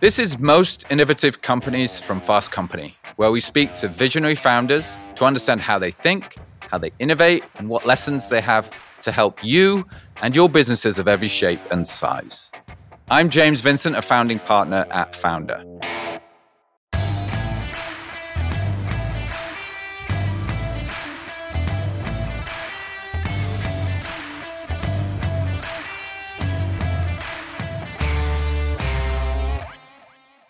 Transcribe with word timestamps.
This 0.00 0.18
is 0.18 0.38
Most 0.38 0.84
Innovative 0.90 1.40
Companies 1.40 1.98
from 1.98 2.20
Fast 2.20 2.52
Company, 2.52 2.94
where 3.16 3.30
we 3.30 3.40
speak 3.40 3.74
to 3.76 3.88
visionary 3.88 4.34
founders 4.34 4.98
to 5.16 5.24
understand 5.24 5.62
how 5.62 5.78
they 5.78 5.92
think, 5.92 6.36
how 6.60 6.76
they 6.76 6.90
innovate, 6.98 7.42
and 7.54 7.70
what 7.70 7.86
lessons 7.86 8.28
they 8.28 8.42
have 8.42 8.70
to 9.00 9.10
help 9.10 9.42
you 9.42 9.86
and 10.20 10.34
your 10.34 10.50
businesses 10.50 10.98
of 10.98 11.08
every 11.08 11.28
shape 11.28 11.60
and 11.70 11.86
size. 11.86 12.52
I'm 13.10 13.30
James 13.30 13.62
Vincent, 13.62 13.96
a 13.96 14.02
founding 14.02 14.40
partner 14.40 14.86
at 14.90 15.12
Foundr. 15.14 15.73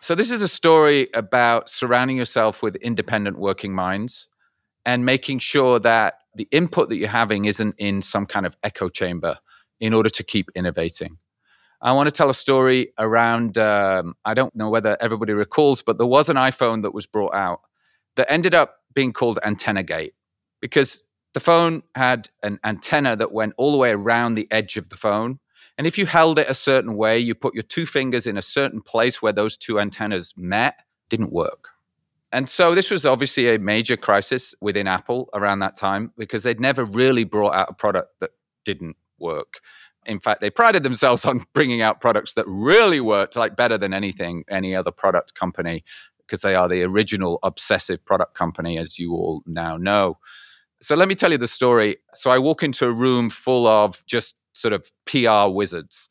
So, 0.04 0.14
this 0.14 0.30
is 0.30 0.42
a 0.42 0.48
story 0.48 1.08
about 1.14 1.70
surrounding 1.70 2.18
yourself 2.18 2.62
with 2.62 2.76
independent 2.76 3.38
working 3.38 3.74
minds 3.74 4.28
and 4.84 5.06
making 5.06 5.38
sure 5.38 5.78
that 5.78 6.18
the 6.34 6.46
input 6.50 6.90
that 6.90 6.96
you're 6.96 7.08
having 7.08 7.46
isn't 7.46 7.74
in 7.78 8.02
some 8.02 8.26
kind 8.26 8.44
of 8.44 8.54
echo 8.62 8.90
chamber 8.90 9.38
in 9.80 9.94
order 9.94 10.10
to 10.10 10.22
keep 10.22 10.50
innovating. 10.54 11.16
I 11.80 11.92
want 11.92 12.08
to 12.08 12.10
tell 12.10 12.28
a 12.28 12.34
story 12.34 12.92
around, 12.98 13.56
um, 13.56 14.14
I 14.26 14.34
don't 14.34 14.54
know 14.54 14.68
whether 14.68 14.98
everybody 15.00 15.32
recalls, 15.32 15.80
but 15.80 15.96
there 15.96 16.06
was 16.06 16.28
an 16.28 16.36
iPhone 16.36 16.82
that 16.82 16.92
was 16.92 17.06
brought 17.06 17.34
out 17.34 17.60
that 18.16 18.30
ended 18.30 18.54
up 18.54 18.80
being 18.92 19.14
called 19.14 19.38
Antenna 19.42 19.82
Gate 19.82 20.12
because 20.60 21.02
the 21.32 21.40
phone 21.40 21.82
had 21.94 22.28
an 22.42 22.60
antenna 22.62 23.16
that 23.16 23.32
went 23.32 23.54
all 23.56 23.72
the 23.72 23.78
way 23.78 23.92
around 23.92 24.34
the 24.34 24.48
edge 24.50 24.76
of 24.76 24.90
the 24.90 24.98
phone 24.98 25.38
and 25.76 25.86
if 25.86 25.98
you 25.98 26.06
held 26.06 26.38
it 26.38 26.48
a 26.48 26.54
certain 26.54 26.96
way, 26.96 27.18
you 27.18 27.34
put 27.34 27.54
your 27.54 27.62
two 27.62 27.86
fingers 27.86 28.26
in 28.26 28.36
a 28.36 28.42
certain 28.42 28.80
place 28.80 29.20
where 29.20 29.32
those 29.32 29.56
two 29.56 29.80
antennas 29.80 30.32
met, 30.36 30.80
didn't 31.08 31.32
work. 31.32 31.68
And 32.30 32.48
so 32.48 32.74
this 32.74 32.90
was 32.90 33.06
obviously 33.06 33.54
a 33.54 33.58
major 33.58 33.96
crisis 33.96 34.54
within 34.60 34.88
Apple 34.88 35.28
around 35.34 35.60
that 35.60 35.76
time 35.76 36.12
because 36.18 36.42
they'd 36.42 36.60
never 36.60 36.84
really 36.84 37.24
brought 37.24 37.54
out 37.54 37.70
a 37.70 37.74
product 37.74 38.10
that 38.20 38.30
didn't 38.64 38.96
work. 39.18 39.60
In 40.06 40.20
fact, 40.20 40.40
they 40.40 40.50
prided 40.50 40.82
themselves 40.82 41.24
on 41.26 41.44
bringing 41.54 41.80
out 41.80 42.00
products 42.00 42.34
that 42.34 42.44
really 42.48 43.00
worked, 43.00 43.36
like 43.36 43.56
better 43.56 43.78
than 43.78 43.94
anything, 43.94 44.44
any 44.48 44.74
other 44.74 44.90
product 44.90 45.34
company, 45.34 45.84
because 46.18 46.40
they 46.40 46.54
are 46.54 46.68
the 46.68 46.82
original 46.82 47.38
obsessive 47.42 48.04
product 48.04 48.34
company, 48.34 48.78
as 48.78 48.98
you 48.98 49.12
all 49.12 49.42
now 49.46 49.76
know. 49.76 50.18
So 50.82 50.96
let 50.96 51.08
me 51.08 51.14
tell 51.14 51.32
you 51.32 51.38
the 51.38 51.48
story. 51.48 51.96
So 52.14 52.30
I 52.30 52.38
walk 52.38 52.62
into 52.62 52.86
a 52.86 52.92
room 52.92 53.30
full 53.30 53.66
of 53.66 54.04
just 54.06 54.34
sort 54.54 54.72
of 54.72 54.90
PR 55.06 55.48
wizards 55.48 56.08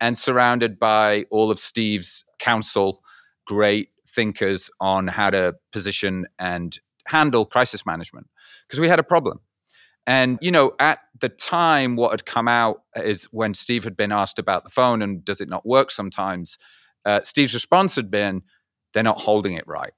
and 0.00 0.16
surrounded 0.16 0.78
by 0.78 1.24
all 1.30 1.50
of 1.50 1.58
Steve's 1.58 2.24
counsel, 2.38 3.02
great 3.46 3.88
thinkers 4.08 4.70
on 4.80 5.08
how 5.08 5.30
to 5.30 5.54
position 5.72 6.26
and 6.38 6.78
handle 7.06 7.46
crisis 7.46 7.86
management 7.86 8.26
because 8.66 8.80
we 8.80 8.88
had 8.88 8.98
a 8.98 9.04
problem. 9.04 9.40
And, 10.06 10.38
you 10.40 10.52
know, 10.52 10.72
at 10.78 11.00
the 11.20 11.28
time, 11.28 11.96
what 11.96 12.12
had 12.12 12.26
come 12.26 12.46
out 12.46 12.82
is 12.94 13.24
when 13.32 13.54
Steve 13.54 13.82
had 13.82 13.96
been 13.96 14.12
asked 14.12 14.38
about 14.38 14.62
the 14.62 14.70
phone 14.70 15.02
and 15.02 15.24
does 15.24 15.40
it 15.40 15.48
not 15.48 15.66
work 15.66 15.90
sometimes, 15.90 16.58
uh, 17.04 17.20
Steve's 17.24 17.54
response 17.54 17.96
had 17.96 18.10
been, 18.10 18.42
they're 18.94 19.02
not 19.02 19.20
holding 19.20 19.54
it 19.54 19.66
right, 19.66 19.92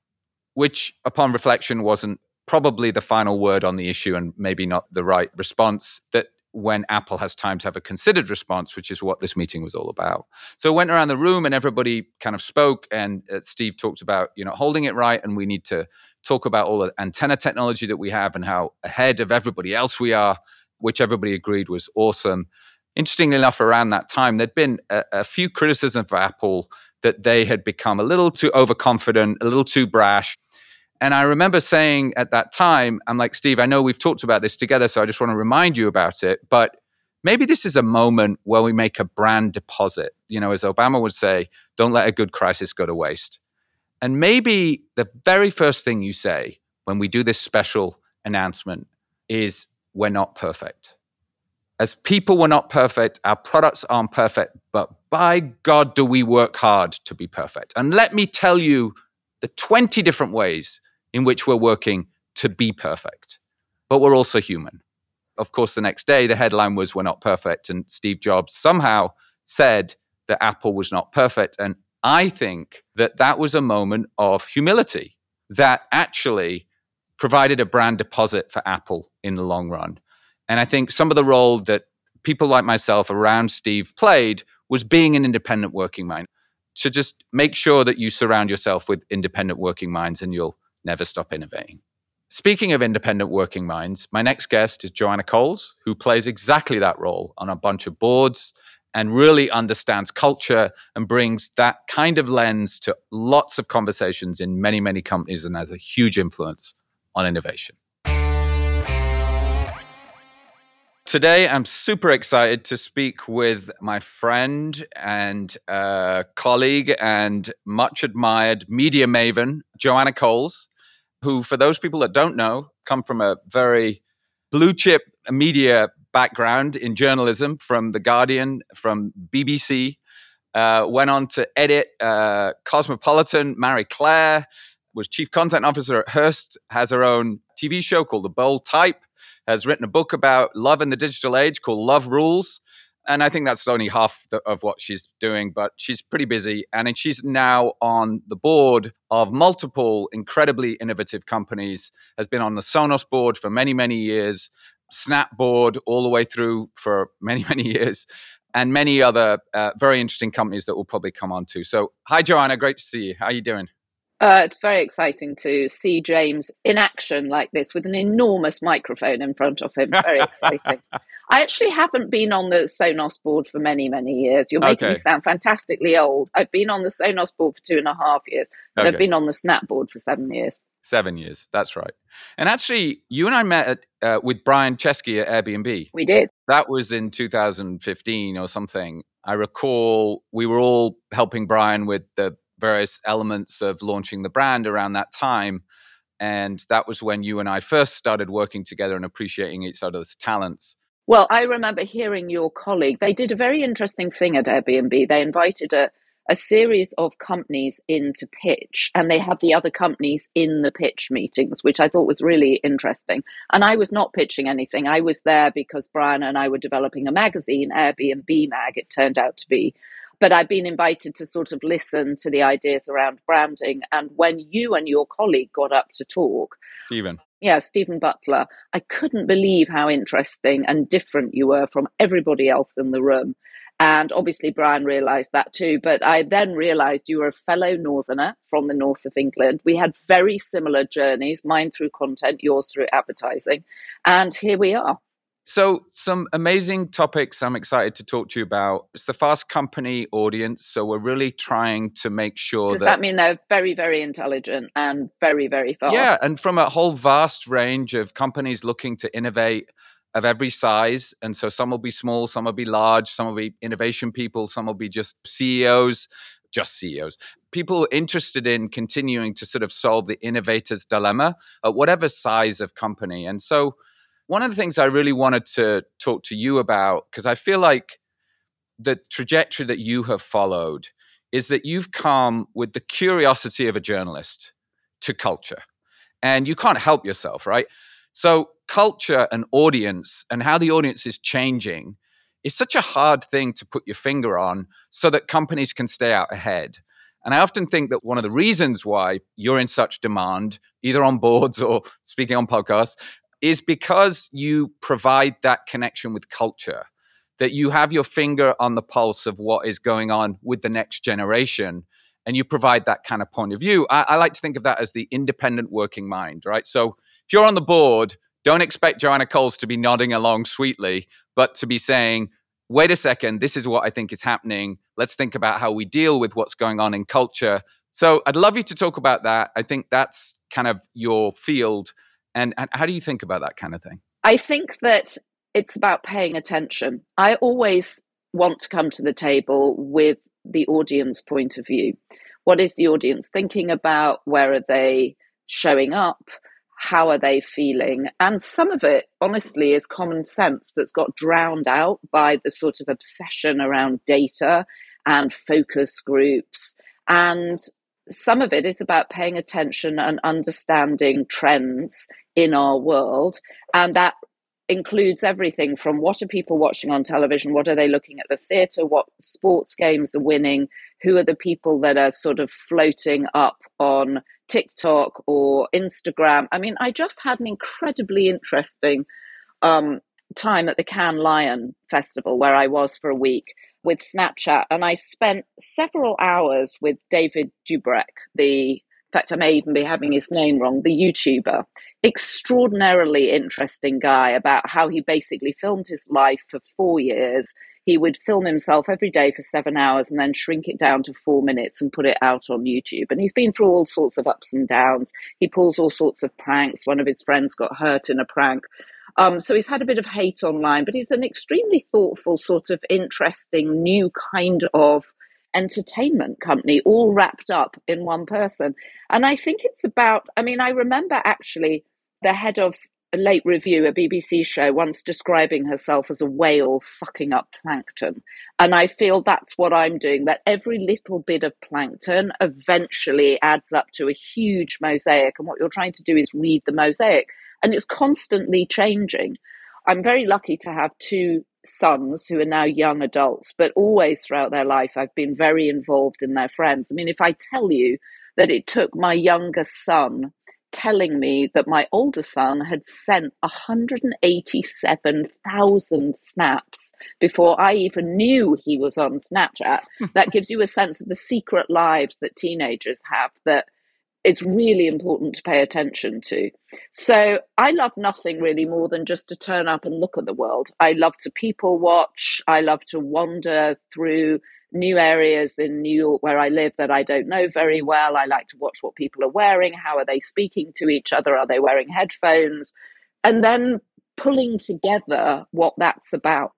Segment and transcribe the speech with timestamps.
[0.54, 5.04] which upon reflection wasn't probably the final word on the issue and maybe not the
[5.04, 6.00] right response.
[6.12, 9.62] That when Apple has time to have a considered response, which is what this meeting
[9.62, 10.27] was all about.
[10.56, 14.03] So I went around the room and everybody kind of spoke, and uh, Steve talked
[14.03, 15.87] about you know holding it right, and we need to
[16.25, 20.00] talk about all the antenna technology that we have and how ahead of everybody else
[20.00, 20.38] we are,
[20.78, 22.47] which everybody agreed was awesome.
[22.97, 26.70] Interestingly enough, around that time, there'd been a, a few criticisms of Apple
[27.03, 30.37] that they had become a little too overconfident, a little too brash
[31.00, 34.42] and I remember saying at that time, I'm like, Steve, I know we've talked about
[34.42, 36.41] this together, so I just want to remind you about it.
[36.48, 36.76] But
[37.22, 40.12] maybe this is a moment where we make a brand deposit.
[40.28, 43.38] You know, as Obama would say, don't let a good crisis go to waste.
[44.03, 48.87] And maybe the very first thing you say when we do this special announcement
[49.28, 50.94] is we're not perfect.
[51.81, 53.20] As people, we're not perfect.
[53.25, 57.72] Our products aren't perfect, but by God, do we work hard to be perfect.
[57.76, 58.94] And let me tell you
[59.41, 60.81] the 20 different ways
[61.12, 63.38] in which we're working to be perfect,
[63.88, 64.80] but we're also human.
[65.38, 67.70] Of course, the next day, the headline was We're not perfect.
[67.70, 69.10] And Steve Jobs somehow
[69.44, 69.94] said
[70.26, 71.56] that Apple was not perfect.
[71.58, 75.16] And I think that that was a moment of humility
[75.50, 76.66] that actually
[77.19, 79.98] provided a brand deposit for Apple in the long run.
[80.48, 81.84] And I think some of the role that
[82.22, 86.26] people like myself around Steve played was being an independent working mind.
[86.75, 90.56] So just make sure that you surround yourself with independent working minds and you'll
[90.88, 91.81] never stop innovating.
[92.31, 96.99] Speaking of independent working minds, my next guest is Joanna Coles, who plays exactly that
[96.99, 98.54] role on a bunch of boards
[98.94, 104.62] and really understands culture and brings that kind of lens to lots of conversations in
[104.62, 106.75] many, many companies and has a huge influence
[107.15, 107.76] on innovation.
[111.05, 118.66] Today, I'm super excited to speak with my friend and uh, colleague and much admired
[118.69, 120.68] media maven, Joanna Coles,
[121.23, 124.03] who, for those people that don't know, come from a very
[124.51, 129.97] blue chip media background in journalism from The Guardian, from BBC,
[130.55, 134.47] uh, went on to edit uh, Cosmopolitan, Marie Claire,
[134.95, 139.00] was chief content officer at Hearst, has her own TV show called The Bold Type
[139.49, 142.61] has written a book about love in the digital age called Love Rules.
[143.08, 146.64] And I think that's only half the, of what she's doing, but she's pretty busy.
[146.75, 152.60] And she's now on the board of multiple incredibly innovative companies, has been on the
[152.60, 154.50] Sonos board for many, many years,
[154.90, 158.06] Snap board all the way through for many, many years,
[158.55, 161.62] and many other uh, very interesting companies that we'll probably come on to.
[161.62, 162.56] So, hi, Joanna.
[162.56, 163.14] Great to see you.
[163.19, 163.69] How are you doing?
[164.20, 169.23] Uh, it's very exciting to see James in action like this with an enormous microphone
[169.23, 169.91] in front of him.
[169.91, 170.82] Very exciting.
[171.31, 174.49] I actually haven't been on the Sonos board for many, many years.
[174.50, 174.94] You're making okay.
[174.94, 176.31] me sound fantastically old.
[176.35, 178.94] I've been on the Sonos board for two and a half years, and okay.
[178.94, 180.59] I've been on the Snap board for seven years.
[180.82, 181.47] Seven years.
[181.53, 181.93] That's right.
[182.38, 185.91] And actually, you and I met at, uh, with Brian Chesky at Airbnb.
[185.93, 186.31] We did.
[186.47, 189.03] That was in 2015 or something.
[189.25, 194.66] I recall we were all helping Brian with the various elements of launching the brand
[194.66, 195.62] around that time.
[196.20, 200.16] And that was when you and I first started working together and appreciating each other's
[200.16, 200.76] talents.
[201.06, 202.99] Well, I remember hearing your colleague.
[203.00, 205.08] They did a very interesting thing at Airbnb.
[205.08, 205.90] They invited a,
[206.28, 210.70] a series of companies in to pitch, and they had the other companies in the
[210.70, 213.22] pitch meetings, which I thought was really interesting.
[213.50, 214.87] And I was not pitching anything.
[214.87, 219.16] I was there because Brian and I were developing a magazine, Airbnb Mag, it turned
[219.16, 219.75] out to be.
[220.20, 223.82] But I've been invited to sort of listen to the ideas around branding.
[223.93, 228.81] And when you and your colleague got up to talk, Stephen yeah, Stephen Butler, I
[228.81, 233.35] couldn't believe how interesting and different you were from everybody else in the room.
[233.81, 235.79] And obviously, Brian realized that too.
[235.81, 239.61] But I then realized you were a fellow Northerner from the north of England.
[239.64, 243.62] We had very similar journeys, mine through content, yours through advertising.
[244.05, 244.99] And here we are.
[245.50, 248.89] So, some amazing topics I'm excited to talk to you about.
[248.93, 250.67] It's the Fast Company audience.
[250.67, 252.85] So, we're really trying to make sure Does that.
[252.85, 255.95] that mean they're very, very intelligent and very, very fast?
[255.95, 259.71] Yeah, and from a whole vast range of companies looking to innovate
[260.12, 261.15] of every size.
[261.23, 264.49] And so, some will be small, some will be large, some will be innovation people,
[264.49, 266.09] some will be just CEOs,
[266.53, 267.17] just CEOs,
[267.53, 272.75] people interested in continuing to sort of solve the innovator's dilemma at whatever size of
[272.75, 273.25] company.
[273.25, 273.77] And so,
[274.28, 277.58] one of the things I really wanted to talk to you about, because I feel
[277.58, 277.98] like
[278.78, 280.88] the trajectory that you have followed
[281.32, 284.52] is that you've come with the curiosity of a journalist
[285.00, 285.62] to culture.
[286.22, 287.66] And you can't help yourself, right?
[288.12, 291.96] So, culture and audience and how the audience is changing
[292.44, 296.12] is such a hard thing to put your finger on so that companies can stay
[296.12, 296.78] out ahead.
[297.25, 301.02] And I often think that one of the reasons why you're in such demand, either
[301.02, 302.96] on boards or speaking on podcasts,
[303.40, 306.87] is because you provide that connection with culture,
[307.38, 310.69] that you have your finger on the pulse of what is going on with the
[310.69, 311.85] next generation,
[312.26, 313.87] and you provide that kind of point of view.
[313.90, 316.67] I, I like to think of that as the independent working mind, right?
[316.67, 316.96] So
[317.26, 321.55] if you're on the board, don't expect Joanna Coles to be nodding along sweetly, but
[321.56, 322.31] to be saying,
[322.69, 324.79] wait a second, this is what I think is happening.
[324.96, 327.62] Let's think about how we deal with what's going on in culture.
[327.93, 329.50] So I'd love you to talk about that.
[329.56, 331.93] I think that's kind of your field.
[332.38, 334.00] And, and how do you think about that kind of thing?
[334.23, 335.17] I think that
[335.55, 337.02] it's about paying attention.
[337.17, 338.00] I always
[338.32, 341.94] want to come to the table with the audience point of view.
[342.44, 344.20] What is the audience thinking about?
[344.25, 346.23] Where are they showing up?
[346.79, 348.06] How are they feeling?
[348.20, 352.76] And some of it, honestly, is common sense that's got drowned out by the sort
[352.81, 354.64] of obsession around data
[355.06, 356.76] and focus groups.
[357.08, 357.58] And
[358.10, 363.40] some of it is about paying attention and understanding trends in our world.
[363.75, 364.14] And that
[364.69, 368.37] includes everything from what are people watching on television, what are they looking at the
[368.37, 370.69] theatre, what sports games are winning,
[371.02, 376.49] who are the people that are sort of floating up on TikTok or Instagram.
[376.52, 379.06] I mean, I just had an incredibly interesting
[379.62, 380.00] um,
[380.34, 383.54] time at the Cannes Lion Festival where I was for a week
[383.88, 388.05] with Snapchat, and I spent several hours with David Dobrik,
[388.35, 391.64] the in fact, I may even be having his name wrong, the YouTuber.
[392.05, 397.54] Extraordinarily interesting guy about how he basically filmed his life for four years.
[397.87, 401.14] He would film himself every day for seven hours and then shrink it down to
[401.14, 403.07] four minutes and put it out on YouTube.
[403.09, 405.11] And he's been through all sorts of ups and downs.
[405.40, 406.83] He pulls all sorts of pranks.
[406.85, 408.66] One of his friends got hurt in a prank.
[409.18, 412.70] Um, so he's had a bit of hate online, but he's an extremely thoughtful, sort
[412.70, 415.12] of interesting, new kind of
[415.54, 418.76] entertainment company, all wrapped up in one person.
[419.10, 421.84] And I think it's about, I mean, I remember actually
[422.22, 422.76] the head of
[423.12, 428.22] a late review, a BBC show, once describing herself as a whale sucking up plankton.
[428.60, 433.72] And I feel that's what I'm doing, that every little bit of plankton eventually adds
[433.72, 435.37] up to a huge mosaic.
[435.38, 437.28] And what you're trying to do is read the mosaic.
[437.62, 439.37] And it's constantly changing.
[439.87, 444.50] I'm very lucky to have two sons who are now young adults, but always throughout
[444.50, 446.91] their life, I've been very involved in their friends.
[446.91, 447.99] I mean, if I tell you
[448.37, 450.33] that it took my younger son
[450.73, 458.79] telling me that my older son had sent 187,000 snaps before I even knew he
[458.79, 459.81] was on Snapchat,
[460.15, 463.65] that gives you a sense of the secret lives that teenagers have that
[464.25, 466.50] it's really important to pay attention to.
[466.92, 470.34] So I love nothing really more than just to turn up and look at the
[470.34, 470.68] world.
[470.80, 472.42] I love to people watch.
[472.46, 474.40] I love to wander through
[474.72, 478.16] new areas in New York where I live that I don't know very well.
[478.16, 479.72] I like to watch what people are wearing.
[479.72, 481.37] How are they speaking to each other?
[481.37, 482.75] Are they wearing headphones?
[483.25, 483.80] And then
[484.16, 486.52] pulling together what that's about.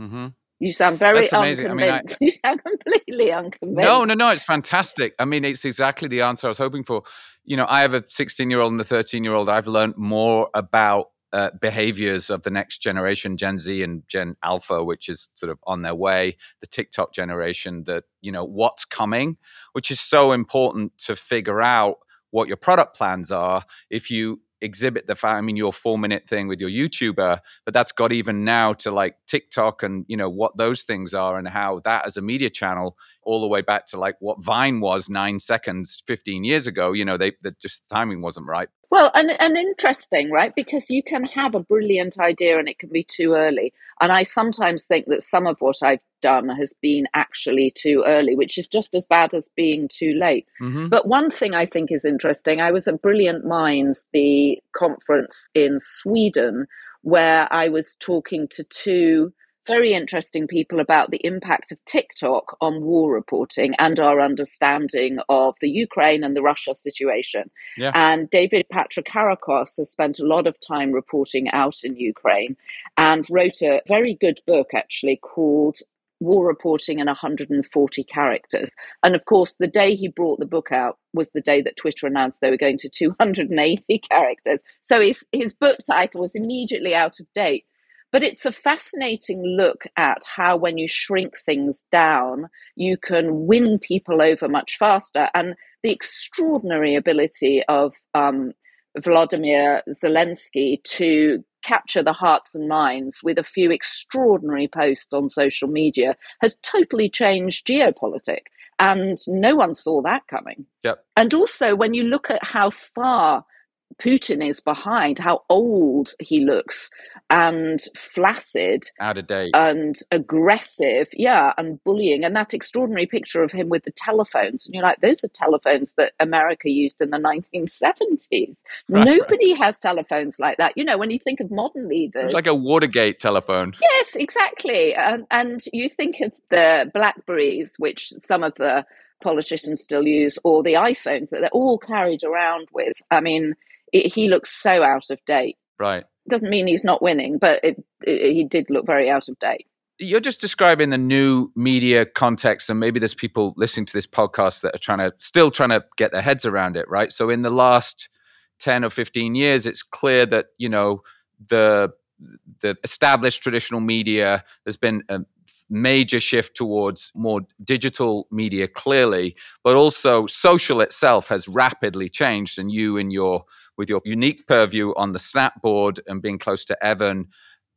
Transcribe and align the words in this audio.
Mm-hmm. 0.00 0.28
You 0.60 0.72
sound 0.72 0.98
very 0.98 1.22
That's 1.22 1.32
unconvinced. 1.32 1.70
I 1.70 1.74
mean, 1.74 1.90
I, 1.90 2.02
you 2.20 2.30
sound 2.30 2.62
completely 2.62 3.32
unconvinced. 3.32 3.88
No, 3.88 4.04
no, 4.04 4.12
no. 4.12 4.30
It's 4.30 4.44
fantastic. 4.44 5.14
I 5.18 5.24
mean, 5.24 5.42
it's 5.42 5.64
exactly 5.64 6.06
the 6.06 6.20
answer 6.20 6.46
I 6.46 6.50
was 6.50 6.58
hoping 6.58 6.84
for. 6.84 7.02
You 7.44 7.56
know, 7.56 7.66
I 7.66 7.80
have 7.80 7.94
a 7.94 8.04
16 8.06 8.50
year 8.50 8.60
old 8.60 8.72
and 8.72 8.80
a 8.80 8.84
13 8.84 9.24
year 9.24 9.32
old. 9.32 9.48
I've 9.48 9.66
learned 9.66 9.96
more 9.96 10.50
about 10.52 11.06
uh, 11.32 11.50
behaviors 11.60 12.28
of 12.28 12.42
the 12.42 12.50
next 12.50 12.78
generation, 12.78 13.38
Gen 13.38 13.56
Z 13.58 13.82
and 13.82 14.02
Gen 14.06 14.36
Alpha, 14.42 14.84
which 14.84 15.08
is 15.08 15.30
sort 15.32 15.50
of 15.50 15.58
on 15.66 15.80
their 15.80 15.94
way, 15.94 16.36
the 16.60 16.66
TikTok 16.66 17.14
generation, 17.14 17.84
that, 17.84 18.04
you 18.20 18.30
know, 18.30 18.44
what's 18.44 18.84
coming, 18.84 19.38
which 19.72 19.90
is 19.90 20.00
so 20.00 20.32
important 20.32 20.98
to 20.98 21.16
figure 21.16 21.62
out 21.62 21.96
what 22.32 22.48
your 22.48 22.56
product 22.58 22.96
plans 22.96 23.30
are. 23.30 23.64
If 23.88 24.10
you 24.10 24.40
exhibit 24.62 25.06
the 25.06 25.14
fact. 25.14 25.38
I 25.38 25.40
mean, 25.40 25.56
your 25.56 25.72
four 25.72 25.98
minute 25.98 26.28
thing 26.28 26.48
with 26.48 26.60
your 26.60 26.70
YouTuber, 26.70 27.40
but 27.64 27.74
that's 27.74 27.92
got 27.92 28.12
even 28.12 28.44
now 28.44 28.72
to 28.74 28.90
like 28.90 29.16
TikTok 29.26 29.82
and 29.82 30.04
you 30.08 30.16
know 30.16 30.30
what 30.30 30.56
those 30.56 30.82
things 30.82 31.14
are 31.14 31.38
and 31.38 31.48
how 31.48 31.80
that 31.80 32.06
as 32.06 32.16
a 32.16 32.22
media 32.22 32.50
channel, 32.50 32.96
all 33.22 33.40
the 33.40 33.48
way 33.48 33.60
back 33.62 33.86
to 33.86 33.98
like 33.98 34.16
what 34.20 34.42
Vine 34.44 34.80
was 34.80 35.08
nine 35.08 35.40
seconds, 35.40 36.02
fifteen 36.06 36.44
years 36.44 36.66
ago. 36.66 36.92
You 36.92 37.04
know, 37.04 37.16
they 37.16 37.32
just 37.60 37.88
the 37.88 37.94
timing 37.94 38.22
wasn't 38.22 38.46
right. 38.46 38.68
Well, 38.90 39.12
and, 39.14 39.30
and 39.38 39.56
interesting, 39.56 40.32
right? 40.32 40.52
Because 40.54 40.90
you 40.90 41.02
can 41.02 41.24
have 41.24 41.54
a 41.54 41.62
brilliant 41.62 42.18
idea 42.18 42.58
and 42.58 42.68
it 42.68 42.80
can 42.80 42.90
be 42.90 43.04
too 43.04 43.34
early. 43.34 43.72
And 44.00 44.10
I 44.10 44.24
sometimes 44.24 44.84
think 44.84 45.06
that 45.06 45.22
some 45.22 45.46
of 45.46 45.56
what 45.60 45.76
I've 45.80 46.00
done 46.20 46.48
has 46.48 46.74
been 46.82 47.06
actually 47.14 47.72
too 47.76 48.02
early, 48.04 48.34
which 48.34 48.58
is 48.58 48.66
just 48.66 48.96
as 48.96 49.04
bad 49.04 49.32
as 49.32 49.48
being 49.56 49.88
too 49.88 50.14
late. 50.14 50.46
Mm-hmm. 50.60 50.88
But 50.88 51.06
one 51.06 51.30
thing 51.30 51.54
I 51.54 51.66
think 51.66 51.92
is 51.92 52.04
interesting 52.04 52.60
I 52.60 52.72
was 52.72 52.88
at 52.88 53.00
Brilliant 53.00 53.44
Minds, 53.44 54.08
the 54.12 54.58
conference 54.72 55.48
in 55.54 55.78
Sweden, 55.80 56.66
where 57.02 57.46
I 57.52 57.68
was 57.68 57.96
talking 58.00 58.48
to 58.48 58.64
two 58.64 59.32
very 59.66 59.92
interesting 59.92 60.46
people 60.46 60.80
about 60.80 61.10
the 61.10 61.24
impact 61.24 61.72
of 61.72 61.84
TikTok 61.84 62.56
on 62.60 62.82
war 62.82 63.12
reporting 63.12 63.74
and 63.78 64.00
our 64.00 64.20
understanding 64.20 65.18
of 65.28 65.54
the 65.60 65.70
Ukraine 65.70 66.24
and 66.24 66.36
the 66.36 66.42
Russia 66.42 66.74
situation. 66.74 67.50
Yeah. 67.76 67.92
And 67.94 68.28
David 68.30 68.66
Patrikarakos 68.72 69.76
has 69.76 69.90
spent 69.90 70.18
a 70.18 70.26
lot 70.26 70.46
of 70.46 70.56
time 70.60 70.92
reporting 70.92 71.50
out 71.50 71.76
in 71.84 71.96
Ukraine 71.96 72.56
and 72.96 73.26
wrote 73.30 73.62
a 73.62 73.82
very 73.86 74.14
good 74.14 74.40
book 74.46 74.70
actually 74.74 75.16
called 75.16 75.78
war 76.20 76.46
reporting 76.46 76.98
in 76.98 77.06
140 77.06 78.04
characters. 78.04 78.74
And 79.02 79.14
of 79.14 79.24
course, 79.24 79.54
the 79.58 79.66
day 79.66 79.94
he 79.94 80.08
brought 80.08 80.38
the 80.38 80.46
book 80.46 80.70
out 80.70 80.98
was 81.14 81.30
the 81.30 81.40
day 81.40 81.62
that 81.62 81.76
Twitter 81.76 82.06
announced 82.06 82.40
they 82.40 82.50
were 82.50 82.56
going 82.56 82.78
to 82.78 82.88
280 82.88 83.98
characters. 84.10 84.62
So 84.82 85.00
his, 85.00 85.24
his 85.32 85.54
book 85.54 85.78
title 85.86 86.20
was 86.20 86.34
immediately 86.34 86.94
out 86.94 87.18
of 87.20 87.26
date. 87.34 87.64
But 88.12 88.22
it's 88.22 88.44
a 88.44 88.52
fascinating 88.52 89.42
look 89.44 89.84
at 89.96 90.22
how, 90.24 90.56
when 90.56 90.78
you 90.78 90.88
shrink 90.88 91.38
things 91.38 91.84
down, 91.92 92.48
you 92.74 92.96
can 92.96 93.46
win 93.46 93.78
people 93.78 94.20
over 94.20 94.48
much 94.48 94.76
faster. 94.78 95.28
And 95.34 95.54
the 95.82 95.90
extraordinary 95.90 96.96
ability 96.96 97.62
of 97.68 97.94
um, 98.14 98.52
Vladimir 98.98 99.82
Zelensky 99.88 100.82
to 100.84 101.44
capture 101.62 102.02
the 102.02 102.12
hearts 102.12 102.54
and 102.54 102.68
minds 102.68 103.20
with 103.22 103.38
a 103.38 103.44
few 103.44 103.70
extraordinary 103.70 104.66
posts 104.66 105.12
on 105.12 105.28
social 105.30 105.68
media 105.68 106.16
has 106.40 106.56
totally 106.62 107.08
changed 107.08 107.66
geopolitics. 107.66 108.48
And 108.78 109.18
no 109.28 109.54
one 109.54 109.74
saw 109.74 110.00
that 110.02 110.22
coming. 110.26 110.64
Yep. 110.84 111.04
And 111.16 111.34
also, 111.34 111.76
when 111.76 111.92
you 111.92 112.04
look 112.04 112.30
at 112.30 112.42
how 112.42 112.70
far 112.70 113.44
Putin 113.98 114.46
is 114.46 114.60
behind, 114.60 115.18
how 115.18 115.42
old 115.48 116.12
he 116.18 116.44
looks 116.44 116.90
and 117.30 117.80
flaccid, 117.96 118.90
out 118.98 119.16
of 119.16 119.26
date, 119.28 119.52
and 119.54 119.96
aggressive, 120.10 121.06
yeah, 121.12 121.52
and 121.56 121.82
bullying. 121.84 122.24
And 122.24 122.34
that 122.34 122.54
extraordinary 122.54 123.06
picture 123.06 123.42
of 123.42 123.52
him 123.52 123.68
with 123.68 123.84
the 123.84 123.92
telephones. 123.92 124.66
And 124.66 124.74
you're 124.74 124.82
like, 124.82 125.00
those 125.00 125.22
are 125.22 125.28
telephones 125.28 125.94
that 125.96 126.12
America 126.18 126.68
used 126.68 127.00
in 127.00 127.10
the 127.10 127.18
1970s. 127.18 128.58
Right, 128.88 129.06
Nobody 129.06 129.52
right. 129.52 129.62
has 129.62 129.78
telephones 129.78 130.40
like 130.40 130.58
that. 130.58 130.76
You 130.76 130.84
know, 130.84 130.98
when 130.98 131.10
you 131.10 131.20
think 131.20 131.38
of 131.40 131.50
modern 131.50 131.88
leaders, 131.88 132.26
it's 132.26 132.34
like 132.34 132.48
a 132.48 132.54
Watergate 132.54 133.20
telephone. 133.20 133.74
Yes, 133.80 134.16
exactly. 134.16 134.94
And, 134.94 135.26
and 135.30 135.62
you 135.72 135.88
think 135.88 136.20
of 136.20 136.32
the 136.50 136.90
Blackberries, 136.92 137.74
which 137.78 138.12
some 138.18 138.42
of 138.42 138.54
the 138.56 138.84
politicians 139.22 139.82
still 139.82 140.04
use, 140.04 140.38
or 140.42 140.62
the 140.62 140.74
iPhones 140.74 141.30
that 141.30 141.40
they're 141.40 141.50
all 141.50 141.78
carried 141.78 142.24
around 142.24 142.68
with. 142.72 142.96
I 143.10 143.20
mean, 143.20 143.54
it, 143.92 144.12
he 144.12 144.28
looks 144.28 144.50
so 144.50 144.82
out 144.82 145.10
of 145.10 145.18
date. 145.26 145.56
Right. 145.78 146.04
Doesn't 146.28 146.50
mean 146.50 146.66
he's 146.66 146.84
not 146.84 147.02
winning, 147.02 147.38
but 147.38 147.60
it, 147.64 147.82
it, 148.02 148.32
he 148.32 148.44
did 148.44 148.66
look 148.70 148.86
very 148.86 149.08
out 149.10 149.28
of 149.28 149.38
date. 149.38 149.66
You're 149.98 150.20
just 150.20 150.40
describing 150.40 150.90
the 150.90 150.98
new 150.98 151.50
media 151.54 152.06
context, 152.06 152.70
and 152.70 152.80
maybe 152.80 152.98
there's 152.98 153.14
people 153.14 153.52
listening 153.56 153.86
to 153.86 153.92
this 153.92 154.06
podcast 154.06 154.62
that 154.62 154.74
are 154.74 154.78
trying 154.78 154.98
to 154.98 155.12
still 155.18 155.50
trying 155.50 155.70
to 155.70 155.84
get 155.96 156.12
their 156.12 156.22
heads 156.22 156.46
around 156.46 156.76
it, 156.76 156.88
right? 156.88 157.12
So 157.12 157.28
in 157.28 157.42
the 157.42 157.50
last 157.50 158.08
10 158.60 158.84
or 158.84 158.90
15 158.90 159.34
years, 159.34 159.66
it's 159.66 159.82
clear 159.82 160.24
that, 160.26 160.46
you 160.58 160.68
know, 160.68 161.02
the 161.48 161.92
the 162.60 162.76
established 162.84 163.42
traditional 163.42 163.80
media, 163.80 164.44
there's 164.64 164.76
been 164.76 165.02
a 165.08 165.20
major 165.70 166.20
shift 166.20 166.56
towards 166.56 167.12
more 167.14 167.42
digital 167.64 168.26
media, 168.30 168.68
clearly, 168.68 169.36
but 169.64 169.76
also 169.76 170.26
social 170.26 170.80
itself 170.80 171.28
has 171.28 171.48
rapidly 171.48 172.08
changed. 172.08 172.58
And 172.58 172.70
you, 172.72 172.96
in 172.96 173.10
your 173.10 173.44
with 173.80 173.88
your 173.88 174.02
unique 174.04 174.46
purview 174.46 174.92
on 174.96 175.12
the 175.12 175.18
Snapboard 175.18 176.00
and 176.06 176.20
being 176.20 176.38
close 176.38 176.66
to 176.66 176.84
Evan. 176.84 177.28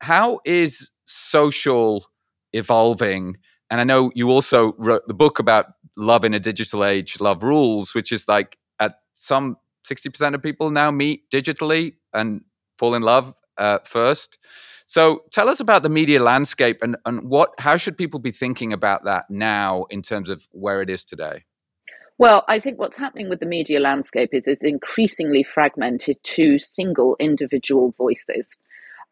How 0.01 0.41
is 0.43 0.91
social 1.05 2.05
evolving? 2.51 3.37
And 3.69 3.79
I 3.79 3.85
know 3.85 4.11
you 4.13 4.29
also 4.29 4.73
wrote 4.77 5.07
the 5.07 5.13
book 5.13 5.39
about 5.39 5.67
love 5.95 6.25
in 6.25 6.33
a 6.33 6.41
digital 6.41 6.83
age, 6.83 7.21
Love 7.21 7.41
Rules, 7.41 7.95
which 7.95 8.11
is 8.11 8.27
like 8.27 8.57
at 8.81 8.95
some 9.13 9.55
60% 9.89 10.35
of 10.35 10.43
people 10.43 10.71
now 10.71 10.91
meet 10.91 11.29
digitally 11.31 11.95
and 12.13 12.41
fall 12.77 12.95
in 12.95 13.01
love 13.01 13.33
uh, 13.57 13.79
first. 13.85 14.37
So 14.93 15.23
tell 15.31 15.49
us 15.49 15.59
about 15.59 15.81
the 15.81 15.89
media 15.89 16.21
landscape 16.21 16.83
and, 16.83 16.97
and 17.07 17.27
what 17.27 17.49
how 17.57 17.77
should 17.77 17.97
people 17.97 18.19
be 18.19 18.29
thinking 18.29 18.71
about 18.71 19.05
that 19.05 19.25
now 19.27 19.85
in 19.89 20.03
terms 20.03 20.29
of 20.29 20.47
where 20.51 20.83
it 20.83 20.89
is 20.91 21.03
today? 21.03 21.45
Well, 22.19 22.45
I 22.47 22.59
think 22.59 22.77
what's 22.77 22.99
happening 22.99 23.27
with 23.27 23.39
the 23.39 23.47
media 23.47 23.79
landscape 23.79 24.29
is 24.33 24.47
it's 24.47 24.63
increasingly 24.63 25.41
fragmented 25.41 26.23
to 26.23 26.59
single 26.59 27.15
individual 27.19 27.95
voices. 27.97 28.55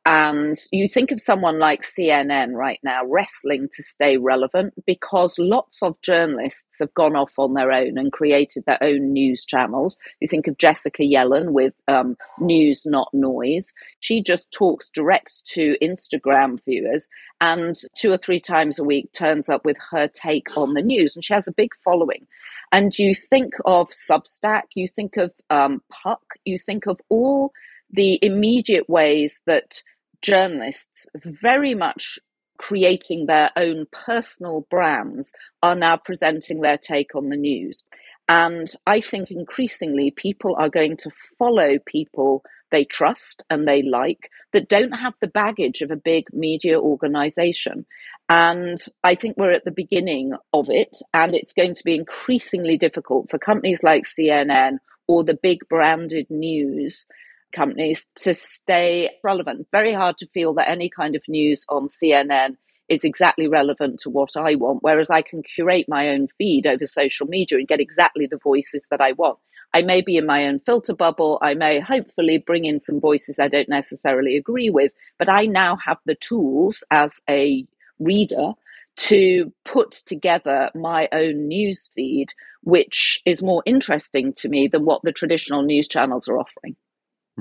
And 0.03 0.57
you 0.71 0.89
think 0.89 1.11
of 1.11 1.21
someone 1.21 1.59
like 1.59 1.83
CNN 1.83 2.53
right 2.53 2.79
now 2.81 3.05
wrestling 3.05 3.69
to 3.73 3.83
stay 3.83 4.17
relevant 4.17 4.73
because 4.87 5.37
lots 5.37 5.83
of 5.83 6.01
journalists 6.01 6.79
have 6.79 6.91
gone 6.95 7.15
off 7.15 7.37
on 7.37 7.53
their 7.53 7.71
own 7.71 7.99
and 7.99 8.11
created 8.11 8.65
their 8.65 8.81
own 8.81 9.13
news 9.13 9.45
channels. 9.45 9.97
You 10.19 10.27
think 10.27 10.47
of 10.47 10.57
Jessica 10.57 11.03
Yellin 11.03 11.51
with 11.51 11.75
um, 11.87 12.17
News 12.39 12.83
Not 12.87 13.13
Noise. 13.13 13.73
She 13.99 14.23
just 14.23 14.51
talks 14.51 14.89
direct 14.89 15.45
to 15.53 15.77
Instagram 15.83 16.59
viewers 16.65 17.07
and 17.39 17.75
two 17.95 18.11
or 18.11 18.17
three 18.17 18.39
times 18.39 18.79
a 18.79 18.83
week 18.83 19.11
turns 19.11 19.49
up 19.49 19.65
with 19.65 19.77
her 19.91 20.07
take 20.07 20.57
on 20.57 20.73
the 20.73 20.81
news. 20.81 21.15
And 21.15 21.23
she 21.23 21.35
has 21.35 21.47
a 21.47 21.53
big 21.53 21.73
following. 21.83 22.25
And 22.71 22.97
you 22.97 23.13
think 23.13 23.53
of 23.65 23.89
Substack, 23.89 24.63
you 24.73 24.87
think 24.87 25.17
of 25.17 25.31
um, 25.51 25.83
Puck, 25.91 26.23
you 26.43 26.57
think 26.57 26.87
of 26.87 26.99
all 27.09 27.53
the 27.93 28.17
immediate 28.21 28.89
ways 28.89 29.39
that 29.45 29.83
journalists 30.21 31.07
very 31.15 31.75
much 31.75 32.19
creating 32.57 33.25
their 33.25 33.49
own 33.55 33.87
personal 33.91 34.67
brands 34.69 35.33
are 35.63 35.75
now 35.75 35.97
presenting 35.97 36.61
their 36.61 36.77
take 36.77 37.15
on 37.15 37.29
the 37.29 37.37
news. 37.37 37.83
And 38.29 38.71
I 38.85 39.01
think 39.01 39.31
increasingly 39.31 40.11
people 40.11 40.55
are 40.57 40.69
going 40.69 40.95
to 40.97 41.11
follow 41.39 41.79
people 41.85 42.43
they 42.71 42.85
trust 42.85 43.43
and 43.49 43.67
they 43.67 43.83
like 43.83 44.31
that 44.53 44.69
don't 44.69 44.93
have 44.93 45.13
the 45.19 45.27
baggage 45.27 45.81
of 45.81 45.91
a 45.91 45.97
big 45.97 46.33
media 46.33 46.79
organization. 46.79 47.85
And 48.29 48.81
I 49.03 49.15
think 49.15 49.35
we're 49.37 49.51
at 49.51 49.65
the 49.65 49.71
beginning 49.71 50.33
of 50.53 50.69
it. 50.69 50.97
And 51.13 51.35
it's 51.35 51.53
going 51.53 51.75
to 51.75 51.83
be 51.83 51.95
increasingly 51.95 52.77
difficult 52.77 53.29
for 53.29 53.37
companies 53.37 53.83
like 53.83 54.03
CNN 54.03 54.77
or 55.07 55.23
the 55.23 55.37
big 55.41 55.67
branded 55.67 56.27
news 56.29 57.07
companies 57.51 58.07
to 58.15 58.33
stay 58.33 59.09
relevant. 59.23 59.67
Very 59.71 59.93
hard 59.93 60.17
to 60.17 60.27
feel 60.27 60.53
that 60.55 60.69
any 60.69 60.89
kind 60.89 61.15
of 61.15 61.23
news 61.27 61.65
on 61.69 61.87
CNN 61.87 62.57
is 62.89 63.03
exactly 63.03 63.47
relevant 63.47 63.99
to 64.01 64.09
what 64.09 64.35
I 64.35 64.55
want, 64.55 64.83
whereas 64.83 65.09
I 65.09 65.21
can 65.21 65.43
curate 65.43 65.87
my 65.87 66.09
own 66.09 66.27
feed 66.37 66.67
over 66.67 66.85
social 66.85 67.25
media 67.27 67.57
and 67.57 67.67
get 67.67 67.79
exactly 67.79 68.27
the 68.27 68.37
voices 68.37 68.87
that 68.91 68.99
I 68.99 69.13
want. 69.13 69.39
I 69.73 69.81
may 69.81 70.01
be 70.01 70.17
in 70.17 70.25
my 70.25 70.45
own 70.47 70.59
filter 70.59 70.93
bubble. 70.93 71.39
I 71.41 71.53
may 71.53 71.79
hopefully 71.79 72.37
bring 72.37 72.65
in 72.65 72.79
some 72.79 72.99
voices 72.99 73.39
I 73.39 73.47
don't 73.47 73.69
necessarily 73.69 74.35
agree 74.35 74.69
with, 74.69 74.91
but 75.17 75.29
I 75.29 75.45
now 75.45 75.77
have 75.77 75.99
the 76.05 76.15
tools 76.15 76.83
as 76.91 77.21
a 77.29 77.65
reader 77.99 78.51
to 78.97 79.53
put 79.63 79.91
together 79.91 80.69
my 80.75 81.07
own 81.13 81.47
news 81.47 81.89
feed, 81.95 82.33
which 82.63 83.21
is 83.25 83.41
more 83.41 83.63
interesting 83.65 84.33
to 84.33 84.49
me 84.49 84.67
than 84.67 84.83
what 84.83 85.01
the 85.03 85.13
traditional 85.13 85.61
news 85.61 85.87
channels 85.87 86.27
are 86.27 86.37
offering. 86.37 86.75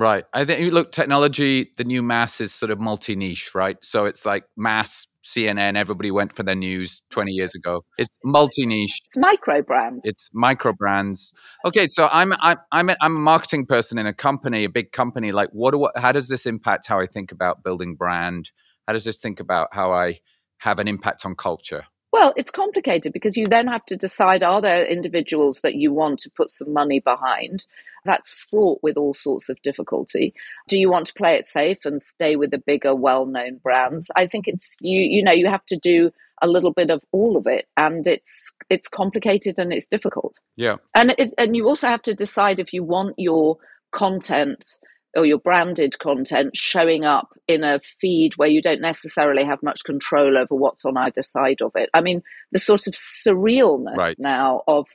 Right. 0.01 0.25
I 0.33 0.47
think 0.47 0.73
look, 0.73 0.93
technology, 0.93 1.73
the 1.77 1.85
new 1.85 2.03
mass 2.03 2.41
is 2.41 2.55
sort 2.55 2.71
of 2.71 2.81
multi 2.81 3.15
niche, 3.15 3.55
right? 3.55 3.77
So 3.83 4.07
it's 4.07 4.25
like 4.25 4.45
mass 4.57 5.07
CNN, 5.23 5.77
everybody 5.77 6.11
went 6.11 6.35
for 6.35 6.43
their 6.43 6.55
news 6.55 7.03
20 7.11 7.33
years 7.33 7.55
ago. 7.55 7.85
It's 7.99 8.09
multi 8.25 8.65
niche. 8.65 8.99
It's 9.09 9.19
micro 9.19 9.61
brands. 9.61 10.07
It's 10.07 10.31
micro 10.33 10.73
brands. 10.73 11.35
Okay, 11.67 11.87
so 11.87 12.09
I'm 12.11 12.33
I'm 12.41 12.57
I'm 12.73 12.89
a, 12.89 12.97
I'm 13.03 13.15
a 13.15 13.19
marketing 13.19 13.67
person 13.67 13.99
in 13.99 14.07
a 14.07 14.15
company, 14.15 14.65
a 14.65 14.71
big 14.71 14.93
company. 14.93 15.33
Like, 15.33 15.51
what 15.53 15.73
do 15.73 15.87
how 15.97 16.13
does 16.13 16.29
this 16.29 16.47
impact 16.47 16.87
how 16.87 16.99
I 16.99 17.05
think 17.05 17.31
about 17.31 17.63
building 17.63 17.95
brand? 17.95 18.53
How 18.87 18.95
does 18.95 19.05
this 19.05 19.21
think 19.21 19.39
about 19.39 19.69
how 19.73 19.93
I 19.93 20.21
have 20.61 20.79
an 20.79 20.89
impact 20.89 21.27
on 21.27 21.35
culture? 21.35 21.85
Well, 22.13 22.33
it's 22.37 22.51
complicated 22.51 23.13
because 23.13 23.37
you 23.37 23.47
then 23.47 23.69
have 23.69 23.85
to 23.87 23.97
decide 23.97 24.43
are 24.43 24.61
there 24.61 24.85
individuals 24.85 25.61
that 25.63 25.77
you 25.77 25.93
want 25.93 26.19
to 26.21 26.31
put 26.31 26.51
some 26.51 26.73
money 26.73 27.01
behind? 27.01 27.67
That's 28.05 28.31
fraught 28.31 28.81
with 28.83 28.97
all 28.97 29.15
sorts 29.15 29.49
of 29.49 29.63
difficulty. 29.63 30.35
Do 30.69 30.79
you 30.79 30.91
want 30.91 31.07
to 31.07 31.15
play 31.15 31.35
it 31.35 31.47
safe 31.47 31.85
and 31.85 32.03
stay 32.03 32.37
with 32.37 32.51
the 32.51 32.59
bigger, 32.59 32.95
well 32.95 33.27
known 33.27 33.59
brands? 33.59 34.11
I 34.17 34.27
think 34.27 34.49
it's 34.49 34.77
you 34.81 35.01
you 35.01 35.23
know, 35.23 35.33
you 35.33 35.49
have 35.49 35.67
to 35.67 35.77
do 35.77 36.11
a 36.43 36.49
little 36.49 36.73
bit 36.73 36.91
of 36.91 37.03
all 37.13 37.37
of 37.37 37.47
it 37.47 37.67
and 37.77 38.07
it's 38.07 38.53
it's 38.71 38.89
complicated 38.89 39.59
and 39.59 39.73
it's 39.73 39.87
difficult. 39.87 40.35
Yeah. 40.57 40.77
And 40.95 41.15
it, 41.19 41.35
and 41.39 41.55
you 41.55 41.69
also 41.69 41.87
have 41.87 42.03
to 42.03 42.15
decide 42.15 42.59
if 42.59 42.73
you 42.73 42.83
want 42.83 43.15
your 43.19 43.59
content 43.93 44.65
or 45.17 45.27
your 45.27 45.39
branded 45.39 45.99
content 45.99 46.57
showing 46.57 47.05
up 47.05 47.29
in 47.49 47.65
a 47.65 47.81
feed 48.01 48.37
where 48.37 48.49
you 48.49 48.63
don't 48.63 48.81
necessarily 48.81 49.45
have 49.45 49.63
much 49.63 49.85
control 49.85 50.39
over 50.39 50.55
what's 50.55 50.85
on 50.85 50.97
either 50.97 51.23
side 51.23 51.61
of 51.63 51.73
it. 51.75 51.91
I 51.95 52.01
mean, 52.01 52.23
the 52.53 52.59
sort 52.59 52.87
of 52.87 52.95
surrealness 52.95 53.97
right. 53.97 54.19
now 54.19 54.63
of 54.69 54.87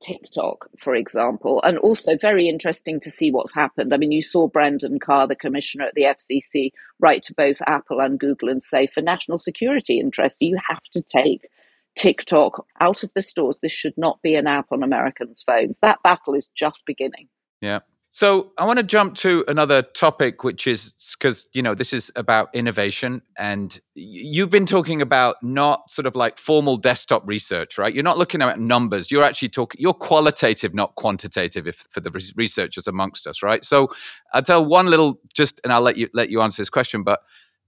TikTok, 0.00 0.68
for 0.82 0.94
example, 0.94 1.60
and 1.62 1.78
also 1.78 2.16
very 2.16 2.48
interesting 2.48 3.00
to 3.00 3.10
see 3.10 3.30
what's 3.30 3.54
happened. 3.54 3.92
I 3.92 3.98
mean, 3.98 4.12
you 4.12 4.22
saw 4.22 4.48
Brendan 4.48 4.98
Carr, 4.98 5.28
the 5.28 5.36
commissioner 5.36 5.84
at 5.84 5.94
the 5.94 6.04
FCC, 6.04 6.70
write 6.98 7.22
to 7.24 7.34
both 7.34 7.60
Apple 7.66 8.00
and 8.00 8.18
Google 8.18 8.48
and 8.48 8.64
say, 8.64 8.86
for 8.86 9.02
national 9.02 9.38
security 9.38 10.00
interests, 10.00 10.40
you 10.40 10.58
have 10.68 10.82
to 10.92 11.02
take 11.02 11.48
TikTok 11.96 12.64
out 12.80 13.02
of 13.02 13.10
the 13.14 13.22
stores. 13.22 13.58
This 13.60 13.72
should 13.72 13.96
not 13.98 14.22
be 14.22 14.36
an 14.36 14.46
app 14.46 14.72
on 14.72 14.82
Americans' 14.82 15.44
phones. 15.46 15.76
That 15.82 16.02
battle 16.02 16.34
is 16.34 16.48
just 16.54 16.84
beginning. 16.86 17.28
Yeah. 17.60 17.80
So 18.12 18.50
I 18.58 18.66
want 18.66 18.78
to 18.78 18.82
jump 18.82 19.14
to 19.18 19.44
another 19.46 19.82
topic, 19.82 20.42
which 20.42 20.66
is 20.66 20.92
because 21.16 21.46
you 21.52 21.62
know 21.62 21.76
this 21.76 21.92
is 21.92 22.10
about 22.16 22.48
innovation, 22.52 23.22
and 23.38 23.80
you've 23.94 24.50
been 24.50 24.66
talking 24.66 25.00
about 25.00 25.36
not 25.42 25.88
sort 25.88 26.06
of 26.06 26.16
like 26.16 26.36
formal 26.36 26.76
desktop 26.76 27.22
research, 27.28 27.78
right? 27.78 27.94
You're 27.94 28.02
not 28.02 28.18
looking 28.18 28.42
at 28.42 28.58
numbers. 28.58 29.12
You're 29.12 29.22
actually 29.22 29.50
talking. 29.50 29.80
You're 29.80 29.94
qualitative, 29.94 30.74
not 30.74 30.96
quantitative, 30.96 31.68
if 31.68 31.86
for 31.90 32.00
the 32.00 32.10
researchers 32.34 32.88
amongst 32.88 33.28
us, 33.28 33.44
right? 33.44 33.64
So 33.64 33.92
I'll 34.34 34.42
tell 34.42 34.66
one 34.66 34.86
little 34.86 35.20
just, 35.32 35.60
and 35.62 35.72
I'll 35.72 35.80
let 35.80 35.96
you 35.96 36.08
let 36.12 36.30
you 36.30 36.40
answer 36.42 36.62
this 36.62 36.70
question, 36.70 37.04
but 37.04 37.20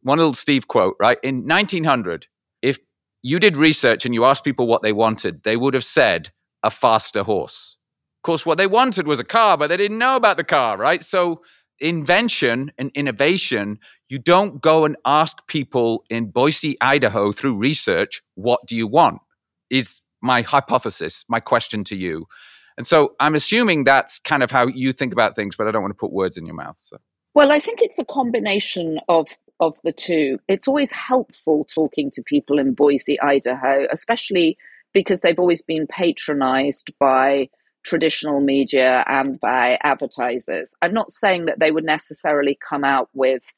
one 0.02 0.18
little 0.18 0.34
Steve 0.34 0.66
quote, 0.66 0.96
right? 0.98 1.18
In 1.22 1.46
1900, 1.46 2.26
if 2.62 2.80
you 3.22 3.38
did 3.38 3.56
research 3.56 4.04
and 4.04 4.12
you 4.12 4.24
asked 4.24 4.42
people 4.42 4.66
what 4.66 4.82
they 4.82 4.92
wanted, 4.92 5.44
they 5.44 5.56
would 5.56 5.74
have 5.74 5.84
said 5.84 6.32
a 6.64 6.70
faster 6.70 7.22
horse 7.22 7.78
of 8.22 8.24
course, 8.24 8.46
what 8.46 8.56
they 8.56 8.68
wanted 8.68 9.08
was 9.08 9.18
a 9.18 9.24
car, 9.24 9.58
but 9.58 9.66
they 9.66 9.76
didn't 9.76 9.98
know 9.98 10.14
about 10.14 10.36
the 10.36 10.44
car, 10.44 10.76
right? 10.76 11.02
So, 11.02 11.42
invention 11.80 12.70
and 12.78 12.92
innovation, 12.94 13.80
you 14.08 14.20
don't 14.20 14.62
go 14.62 14.84
and 14.84 14.96
ask 15.04 15.44
people 15.48 16.04
in 16.08 16.30
Boise, 16.30 16.76
Idaho 16.80 17.32
through 17.32 17.56
research, 17.56 18.22
what 18.36 18.60
do 18.64 18.76
you 18.76 18.86
want? 18.86 19.22
Is 19.70 20.02
my 20.20 20.42
hypothesis, 20.42 21.24
my 21.28 21.40
question 21.40 21.82
to 21.82 21.96
you. 21.96 22.26
And 22.76 22.86
so 22.86 23.16
I'm 23.18 23.34
assuming 23.34 23.82
that's 23.82 24.20
kind 24.20 24.44
of 24.44 24.52
how 24.52 24.68
you 24.68 24.92
think 24.92 25.12
about 25.12 25.34
things, 25.34 25.56
but 25.56 25.66
I 25.66 25.72
don't 25.72 25.82
want 25.82 25.90
to 25.90 25.98
put 25.98 26.12
words 26.12 26.36
in 26.36 26.46
your 26.46 26.54
mouth. 26.54 26.78
So. 26.78 26.98
Well, 27.34 27.50
I 27.50 27.58
think 27.58 27.82
it's 27.82 27.98
a 27.98 28.04
combination 28.04 29.00
of 29.08 29.26
of 29.58 29.74
the 29.82 29.90
two. 29.90 30.38
It's 30.46 30.68
always 30.68 30.92
helpful 30.92 31.66
talking 31.74 32.08
to 32.12 32.22
people 32.22 32.60
in 32.60 32.72
Boise, 32.72 33.20
Idaho, 33.20 33.88
especially 33.90 34.56
because 34.92 35.20
they've 35.22 35.40
always 35.40 35.62
been 35.62 35.88
patronized 35.88 36.92
by 37.00 37.48
traditional 37.82 38.40
media 38.40 39.04
and 39.06 39.40
by 39.40 39.78
advertisers. 39.82 40.74
I'm 40.82 40.94
not 40.94 41.12
saying 41.12 41.46
that 41.46 41.58
they 41.58 41.70
would 41.70 41.84
necessarily 41.84 42.58
come 42.68 42.84
out 42.84 43.08
with 43.14 43.52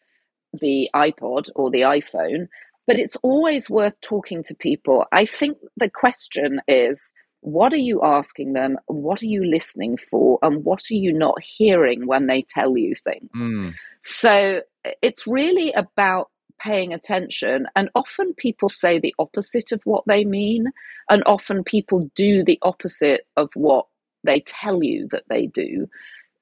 the 0.52 0.90
iPod 0.94 1.50
or 1.54 1.70
the 1.70 1.82
iPhone, 1.82 2.48
but 2.86 2.98
it's 2.98 3.16
always 3.16 3.68
worth 3.68 4.00
talking 4.00 4.42
to 4.44 4.54
people. 4.54 5.06
I 5.12 5.26
think 5.26 5.58
the 5.76 5.90
question 5.90 6.60
is 6.68 7.12
what 7.44 7.74
are 7.74 7.76
you 7.76 8.00
asking 8.02 8.54
them? 8.54 8.78
What 8.86 9.22
are 9.22 9.26
you 9.26 9.44
listening 9.44 9.98
for? 9.98 10.38
And 10.40 10.64
what 10.64 10.84
are 10.90 10.94
you 10.94 11.12
not 11.12 11.42
hearing 11.42 12.06
when 12.06 12.26
they 12.26 12.40
tell 12.40 12.78
you 12.78 12.94
things? 12.94 13.30
Mm. 13.36 13.74
So 14.02 14.62
it's 15.02 15.26
really 15.26 15.70
about 15.72 16.30
paying 16.58 16.94
attention. 16.94 17.66
And 17.76 17.90
often 17.94 18.32
people 18.32 18.70
say 18.70 18.98
the 18.98 19.14
opposite 19.18 19.72
of 19.72 19.82
what 19.84 20.04
they 20.06 20.24
mean. 20.24 20.68
And 21.10 21.22
often 21.26 21.64
people 21.64 22.10
do 22.14 22.44
the 22.44 22.58
opposite 22.62 23.26
of 23.36 23.50
what 23.54 23.86
they 24.24 24.40
tell 24.40 24.82
you 24.82 25.08
that 25.10 25.24
they 25.28 25.46
do. 25.46 25.86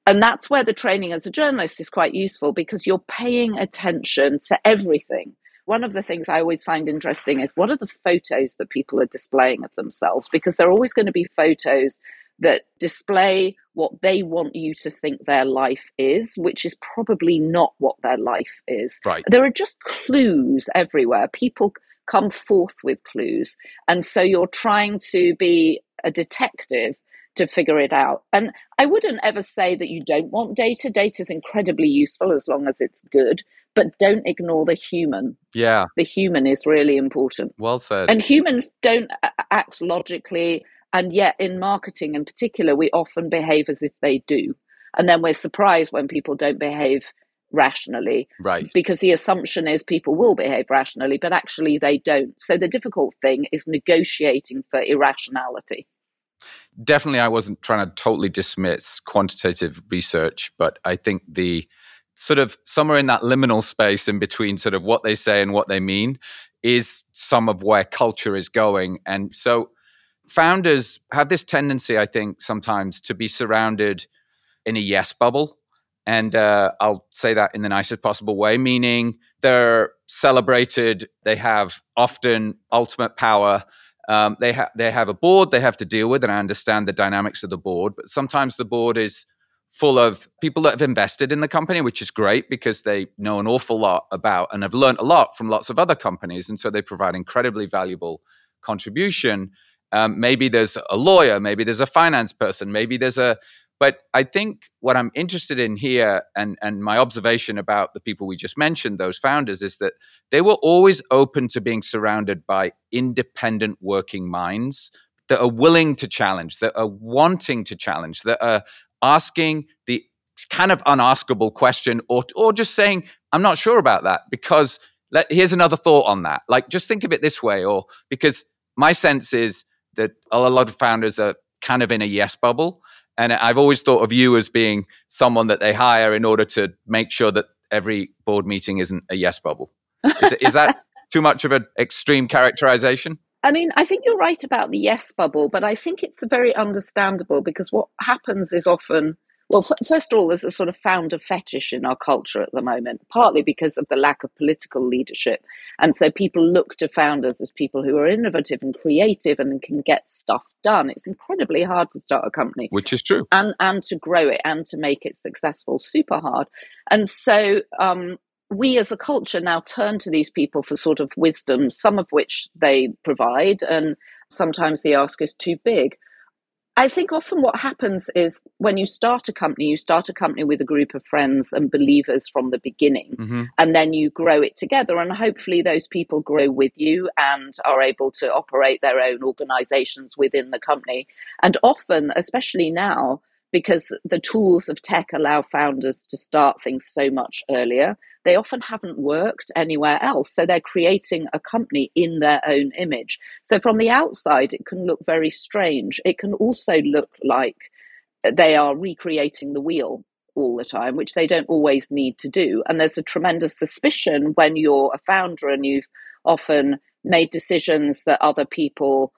And 0.05 0.21
that's 0.21 0.49
where 0.49 0.63
the 0.63 0.73
training 0.73 1.13
as 1.13 1.25
a 1.25 1.31
journalist 1.31 1.79
is 1.79 1.89
quite 1.89 2.13
useful 2.13 2.51
because 2.51 2.85
you're 2.85 3.03
paying 3.07 3.57
attention 3.57 4.39
to 4.47 4.59
everything. 4.65 5.35
One 5.65 5.85
of 5.85 5.93
the 5.93 6.01
things 6.01 6.27
I 6.27 6.41
always 6.41 6.63
find 6.63 6.89
interesting 6.89 7.39
is 7.39 7.53
what 7.55 7.69
are 7.69 7.77
the 7.77 7.87
photos 7.87 8.55
that 8.55 8.69
people 8.69 8.99
are 8.99 9.05
displaying 9.05 9.63
of 9.63 9.73
themselves? 9.75 10.27
Because 10.29 10.57
there 10.57 10.67
are 10.67 10.73
always 10.73 10.93
going 10.93 11.05
to 11.05 11.13
be 11.13 11.27
photos 11.37 11.99
that 12.39 12.63
display 12.79 13.55
what 13.73 13.91
they 14.01 14.23
want 14.23 14.55
you 14.55 14.73
to 14.75 14.89
think 14.89 15.25
their 15.25 15.45
life 15.45 15.91
is, 15.97 16.33
which 16.35 16.65
is 16.65 16.75
probably 16.81 17.39
not 17.39 17.73
what 17.77 17.95
their 18.03 18.17
life 18.17 18.59
is. 18.67 18.99
Right. 19.05 19.23
There 19.27 19.45
are 19.45 19.51
just 19.51 19.79
clues 19.81 20.67
everywhere. 20.75 21.29
People 21.29 21.73
come 22.09 22.29
forth 22.29 22.75
with 22.83 23.01
clues. 23.03 23.55
And 23.87 24.05
so 24.05 24.21
you're 24.21 24.47
trying 24.47 24.99
to 25.11 25.35
be 25.35 25.81
a 26.03 26.11
detective 26.11 26.95
to 27.35 27.47
figure 27.47 27.79
it 27.79 27.93
out. 27.93 28.23
And 28.31 28.51
I 28.77 28.85
wouldn't 28.85 29.19
ever 29.23 29.41
say 29.41 29.75
that 29.75 29.89
you 29.89 30.01
don't 30.01 30.31
want 30.31 30.55
data. 30.55 30.89
Data 30.89 31.21
is 31.21 31.29
incredibly 31.29 31.87
useful 31.87 32.31
as 32.31 32.47
long 32.47 32.67
as 32.67 32.79
it's 32.79 33.01
good, 33.11 33.41
but 33.73 33.97
don't 33.99 34.27
ignore 34.27 34.65
the 34.65 34.75
human. 34.75 35.35
Yeah. 35.53 35.85
The 35.97 36.03
human 36.03 36.45
is 36.45 36.65
really 36.65 36.97
important. 36.97 37.53
Well 37.57 37.79
said. 37.79 38.09
And 38.09 38.21
humans 38.21 38.69
don't 38.81 39.11
act 39.51 39.81
logically. 39.81 40.63
And 40.93 41.11
yet, 41.11 41.35
in 41.39 41.59
marketing 41.59 42.13
in 42.13 42.23
particular, 42.23 42.75
we 42.75 42.91
often 42.91 43.29
behave 43.29 43.67
as 43.67 43.81
if 43.81 43.93
they 44.01 44.23
do. 44.27 44.53
And 44.95 45.09
then 45.09 45.23
we're 45.23 45.33
surprised 45.33 45.91
when 45.91 46.07
people 46.07 46.35
don't 46.35 46.59
behave 46.59 47.11
rationally. 47.51 48.27
Right. 48.39 48.69
Because 48.75 48.99
the 48.99 49.11
assumption 49.11 49.67
is 49.67 49.81
people 49.81 50.15
will 50.15 50.35
behave 50.35 50.65
rationally, 50.69 51.17
but 51.19 51.33
actually 51.33 51.79
they 51.79 51.97
don't. 51.97 52.39
So 52.39 52.57
the 52.57 52.67
difficult 52.67 53.15
thing 53.21 53.45
is 53.51 53.65
negotiating 53.65 54.63
for 54.69 54.81
irrationality 54.81 55.87
definitely 56.81 57.19
I 57.19 57.27
wasn't 57.27 57.61
trying 57.61 57.87
to 57.87 57.95
totally 57.95 58.29
dismiss 58.29 58.99
quantitative 58.99 59.81
research, 59.89 60.51
but 60.57 60.79
I 60.85 60.95
think 60.95 61.23
the 61.27 61.67
sort 62.15 62.39
of 62.39 62.57
somewhere 62.63 62.97
in 62.97 63.07
that 63.07 63.21
liminal 63.21 63.63
space 63.63 64.07
in 64.07 64.19
between 64.19 64.57
sort 64.57 64.73
of 64.75 64.83
what 64.83 65.03
they 65.03 65.15
say 65.15 65.41
and 65.41 65.51
what 65.51 65.67
they 65.67 65.79
mean 65.79 66.19
is 66.61 67.03
some 67.11 67.49
of 67.49 67.63
where 67.63 67.83
culture 67.83 68.35
is 68.35 68.49
going. 68.49 68.99
And 69.05 69.35
so 69.35 69.71
founders 70.27 70.99
have 71.11 71.29
this 71.29 71.43
tendency, 71.43 71.97
I 71.97 72.05
think, 72.05 72.41
sometimes 72.41 73.01
to 73.01 73.13
be 73.13 73.27
surrounded 73.27 74.07
in 74.65 74.77
a 74.77 74.79
yes 74.79 75.13
bubble. 75.13 75.57
And 76.05 76.35
uh, 76.35 76.71
I'll 76.79 77.05
say 77.09 77.33
that 77.33 77.55
in 77.55 77.61
the 77.61 77.69
nicest 77.69 78.01
possible 78.01 78.37
way, 78.37 78.57
meaning 78.57 79.17
they're 79.41 79.91
celebrated, 80.07 81.09
they 81.23 81.37
have 81.37 81.81
often 81.95 82.55
ultimate 82.71 83.15
power, 83.17 83.63
um, 84.09 84.37
they 84.39 84.53
have 84.53 84.69
they 84.75 84.91
have 84.91 85.09
a 85.09 85.13
board 85.13 85.51
they 85.51 85.61
have 85.61 85.77
to 85.77 85.85
deal 85.85 86.09
with, 86.09 86.23
and 86.23 86.31
I 86.31 86.39
understand 86.39 86.87
the 86.87 86.93
dynamics 86.93 87.43
of 87.43 87.49
the 87.49 87.57
board. 87.57 87.93
But 87.95 88.09
sometimes 88.09 88.57
the 88.57 88.65
board 88.65 88.97
is 88.97 89.25
full 89.71 89.97
of 89.97 90.27
people 90.39 90.61
that 90.63 90.71
have 90.71 90.81
invested 90.81 91.31
in 91.31 91.39
the 91.39 91.47
company, 91.47 91.81
which 91.81 92.01
is 92.01 92.11
great 92.11 92.49
because 92.49 92.83
they 92.83 93.07
know 93.17 93.39
an 93.39 93.47
awful 93.47 93.79
lot 93.79 94.05
about 94.11 94.49
and 94.51 94.61
have 94.61 94.73
learned 94.73 94.99
a 94.99 95.03
lot 95.03 95.35
from 95.35 95.49
lots 95.49 95.69
of 95.69 95.79
other 95.79 95.95
companies, 95.95 96.49
and 96.49 96.59
so 96.59 96.69
they 96.69 96.81
provide 96.81 97.15
incredibly 97.15 97.65
valuable 97.65 98.21
contribution. 98.61 99.51
Um, 99.91 100.19
maybe 100.19 100.49
there's 100.49 100.77
a 100.89 100.97
lawyer, 100.97 101.39
maybe 101.39 101.63
there's 101.63 101.81
a 101.81 101.85
finance 101.85 102.33
person, 102.33 102.71
maybe 102.71 102.97
there's 102.97 103.17
a 103.17 103.37
but 103.83 103.97
I 104.13 104.23
think 104.23 104.69
what 104.79 104.95
I'm 104.95 105.11
interested 105.13 105.59
in 105.59 105.75
here, 105.75 106.21
and, 106.37 106.57
and 106.61 106.81
my 106.81 106.97
observation 106.97 107.57
about 107.57 107.93
the 107.93 107.99
people 107.99 108.25
we 108.25 108.37
just 108.37 108.57
mentioned, 108.57 108.97
those 108.97 109.17
founders, 109.17 109.61
is 109.61 109.77
that 109.79 109.91
they 110.31 110.39
were 110.39 110.57
always 110.61 111.01
open 111.11 111.49
to 111.49 111.59
being 111.59 111.81
surrounded 111.81 112.47
by 112.47 112.71
independent 112.93 113.79
working 113.81 114.31
minds 114.31 114.89
that 115.27 115.41
are 115.41 115.51
willing 115.51 115.97
to 115.97 116.07
challenge, 116.07 116.59
that 116.59 116.71
are 116.77 116.87
wanting 116.87 117.65
to 117.65 117.75
challenge, 117.75 118.21
that 118.21 118.41
are 118.41 118.63
asking 119.01 119.65
the 119.85 120.01
kind 120.49 120.71
of 120.71 120.81
unaskable 120.85 121.53
question, 121.53 121.99
or, 122.07 122.23
or 122.37 122.53
just 122.53 122.75
saying, 122.75 123.03
I'm 123.33 123.41
not 123.41 123.57
sure 123.57 123.79
about 123.79 124.05
that, 124.05 124.21
because 124.31 124.79
let, 125.11 125.29
here's 125.29 125.51
another 125.51 125.75
thought 125.75 126.05
on 126.05 126.23
that. 126.23 126.43
Like, 126.47 126.69
just 126.69 126.87
think 126.87 127.03
of 127.03 127.11
it 127.11 127.21
this 127.21 127.43
way, 127.43 127.65
or 127.65 127.83
because 128.09 128.45
my 128.77 128.93
sense 128.93 129.33
is 129.33 129.65
that 129.95 130.11
a 130.31 130.39
lot 130.39 130.69
of 130.69 130.77
founders 130.79 131.19
are 131.19 131.35
kind 131.61 131.83
of 131.83 131.91
in 131.91 132.01
a 132.01 132.05
yes 132.05 132.37
bubble. 132.37 132.81
And 133.17 133.33
I've 133.33 133.57
always 133.57 133.81
thought 133.81 134.03
of 134.03 134.11
you 134.11 134.37
as 134.37 134.49
being 134.49 134.85
someone 135.07 135.47
that 135.47 135.59
they 135.59 135.73
hire 135.73 136.15
in 136.15 136.25
order 136.25 136.45
to 136.45 136.73
make 136.87 137.11
sure 137.11 137.31
that 137.31 137.45
every 137.71 138.11
board 138.25 138.45
meeting 138.45 138.79
isn't 138.79 139.03
a 139.09 139.15
yes 139.15 139.39
bubble. 139.39 139.71
Is, 140.21 140.33
is 140.41 140.53
that 140.53 140.83
too 141.11 141.21
much 141.21 141.45
of 141.45 141.51
an 141.51 141.65
extreme 141.77 142.27
characterization? 142.27 143.19
I 143.43 143.51
mean, 143.51 143.71
I 143.75 143.83
think 143.83 144.03
you're 144.05 144.17
right 144.17 144.41
about 144.43 144.71
the 144.71 144.77
yes 144.79 145.11
bubble, 145.11 145.49
but 145.49 145.63
I 145.63 145.75
think 145.75 146.01
it's 146.01 146.23
very 146.29 146.55
understandable 146.55 147.41
because 147.41 147.71
what 147.71 147.89
happens 147.99 148.53
is 148.53 148.65
often 148.65 149.17
well, 149.53 149.65
f- 149.69 149.87
first 149.87 150.11
of 150.11 150.19
all, 150.19 150.27
there's 150.27 150.43
a 150.43 150.51
sort 150.51 150.69
of 150.69 150.75
founder 150.75 151.17
fetish 151.17 151.71
in 151.73 151.85
our 151.85 151.95
culture 151.95 152.41
at 152.41 152.51
the 152.51 152.61
moment, 152.61 153.01
partly 153.09 153.41
because 153.41 153.77
of 153.77 153.85
the 153.89 153.95
lack 153.95 154.23
of 154.23 154.35
political 154.35 154.85
leadership. 154.85 155.45
And 155.79 155.95
so 155.95 156.11
people 156.11 156.45
look 156.45 156.75
to 156.77 156.87
founders 156.87 157.39
as 157.41 157.51
people 157.55 157.83
who 157.83 157.97
are 157.97 158.07
innovative 158.07 158.59
and 158.61 158.77
creative 158.77 159.39
and 159.39 159.61
can 159.61 159.81
get 159.81 160.11
stuff 160.11 160.43
done. 160.63 160.89
It's 160.89 161.07
incredibly 161.07 161.63
hard 161.63 161.89
to 161.91 161.99
start 161.99 162.25
a 162.25 162.31
company. 162.31 162.67
Which 162.71 162.91
is 162.91 163.01
true. 163.01 163.27
And, 163.31 163.53
and 163.59 163.83
to 163.83 163.95
grow 163.95 164.27
it 164.27 164.41
and 164.43 164.65
to 164.67 164.77
make 164.77 165.05
it 165.05 165.17
successful, 165.17 165.79
super 165.79 166.19
hard. 166.19 166.47
And 166.89 167.07
so 167.07 167.61
um, 167.79 168.17
we 168.49 168.77
as 168.77 168.91
a 168.91 168.97
culture 168.97 169.39
now 169.39 169.61
turn 169.61 169.99
to 169.99 170.09
these 170.09 170.31
people 170.31 170.63
for 170.63 170.75
sort 170.75 170.99
of 170.99 171.11
wisdom, 171.15 171.69
some 171.69 171.99
of 171.99 172.07
which 172.11 172.47
they 172.55 172.89
provide, 173.03 173.63
and 173.63 173.95
sometimes 174.29 174.81
the 174.81 174.95
ask 174.95 175.21
is 175.21 175.33
too 175.33 175.57
big. 175.63 175.97
I 176.75 176.87
think 176.87 177.11
often 177.11 177.41
what 177.41 177.57
happens 177.57 178.09
is 178.15 178.39
when 178.57 178.77
you 178.77 178.87
start 178.87 179.29
a 179.29 179.33
company, 179.33 179.65
you 179.65 179.77
start 179.77 180.09
a 180.09 180.13
company 180.13 180.43
with 180.43 180.59
a 180.59 180.65
group 180.65 180.95
of 180.95 181.05
friends 181.05 181.53
and 181.53 181.69
believers 181.69 182.27
from 182.27 182.49
the 182.49 182.57
beginning, 182.57 183.15
mm-hmm. 183.15 183.43
and 183.59 183.75
then 183.75 183.93
you 183.93 184.09
grow 184.09 184.41
it 184.41 184.57
together. 184.57 184.97
And 184.97 185.11
hopefully, 185.11 185.61
those 185.61 185.87
people 185.87 186.21
grow 186.21 186.49
with 186.49 186.71
you 186.75 187.11
and 187.15 187.53
are 187.63 187.81
able 187.81 188.09
to 188.13 188.33
operate 188.33 188.81
their 188.81 188.99
own 188.99 189.21
organizations 189.23 190.17
within 190.17 190.49
the 190.49 190.59
company. 190.59 191.07
And 191.43 191.57
often, 191.61 192.11
especially 192.15 192.71
now, 192.71 193.21
because 193.53 193.85
the 194.03 194.19
tools 194.19 194.67
of 194.67 194.81
tech 194.81 195.11
allow 195.13 195.43
founders 195.43 196.05
to 196.07 196.17
start 196.17 196.61
things 196.61 196.89
so 196.91 197.09
much 197.09 197.43
earlier. 197.49 197.95
They 198.25 198.35
often 198.35 198.61
haven't 198.61 198.97
worked 198.97 199.51
anywhere 199.55 200.01
else. 200.03 200.33
So 200.33 200.45
they're 200.45 200.59
creating 200.59 201.27
a 201.33 201.39
company 201.39 201.91
in 201.95 202.19
their 202.19 202.41
own 202.47 202.71
image. 202.77 203.19
So 203.43 203.59
from 203.59 203.77
the 203.77 203.91
outside, 203.91 204.53
it 204.53 204.65
can 204.65 204.87
look 204.87 204.99
very 205.05 205.29
strange. 205.29 206.01
It 206.03 206.17
can 206.17 206.33
also 206.33 206.81
look 206.81 207.11
like 207.23 207.57
they 208.29 208.55
are 208.55 208.75
recreating 208.75 209.53
the 209.53 209.61
wheel 209.61 210.03
all 210.35 210.57
the 210.57 210.65
time, 210.65 210.95
which 210.95 211.13
they 211.13 211.27
don't 211.27 211.47
always 211.47 211.91
need 211.91 212.17
to 212.17 212.29
do. 212.29 212.63
And 212.67 212.81
there's 212.81 212.97
a 212.97 213.03
tremendous 213.03 213.57
suspicion 213.57 214.31
when 214.33 214.55
you're 214.55 214.91
a 214.95 214.99
founder 215.05 215.49
and 215.49 215.63
you've 215.63 215.87
often 216.25 216.79
made 217.03 217.29
decisions 217.29 218.03
that 218.05 218.21
other 218.21 218.45
people 218.45 219.13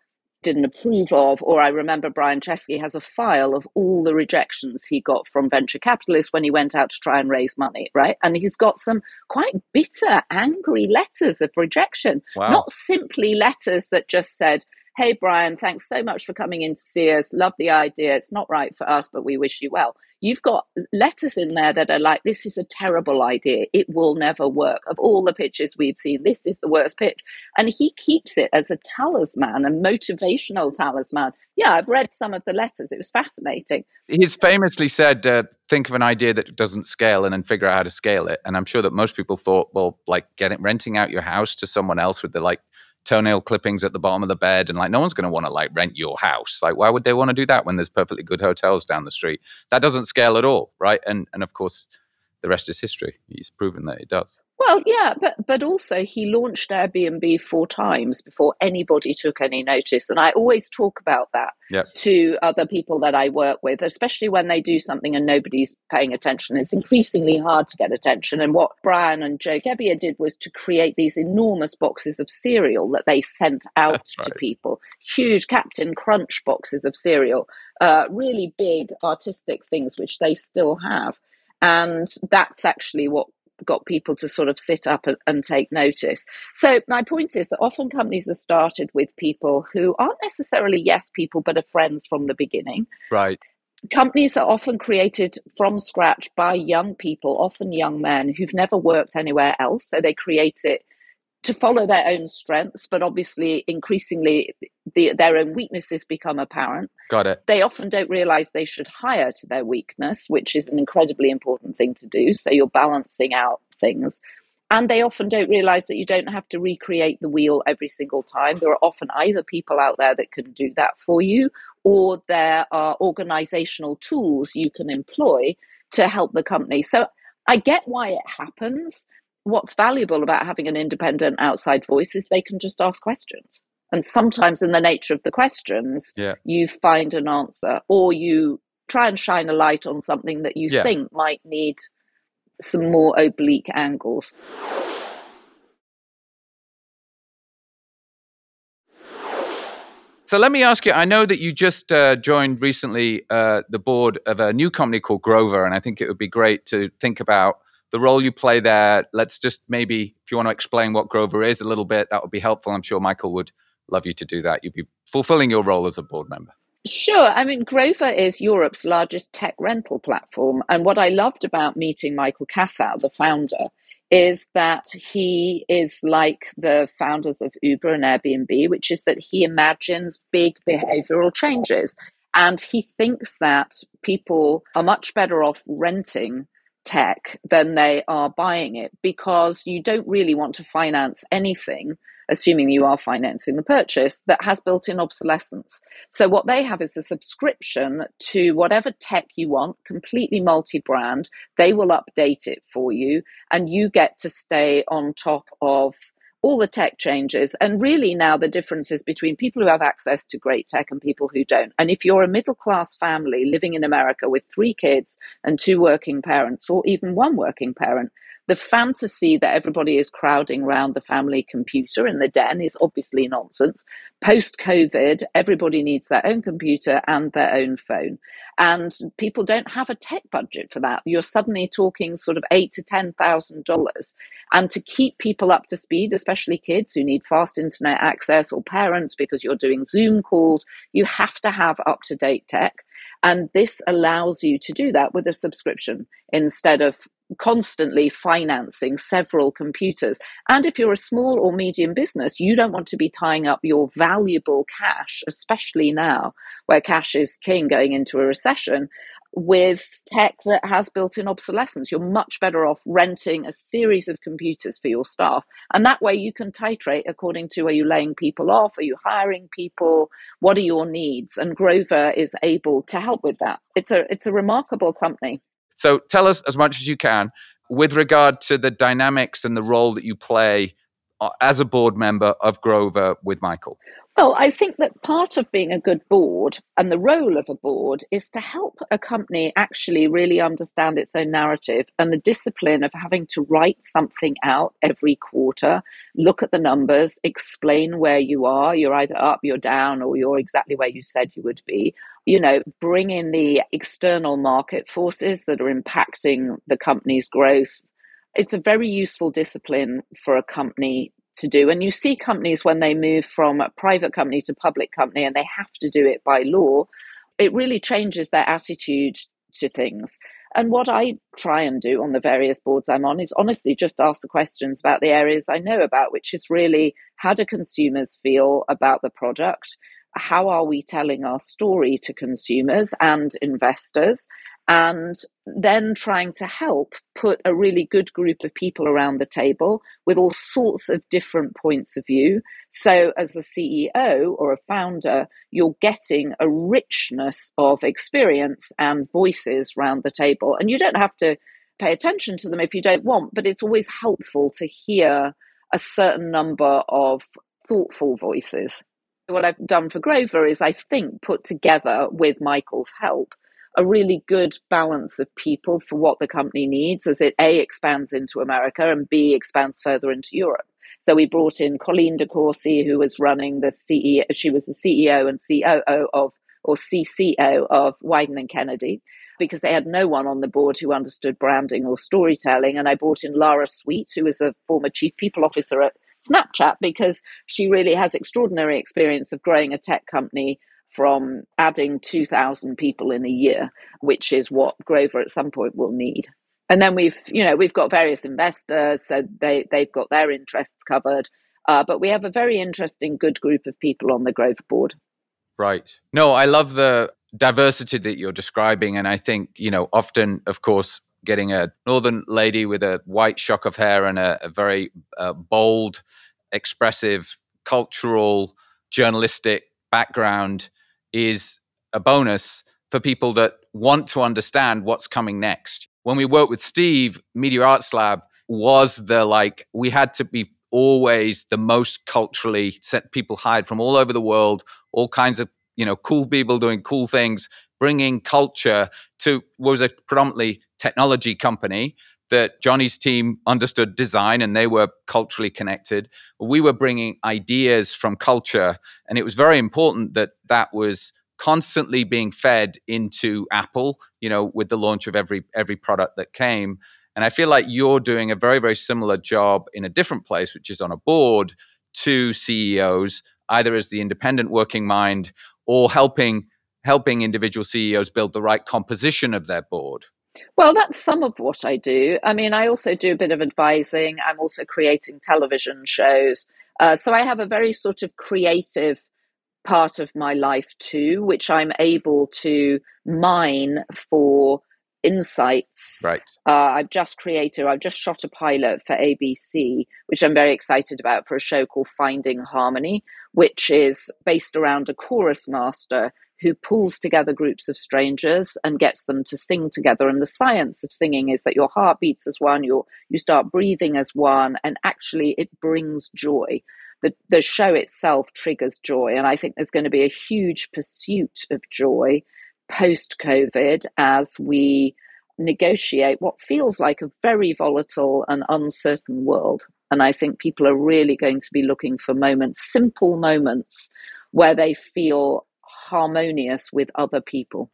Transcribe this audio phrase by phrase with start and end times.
[0.45, 4.86] didn't approve of, or I remember Brian Chesky has a file of all the rejections
[4.86, 8.15] he got from venture capitalists when he went out to try and raise money, right?
[8.21, 12.51] And he's got some quite bitter, angry letters of rejection, wow.
[12.51, 14.65] not simply letters that just said,
[14.97, 17.34] Hey, Brian, thanks so much for coming in to see us.
[17.34, 18.15] Love the idea.
[18.15, 19.93] It's not right for us, but we wish you well.
[20.21, 23.65] You've got letters in there that are like, this is a terrible idea.
[23.73, 24.79] It will never work.
[24.89, 27.19] Of all the pitches we've seen, this is the worst pitch.
[27.58, 31.34] And he keeps it as a talisman, a motivational talisman.
[31.58, 32.89] Yeah, I've read some of the letters.
[32.89, 33.84] It was fascinating.
[34.08, 37.75] He's famously said, uh, think of an idea that doesn't scale and then figure out
[37.75, 38.39] how to scale it.
[38.45, 41.67] And I'm sure that most people thought, well, like getting renting out your house to
[41.67, 42.62] someone else with the like
[43.06, 45.46] toenail clippings at the bottom of the bed and like no one's going to want
[45.46, 46.60] to like rent your house.
[46.62, 49.12] Like why would they want to do that when there's perfectly good hotels down the
[49.12, 49.41] street?
[49.72, 51.00] That doesn't scale at all right?
[51.06, 51.88] And and of course
[52.41, 53.20] the rest is history.
[53.28, 58.22] He's proven that it does well, yeah, but but also he launched Airbnb four times
[58.22, 61.88] before anybody took any notice, and I always talk about that yep.
[61.96, 66.13] to other people that I work with, especially when they do something and nobody's paying
[66.13, 66.56] attention.
[66.56, 70.50] It's increasingly hard to get attention, and what Brian and Joe Gebbia did was to
[70.50, 74.26] create these enormous boxes of cereal that they sent out right.
[74.28, 77.50] to people, huge Captain Crunch boxes of cereal,
[77.82, 81.20] uh, really big artistic things which they still have.
[81.62, 83.28] And that's actually what
[83.63, 86.26] got people to sort of sit up and, and, take notice.
[86.54, 91.12] So my point is that often companies are started with people who aren't necessarily yes
[91.13, 92.88] people, but are friends from the beginning.
[93.12, 93.39] Right.
[93.91, 99.15] Companies are often created from scratch by young people, often young men who've never worked
[99.15, 99.88] anywhere else.
[99.88, 100.84] So they create it
[101.45, 104.55] to follow their own strengths, but obviously increasingly
[104.93, 106.91] the, their own weaknesses become apparent.
[107.10, 107.43] Got it.
[107.47, 111.77] They often don't realize they should hire to their weakness, which is an incredibly important
[111.77, 112.34] thing to do.
[112.34, 114.21] So you're balancing out things.
[114.71, 118.23] And they often don't realize that you don't have to recreate the wheel every single
[118.23, 118.58] time.
[118.58, 121.51] There are often either people out there that can do that for you,
[121.84, 125.55] or there are organizational tools you can employ
[125.91, 126.81] to help the company.
[126.81, 127.05] So
[127.47, 129.08] I get why it happens
[129.45, 133.62] what's valuable about having an independent outside voice is they can just ask questions.
[133.91, 136.34] And sometimes, in the nature of the questions, yeah.
[136.43, 140.69] you find an answer or you try and shine a light on something that you
[140.71, 140.84] yeah.
[140.84, 141.77] think might need
[142.60, 144.34] some more oblique angles.
[150.27, 153.77] So let me ask you I know that you just uh, joined recently uh, the
[153.77, 156.89] board of a new company called Grover, and I think it would be great to
[156.99, 157.60] think about
[157.91, 159.06] the role you play there.
[159.13, 162.21] Let's just maybe, if you want to explain what Grover is a little bit, that
[162.21, 162.74] would be helpful.
[162.74, 163.52] I'm sure Michael would
[163.89, 164.63] love you to do that.
[164.63, 166.52] You'd be fulfilling your role as a board member.
[166.88, 167.30] Sure.
[167.30, 170.63] I mean, Grover is Europe's largest tech rental platform.
[170.69, 173.69] And what I loved about meeting Michael Cassau, the founder,
[174.12, 179.43] is that he is like the founders of Uber and Airbnb, which is that he
[179.43, 181.98] imagines big behavioral changes.
[182.36, 186.45] And he thinks that people are much better off renting
[186.86, 191.98] tech, then they are buying it because you don't really want to finance anything,
[192.30, 195.82] assuming you are financing the purchase, that has built in obsolescence.
[196.10, 201.30] So, what they have is a subscription to whatever tech you want, completely multi brand.
[201.58, 205.95] They will update it for you, and you get to stay on top of
[206.45, 207.55] all the tech changes.
[207.60, 211.01] And really, now the difference is between people who have access to great tech and
[211.01, 211.73] people who don't.
[211.79, 215.81] And if you're a middle class family living in America with three kids and two
[215.81, 218.12] working parents, or even one working parent,
[218.47, 223.27] the fantasy that everybody is crowding around the family computer in the den is obviously
[223.27, 223.86] nonsense.
[224.21, 228.19] Post COVID, everybody needs their own computer and their own phone.
[228.58, 231.01] And people don't have a tech budget for that.
[231.05, 234.13] You're suddenly talking sort of eight to ten thousand dollars.
[234.53, 238.62] And to keep people up to speed, especially kids who need fast internet access or
[238.63, 242.86] parents because you're doing Zoom calls, you have to have up to date tech.
[243.23, 249.51] And this allows you to do that with a subscription instead of constantly financing several
[249.51, 250.19] computers.
[250.49, 253.59] And if you're a small or medium business, you don't want to be tying up
[253.63, 256.33] your valuable cash, especially now
[256.67, 258.89] where cash is king going into a recession,
[259.35, 261.91] with tech that has built in obsolescence.
[261.91, 265.43] You're much better off renting a series of computers for your staff.
[265.73, 268.77] And that way you can titrate according to are you laying people off?
[268.77, 270.09] Are you hiring people?
[270.39, 271.38] What are your needs?
[271.38, 273.59] And Grover is able to help with that.
[273.75, 275.41] It's a it's a remarkable company.
[275.75, 277.31] So tell us as much as you can
[277.69, 280.75] with regard to the dynamics and the role that you play
[281.21, 283.77] uh, as a board member of Grover with Michael.
[284.17, 287.56] Well, I think that part of being a good board and the role of a
[287.56, 292.86] board is to help a company actually really understand its own narrative and the discipline
[292.86, 295.82] of having to write something out every quarter,
[296.15, 298.73] look at the numbers, explain where you are.
[298.73, 301.93] You're either up, you're down, or you're exactly where you said you would be.
[302.25, 307.82] You know, bring in the external market forces that are impacting the company's growth.
[308.34, 311.69] It's a very useful discipline for a company to do.
[311.69, 315.36] And you see companies when they move from a private company to public company and
[315.36, 316.86] they have to do it by law,
[317.38, 319.17] it really changes their attitude
[319.56, 320.17] to things.
[320.56, 324.00] And what I try and do on the various boards I'm on is honestly just
[324.00, 328.19] ask the questions about the areas I know about, which is really how do consumers
[328.24, 329.78] feel about the product?
[330.15, 334.28] How are we telling our story to consumers and investors?
[334.67, 339.82] And then trying to help put a really good group of people around the table
[340.06, 342.41] with all sorts of different points of view.
[342.71, 349.73] So, as a CEO or a founder, you're getting a richness of experience and voices
[349.78, 350.58] around the table.
[350.60, 351.38] And you don't have to
[351.78, 355.36] pay attention to them if you don't want, but it's always helpful to hear
[355.73, 357.23] a certain number of
[357.67, 358.84] thoughtful voices.
[359.28, 363.34] What I've done for Grover is, I think, put together with Michael's help
[363.77, 368.13] a really good balance of people for what the company needs as it A expands
[368.13, 370.65] into America and B expands further into Europe.
[371.01, 375.29] So we brought in Colleen DeCourcy, who was running the CEO, she was the CEO
[375.29, 376.31] and COO of,
[376.63, 379.01] or CCO of Wieden and Kennedy,
[379.38, 382.77] because they had no one on the board who understood branding or storytelling.
[382.77, 385.93] And I brought in Lara Sweet, who was a former chief people officer at
[386.27, 392.78] Snapchat, because she really has extraordinary experience of growing a tech company from adding 2,000
[392.78, 393.69] people in a year,
[394.02, 396.28] which is what Grover at some point will need.
[396.69, 400.84] And then we've, you know, we've got various investors, so they they've got their interests
[400.84, 401.30] covered.
[401.67, 404.95] Uh, but we have a very interesting, good group of people on the Grover board.
[405.58, 406.00] Right.
[406.12, 410.62] No, I love the diversity that you're describing, and I think you know, often, of
[410.62, 414.91] course, getting a northern lady with a white shock of hair and a, a very
[415.17, 416.02] uh, bold,
[416.52, 418.56] expressive, cultural,
[418.89, 420.69] journalistic background
[421.15, 421.60] is
[421.93, 425.88] a bonus for people that want to understand what's coming next.
[426.04, 430.51] When we worked with Steve, Media Arts Lab was the like, we had to be
[430.71, 435.47] always the most culturally set people hired from all over the world, all kinds of,
[435.78, 437.47] you know, cool people doing cool things,
[437.80, 441.95] bringing culture to was a predominantly technology company
[442.29, 446.09] that Johnny's team understood design and they were culturally connected.
[446.39, 452.03] We were bringing ideas from culture, and it was very important that that was constantly
[452.03, 453.97] being fed into Apple.
[454.21, 456.79] You know, with the launch of every every product that came.
[457.15, 460.53] And I feel like you're doing a very very similar job in a different place,
[460.53, 461.53] which is on a board
[462.03, 465.31] to CEOs, either as the independent working mind
[465.65, 466.47] or helping
[466.83, 470.05] helping individual CEOs build the right composition of their board.
[470.58, 472.19] Well, that's some of what I do.
[472.24, 474.17] I mean, I also do a bit of advising.
[474.26, 476.48] I'm also creating television shows.
[476.80, 479.02] Uh, so I have a very sort of creative
[479.65, 484.62] part of my life too, which I'm able to mine for
[485.04, 486.00] insights.
[486.04, 486.21] Right.
[486.48, 491.00] Uh, I've just created, I've just shot a pilot for ABC, which I'm very excited
[491.00, 496.54] about for a show called Finding Harmony, which is based around a chorus master who
[496.54, 500.08] pulls together groups of strangers and gets them to sing together.
[500.08, 503.52] And the science of singing is that your heart beats as one, you you start
[503.52, 506.62] breathing as one, and actually it brings joy.
[507.02, 509.13] The, the show itself triggers joy.
[509.15, 512.24] And I think there's going to be a huge pursuit of joy
[512.71, 514.95] post COVID as we
[515.38, 519.63] negotiate what feels like a very volatile and uncertain world.
[519.91, 523.89] And I think people are really going to be looking for moments, simple moments,
[524.32, 527.71] where they feel harmonious with other people.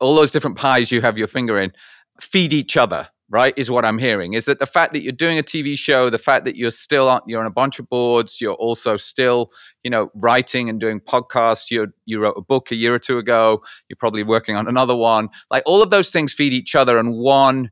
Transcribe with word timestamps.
All 0.00 0.14
those 0.14 0.30
different 0.30 0.56
pies 0.56 0.90
you 0.90 1.00
have 1.00 1.16
your 1.16 1.28
finger 1.28 1.58
in 1.58 1.72
feed 2.20 2.52
each 2.52 2.76
other 2.76 3.08
right 3.30 3.54
is 3.56 3.70
what 3.70 3.84
i'm 3.84 3.98
hearing. 3.98 4.34
Is 4.34 4.44
that 4.44 4.58
the 4.58 4.66
fact 4.66 4.92
that 4.92 5.00
you're 5.00 5.12
doing 5.12 5.38
a 5.38 5.42
tv 5.42 5.76
show 5.78 6.10
the 6.10 6.18
fact 6.18 6.44
that 6.44 6.56
you're 6.56 6.70
still 6.70 7.08
on 7.08 7.22
you're 7.26 7.40
on 7.40 7.46
a 7.46 7.50
bunch 7.50 7.78
of 7.78 7.88
boards 7.88 8.40
you're 8.40 8.54
also 8.54 8.96
still 8.96 9.50
you 9.82 9.90
know 9.90 10.10
writing 10.14 10.68
and 10.68 10.80
doing 10.80 11.00
podcasts. 11.00 11.70
You 11.70 11.92
you 12.04 12.20
wrote 12.20 12.36
a 12.36 12.42
book 12.42 12.70
a 12.70 12.74
year 12.74 12.94
or 12.94 12.98
two 12.98 13.18
ago. 13.18 13.62
You're 13.88 13.96
probably 13.96 14.22
working 14.22 14.56
on 14.56 14.68
another 14.68 14.96
one. 14.96 15.28
Like 15.50 15.62
all 15.66 15.82
of 15.82 15.90
those 15.90 16.10
things 16.10 16.32
feed 16.32 16.52
each 16.52 16.74
other 16.74 16.98
and 16.98 17.14
one 17.14 17.70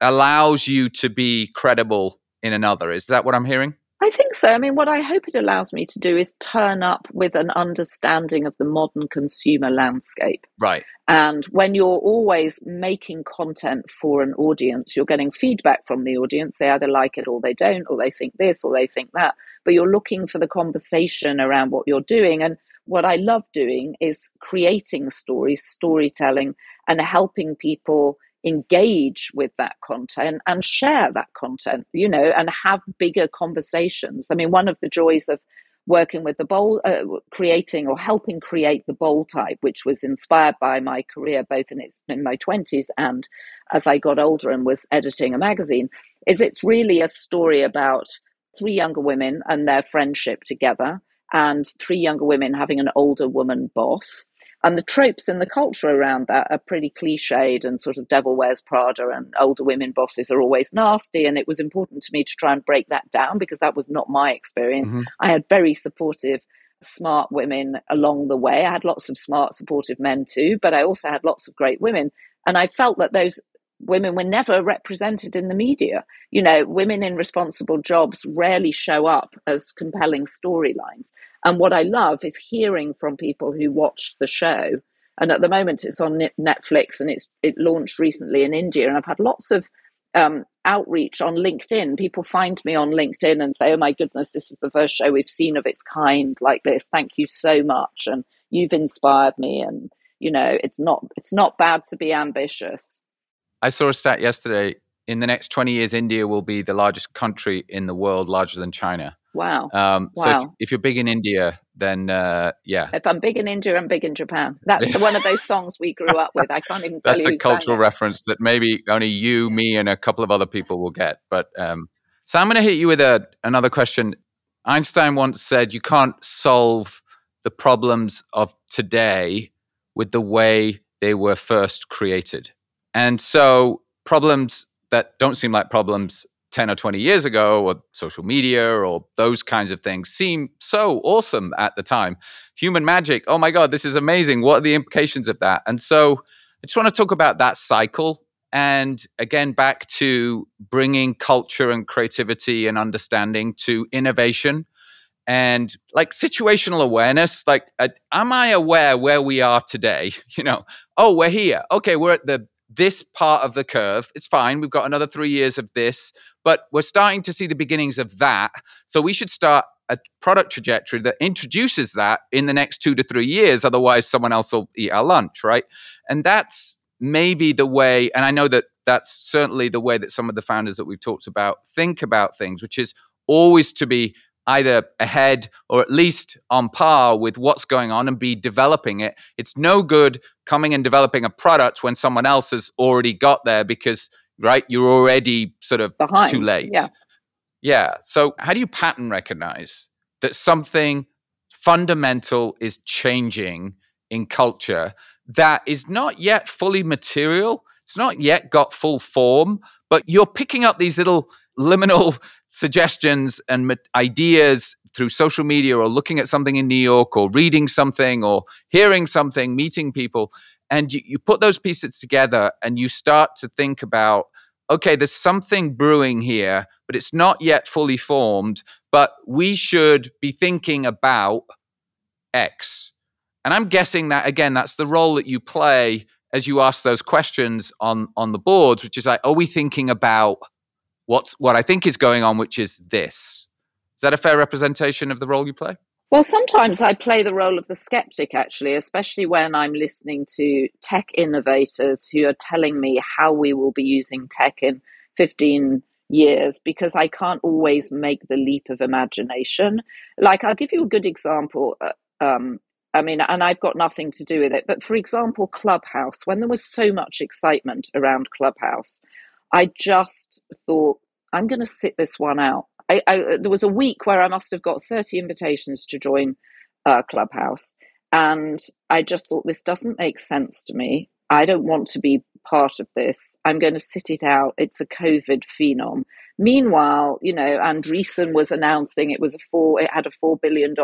allows 0.00 0.66
you 0.66 0.88
to 0.88 1.08
be 1.08 1.50
credible 1.54 2.20
in 2.42 2.52
another. 2.52 2.92
Is 2.92 3.06
that 3.06 3.24
what 3.24 3.34
i'm 3.34 3.44
hearing 3.44 3.74
I 4.04 4.10
think 4.10 4.34
so. 4.34 4.48
I 4.48 4.58
mean, 4.58 4.74
what 4.74 4.86
I 4.86 5.00
hope 5.00 5.26
it 5.28 5.34
allows 5.34 5.72
me 5.72 5.86
to 5.86 5.98
do 5.98 6.14
is 6.18 6.34
turn 6.38 6.82
up 6.82 7.08
with 7.14 7.34
an 7.34 7.48
understanding 7.52 8.44
of 8.46 8.54
the 8.58 8.66
modern 8.66 9.08
consumer 9.08 9.70
landscape. 9.70 10.46
Right. 10.60 10.84
And 11.08 11.46
when 11.46 11.74
you're 11.74 11.96
always 11.96 12.58
making 12.66 13.24
content 13.24 13.90
for 13.90 14.20
an 14.20 14.34
audience, 14.34 14.94
you're 14.94 15.06
getting 15.06 15.30
feedback 15.30 15.86
from 15.86 16.04
the 16.04 16.18
audience. 16.18 16.58
They 16.58 16.68
either 16.68 16.86
like 16.86 17.16
it 17.16 17.26
or 17.26 17.40
they 17.40 17.54
don't, 17.54 17.86
or 17.88 17.96
they 17.96 18.10
think 18.10 18.34
this 18.38 18.62
or 18.62 18.74
they 18.74 18.86
think 18.86 19.08
that. 19.14 19.36
But 19.64 19.72
you're 19.72 19.90
looking 19.90 20.26
for 20.26 20.38
the 20.38 20.48
conversation 20.48 21.40
around 21.40 21.70
what 21.70 21.84
you're 21.86 22.02
doing. 22.02 22.42
And 22.42 22.58
what 22.84 23.06
I 23.06 23.16
love 23.16 23.44
doing 23.54 23.96
is 24.02 24.32
creating 24.40 25.08
stories, 25.12 25.64
storytelling, 25.64 26.54
and 26.88 27.00
helping 27.00 27.56
people 27.56 28.18
engage 28.44 29.30
with 29.34 29.50
that 29.58 29.76
content 29.84 30.42
and 30.46 30.64
share 30.64 31.10
that 31.12 31.28
content, 31.36 31.86
you 31.92 32.08
know, 32.08 32.32
and 32.36 32.50
have 32.50 32.80
bigger 32.98 33.28
conversations. 33.28 34.28
I 34.30 34.34
mean, 34.34 34.50
one 34.50 34.68
of 34.68 34.78
the 34.80 34.88
joys 34.88 35.28
of 35.28 35.40
working 35.86 36.24
with 36.24 36.36
the 36.38 36.44
Bold, 36.44 36.80
uh, 36.84 37.04
creating 37.30 37.86
or 37.88 37.98
helping 37.98 38.40
create 38.40 38.84
the 38.86 38.94
Bold 38.94 39.28
Type, 39.30 39.58
which 39.60 39.84
was 39.84 40.02
inspired 40.02 40.54
by 40.60 40.80
my 40.80 41.02
career 41.14 41.44
both 41.48 41.66
in 41.70 41.80
its 41.80 42.00
in 42.08 42.22
my 42.22 42.36
twenties 42.36 42.90
and 42.96 43.28
as 43.72 43.86
I 43.86 43.98
got 43.98 44.18
older 44.18 44.50
and 44.50 44.64
was 44.64 44.86
editing 44.90 45.34
a 45.34 45.38
magazine, 45.38 45.88
is 46.26 46.40
it's 46.40 46.64
really 46.64 47.00
a 47.00 47.08
story 47.08 47.62
about 47.62 48.06
three 48.58 48.72
younger 48.72 49.00
women 49.00 49.42
and 49.48 49.66
their 49.66 49.82
friendship 49.82 50.42
together, 50.44 51.00
and 51.32 51.66
three 51.80 51.98
younger 51.98 52.24
women 52.24 52.54
having 52.54 52.80
an 52.80 52.90
older 52.94 53.28
woman 53.28 53.70
boss 53.74 54.26
and 54.64 54.78
the 54.78 54.82
tropes 54.82 55.28
in 55.28 55.40
the 55.40 55.46
culture 55.46 55.90
around 55.90 56.26
that 56.28 56.46
are 56.50 56.58
pretty 56.58 56.90
cliched 56.90 57.66
and 57.66 57.78
sort 57.78 57.98
of 57.98 58.08
devil 58.08 58.34
wears 58.34 58.62
Prada 58.62 59.08
and 59.14 59.32
older 59.38 59.62
women 59.62 59.92
bosses 59.92 60.30
are 60.30 60.40
always 60.40 60.72
nasty. 60.72 61.26
And 61.26 61.36
it 61.36 61.46
was 61.46 61.60
important 61.60 62.02
to 62.02 62.10
me 62.14 62.24
to 62.24 62.32
try 62.38 62.54
and 62.54 62.64
break 62.64 62.88
that 62.88 63.10
down 63.10 63.36
because 63.36 63.58
that 63.58 63.76
was 63.76 63.90
not 63.90 64.08
my 64.08 64.32
experience. 64.32 64.94
Mm-hmm. 64.94 65.04
I 65.20 65.30
had 65.30 65.44
very 65.50 65.74
supportive, 65.74 66.40
smart 66.82 67.30
women 67.30 67.76
along 67.90 68.28
the 68.28 68.38
way. 68.38 68.64
I 68.64 68.72
had 68.72 68.84
lots 68.84 69.10
of 69.10 69.18
smart, 69.18 69.54
supportive 69.54 70.00
men 70.00 70.24
too, 70.26 70.58
but 70.62 70.72
I 70.72 70.82
also 70.82 71.10
had 71.10 71.24
lots 71.24 71.46
of 71.46 71.54
great 71.54 71.82
women. 71.82 72.10
And 72.46 72.56
I 72.56 72.68
felt 72.68 72.98
that 72.98 73.12
those 73.12 73.38
women 73.86 74.14
were 74.14 74.24
never 74.24 74.62
represented 74.62 75.36
in 75.36 75.48
the 75.48 75.54
media. 75.54 76.04
You 76.30 76.42
know, 76.42 76.64
women 76.66 77.02
in 77.02 77.16
responsible 77.16 77.78
jobs 77.78 78.24
rarely 78.26 78.72
show 78.72 79.06
up 79.06 79.34
as 79.46 79.72
compelling 79.72 80.26
storylines. 80.26 81.12
And 81.44 81.58
what 81.58 81.72
I 81.72 81.82
love 81.82 82.24
is 82.24 82.36
hearing 82.36 82.94
from 82.94 83.16
people 83.16 83.52
who 83.52 83.70
watch 83.70 84.16
the 84.20 84.26
show. 84.26 84.80
And 85.20 85.30
at 85.30 85.40
the 85.40 85.48
moment, 85.48 85.84
it's 85.84 86.00
on 86.00 86.18
Netflix 86.40 87.00
and 87.00 87.10
it's 87.10 87.28
it 87.42 87.54
launched 87.58 87.98
recently 87.98 88.42
in 88.42 88.54
India. 88.54 88.88
And 88.88 88.96
I've 88.96 89.04
had 89.04 89.20
lots 89.20 89.50
of 89.50 89.68
um, 90.14 90.44
outreach 90.64 91.20
on 91.20 91.34
LinkedIn. 91.34 91.98
People 91.98 92.22
find 92.22 92.60
me 92.64 92.74
on 92.74 92.90
LinkedIn 92.90 93.42
and 93.42 93.54
say, 93.54 93.72
"Oh 93.72 93.76
my 93.76 93.92
goodness, 93.92 94.32
this 94.32 94.50
is 94.50 94.58
the 94.60 94.70
first 94.70 94.94
show 94.94 95.12
we've 95.12 95.28
seen 95.28 95.56
of 95.56 95.66
its 95.66 95.82
kind 95.82 96.36
like 96.40 96.62
this. 96.64 96.88
Thank 96.90 97.12
you 97.16 97.26
so 97.26 97.62
much, 97.62 98.06
and 98.06 98.24
you've 98.50 98.72
inspired 98.72 99.34
me." 99.38 99.60
And 99.60 99.92
you 100.20 100.30
know, 100.30 100.58
it's 100.64 100.78
not 100.78 101.04
it's 101.16 101.32
not 101.32 101.58
bad 101.58 101.84
to 101.86 101.96
be 101.96 102.12
ambitious. 102.12 103.00
I 103.64 103.70
saw 103.70 103.88
a 103.88 103.94
stat 103.94 104.20
yesterday. 104.20 104.76
In 105.06 105.20
the 105.20 105.26
next 105.26 105.48
20 105.48 105.72
years, 105.72 105.94
India 105.94 106.28
will 106.28 106.42
be 106.42 106.60
the 106.60 106.74
largest 106.74 107.14
country 107.14 107.64
in 107.66 107.86
the 107.86 107.94
world, 107.94 108.28
larger 108.28 108.60
than 108.60 108.72
China. 108.72 109.16
Wow. 109.32 109.70
Um, 109.72 110.10
wow. 110.14 110.24
So 110.24 110.30
if, 110.30 110.44
if, 110.60 110.70
you're 110.70 110.78
big 110.78 110.98
in 110.98 111.08
India, 111.08 111.58
then 111.74 112.10
uh, 112.10 112.52
yeah. 112.66 112.90
If 112.92 113.06
I'm 113.06 113.20
big 113.20 113.38
in 113.38 113.48
India, 113.48 113.74
I'm 113.76 113.88
big 113.88 114.04
in 114.04 114.14
Japan. 114.14 114.60
That's 114.66 114.94
one 114.98 115.16
of 115.16 115.22
those 115.22 115.42
songs 115.42 115.78
we 115.80 115.94
grew 115.94 116.18
up 116.18 116.32
with. 116.34 116.50
I 116.50 116.60
can't 116.60 116.84
even 116.84 117.00
tell 117.00 117.16
you 117.16 117.24
That's 117.24 117.36
a 117.36 117.38
cultural 117.38 117.78
reference 117.78 118.24
that 118.24 118.38
maybe 118.38 118.82
only 118.88 119.08
you, 119.08 119.48
me, 119.48 119.76
and 119.76 119.88
a 119.88 119.96
couple 119.96 120.22
of 120.22 120.30
other 120.30 120.46
people 120.46 120.78
will 120.78 120.90
get. 120.90 121.20
But 121.30 121.46
um, 121.58 121.88
so 122.26 122.38
I'm 122.38 122.46
going 122.46 122.56
to 122.56 122.62
hit 122.62 122.76
you 122.76 122.86
with 122.86 123.00
a, 123.00 123.26
another 123.42 123.70
question. 123.70 124.14
Einstein 124.66 125.14
once 125.14 125.40
said, 125.40 125.72
"You 125.72 125.80
can't 125.80 126.14
solve 126.22 127.00
the 127.44 127.50
problems 127.50 128.22
of 128.34 128.54
today 128.70 129.52
with 129.94 130.12
the 130.12 130.20
way 130.20 130.80
they 131.00 131.14
were 131.14 131.36
first 131.36 131.88
created." 131.88 132.52
And 132.94 133.20
so 133.20 133.82
problems 134.04 134.66
that 134.90 135.18
don't 135.18 135.34
seem 135.34 135.52
like 135.52 135.70
problems 135.70 136.24
10 136.52 136.70
or 136.70 136.76
20 136.76 137.00
years 137.00 137.24
ago, 137.24 137.66
or 137.66 137.82
social 137.90 138.22
media, 138.22 138.64
or 138.64 139.04
those 139.16 139.42
kinds 139.42 139.72
of 139.72 139.80
things, 139.80 140.08
seem 140.08 140.50
so 140.60 141.00
awesome 141.02 141.52
at 141.58 141.74
the 141.74 141.82
time. 141.82 142.16
Human 142.54 142.84
magic, 142.84 143.24
oh 143.26 143.38
my 143.38 143.50
God, 143.50 143.72
this 143.72 143.84
is 143.84 143.96
amazing. 143.96 144.40
What 144.40 144.58
are 144.58 144.60
the 144.60 144.74
implications 144.74 145.26
of 145.26 145.40
that? 145.40 145.62
And 145.66 145.82
so 145.82 146.12
I 146.12 146.66
just 146.66 146.76
want 146.76 146.88
to 146.88 146.96
talk 146.96 147.10
about 147.10 147.38
that 147.38 147.56
cycle. 147.56 148.22
And 148.52 149.04
again, 149.18 149.50
back 149.50 149.84
to 149.98 150.46
bringing 150.70 151.16
culture 151.16 151.72
and 151.72 151.88
creativity 151.88 152.68
and 152.68 152.78
understanding 152.78 153.54
to 153.64 153.88
innovation 153.90 154.64
and 155.26 155.74
like 155.92 156.12
situational 156.12 156.82
awareness. 156.82 157.44
Like, 157.48 157.64
uh, 157.80 157.88
am 158.12 158.32
I 158.32 158.48
aware 158.48 158.96
where 158.96 159.20
we 159.20 159.40
are 159.40 159.60
today? 159.60 160.12
You 160.36 160.44
know, 160.44 160.64
oh, 160.96 161.14
we're 161.14 161.30
here. 161.30 161.62
Okay, 161.72 161.96
we're 161.96 162.12
at 162.12 162.26
the 162.26 162.46
this 162.68 163.02
part 163.02 163.42
of 163.42 163.54
the 163.54 163.64
curve. 163.64 164.10
It's 164.14 164.26
fine. 164.26 164.60
We've 164.60 164.70
got 164.70 164.86
another 164.86 165.06
three 165.06 165.30
years 165.30 165.58
of 165.58 165.70
this, 165.74 166.12
but 166.44 166.64
we're 166.72 166.82
starting 166.82 167.22
to 167.22 167.32
see 167.32 167.46
the 167.46 167.54
beginnings 167.54 167.98
of 167.98 168.18
that. 168.18 168.52
So 168.86 169.00
we 169.00 169.12
should 169.12 169.30
start 169.30 169.64
a 169.88 169.98
product 170.22 170.50
trajectory 170.50 171.00
that 171.00 171.16
introduces 171.20 171.92
that 171.92 172.20
in 172.32 172.46
the 172.46 172.54
next 172.54 172.78
two 172.78 172.94
to 172.94 173.02
three 173.02 173.26
years. 173.26 173.64
Otherwise, 173.64 174.08
someone 174.08 174.32
else 174.32 174.52
will 174.52 174.70
eat 174.76 174.90
our 174.90 175.04
lunch, 175.04 175.44
right? 175.44 175.64
And 176.08 176.24
that's 176.24 176.78
maybe 177.00 177.52
the 177.52 177.66
way, 177.66 178.10
and 178.12 178.24
I 178.24 178.30
know 178.30 178.48
that 178.48 178.64
that's 178.86 179.10
certainly 179.10 179.68
the 179.68 179.80
way 179.80 179.98
that 179.98 180.12
some 180.12 180.28
of 180.28 180.34
the 180.34 180.42
founders 180.42 180.76
that 180.76 180.84
we've 180.84 181.00
talked 181.00 181.26
about 181.26 181.58
think 181.74 182.02
about 182.02 182.36
things, 182.36 182.62
which 182.62 182.78
is 182.78 182.94
always 183.26 183.72
to 183.74 183.86
be 183.86 184.14
either 184.46 184.84
ahead 185.00 185.48
or 185.68 185.80
at 185.80 185.90
least 185.90 186.36
on 186.50 186.68
par 186.68 187.18
with 187.18 187.38
what's 187.38 187.64
going 187.64 187.90
on 187.90 188.08
and 188.08 188.18
be 188.18 188.34
developing 188.34 189.00
it. 189.00 189.14
It's 189.38 189.56
no 189.56 189.82
good 189.82 190.20
coming 190.46 190.74
and 190.74 190.84
developing 190.84 191.24
a 191.24 191.30
product 191.30 191.82
when 191.82 191.94
someone 191.94 192.26
else 192.26 192.50
has 192.50 192.70
already 192.78 193.12
got 193.14 193.40
there 193.44 193.64
because 193.64 194.10
right 194.38 194.64
you're 194.68 194.90
already 194.90 195.54
sort 195.60 195.80
of 195.80 195.96
Behind. 195.98 196.30
too 196.30 196.42
late. 196.42 196.70
Yeah. 196.72 196.88
Yeah. 197.62 197.94
So 198.02 198.34
how 198.38 198.52
do 198.52 198.60
you 198.60 198.66
pattern 198.66 199.10
recognize 199.10 199.88
that 200.20 200.34
something 200.34 201.06
fundamental 201.52 202.56
is 202.60 202.78
changing 202.78 203.74
in 204.10 204.26
culture 204.26 204.94
that 205.26 205.62
is 205.66 205.88
not 205.88 206.18
yet 206.18 206.48
fully 206.48 206.82
material? 206.82 207.64
It's 207.84 207.96
not 207.96 208.20
yet 208.20 208.50
got 208.50 208.72
full 208.74 208.98
form, 208.98 209.60
but 209.88 210.02
you're 210.06 210.26
picking 210.26 210.64
up 210.64 210.78
these 210.78 210.98
little 210.98 211.28
liminal 211.58 212.18
suggestions 212.54 213.40
and 213.48 213.76
ideas 213.96 214.76
through 214.96 215.08
social 215.08 215.44
media 215.44 215.76
or 215.76 215.88
looking 215.88 216.20
at 216.20 216.28
something 216.28 216.54
in 216.54 216.68
New 216.68 216.76
York 216.76 217.16
or 217.16 217.28
reading 217.30 217.66
something 217.66 218.22
or 218.22 218.44
hearing 218.68 219.08
something, 219.08 219.56
meeting 219.56 219.92
people. 219.92 220.32
And 220.70 220.92
you, 220.92 221.00
you 221.04 221.18
put 221.18 221.40
those 221.40 221.58
pieces 221.58 221.98
together 221.98 222.52
and 222.62 222.78
you 222.78 222.88
start 222.88 223.30
to 223.36 223.48
think 223.48 223.82
about 223.82 224.26
okay, 224.70 224.96
there's 224.96 225.12
something 225.12 225.74
brewing 225.74 226.22
here, 226.22 226.66
but 226.86 226.96
it's 226.96 227.12
not 227.12 227.36
yet 227.38 227.68
fully 227.68 227.98
formed. 227.98 228.62
But 228.90 229.12
we 229.26 229.56
should 229.56 230.10
be 230.22 230.32
thinking 230.32 230.86
about 230.86 231.42
X. 232.32 232.92
And 233.44 233.52
I'm 233.52 233.68
guessing 233.68 234.08
that, 234.08 234.26
again, 234.26 234.54
that's 234.54 234.76
the 234.76 234.86
role 234.86 235.16
that 235.16 235.26
you 235.26 235.38
play 235.38 236.06
as 236.32 236.46
you 236.46 236.60
ask 236.60 236.82
those 236.82 237.02
questions 237.02 237.72
on 237.80 238.08
on 238.16 238.32
the 238.32 238.38
boards, 238.38 238.82
which 238.82 238.96
is 238.96 239.06
like, 239.06 239.20
are 239.22 239.34
we 239.34 239.44
thinking 239.44 239.90
about 239.90 240.38
what's 241.06 241.32
what 241.34 241.56
I 241.56 241.62
think 241.62 241.86
is 241.86 241.96
going 241.96 242.22
on, 242.22 242.38
which 242.38 242.58
is 242.58 242.78
this? 242.88 243.48
Is 243.96 244.00
that 244.02 244.14
a 244.14 244.18
fair 244.18 244.36
representation 244.36 245.10
of 245.10 245.20
the 245.20 245.26
role 245.26 245.46
you 245.46 245.54
play? 245.54 245.76
Well, 246.10 246.22
sometimes 246.22 246.80
I 246.80 246.94
play 246.94 247.22
the 247.22 247.34
role 247.34 247.58
of 247.58 247.66
the 247.66 247.74
skeptic, 247.74 248.34
actually, 248.34 248.74
especially 248.74 249.26
when 249.26 249.54
I'm 249.54 249.72
listening 249.72 250.26
to 250.36 250.68
tech 250.80 251.08
innovators 251.14 252.08
who 252.08 252.26
are 252.26 252.36
telling 252.38 252.78
me 252.78 253.02
how 253.16 253.32
we 253.32 253.52
will 253.52 253.72
be 253.72 253.82
using 253.82 254.28
tech 254.30 254.58
in 254.62 254.80
15 255.16 255.82
years 256.08 256.60
because 256.64 256.94
I 256.94 257.08
can't 257.08 257.40
always 257.42 257.90
make 257.90 258.28
the 258.28 258.36
leap 258.36 258.66
of 258.70 258.80
imagination. 258.80 259.82
Like, 260.18 260.44
I'll 260.44 260.54
give 260.54 260.72
you 260.72 260.84
a 260.84 260.88
good 260.88 261.06
example. 261.06 261.76
Uh, 261.80 261.92
um, 262.24 262.60
I 262.94 263.02
mean, 263.02 263.20
and 263.20 263.42
I've 263.42 263.58
got 263.58 263.74
nothing 263.74 264.12
to 264.12 264.24
do 264.24 264.40
with 264.40 264.52
it, 264.52 264.66
but 264.68 264.84
for 264.84 264.94
example, 264.94 265.48
Clubhouse, 265.48 266.20
when 266.26 266.38
there 266.38 266.48
was 266.48 266.64
so 266.64 266.92
much 266.92 267.20
excitement 267.20 267.90
around 267.94 268.28
Clubhouse, 268.30 269.00
I 269.54 269.70
just 269.78 270.42
thought, 270.66 271.00
I'm 271.34 271.48
going 271.48 271.60
to 271.60 271.66
sit 271.66 271.96
this 271.98 272.20
one 272.20 272.40
out. 272.40 272.66
I, 272.90 273.02
I, 273.08 273.18
there 273.40 273.50
was 273.50 273.64
a 273.64 273.68
week 273.68 274.06
where 274.06 274.22
I 274.22 274.28
must 274.28 274.52
have 274.52 274.62
got 274.62 274.84
30 274.84 275.20
invitations 275.20 275.86
to 275.88 276.00
join 276.00 276.36
uh, 276.86 277.02
Clubhouse. 277.04 277.76
And 278.12 278.60
I 278.90 279.02
just 279.04 279.28
thought, 279.30 279.46
this 279.46 279.62
doesn't 279.62 280.00
make 280.00 280.20
sense 280.20 280.64
to 280.66 280.74
me. 280.74 281.10
I 281.30 281.46
don't 281.46 281.64
want 281.64 281.88
to 281.90 282.00
be 282.00 282.24
part 282.48 282.80
of 282.80 282.88
this. 282.96 283.18
I'm 283.46 283.60
going 283.60 283.74
to 283.74 283.80
sit 283.80 284.10
it 284.10 284.24
out. 284.24 284.54
It's 284.58 284.82
a 284.82 284.86
COVID 284.86 285.44
phenom. 285.60 286.04
Meanwhile, 286.38 287.20
you 287.22 287.34
know, 287.34 287.60
Andreessen 287.60 288.34
was 288.34 288.52
announcing 288.52 289.12
it 289.12 289.20
was 289.20 289.36
a 289.36 289.40
four, 289.52 289.80
it 289.82 289.90
had 289.92 290.06
a 290.06 290.12
$4 290.24 290.40
billion 290.42 290.74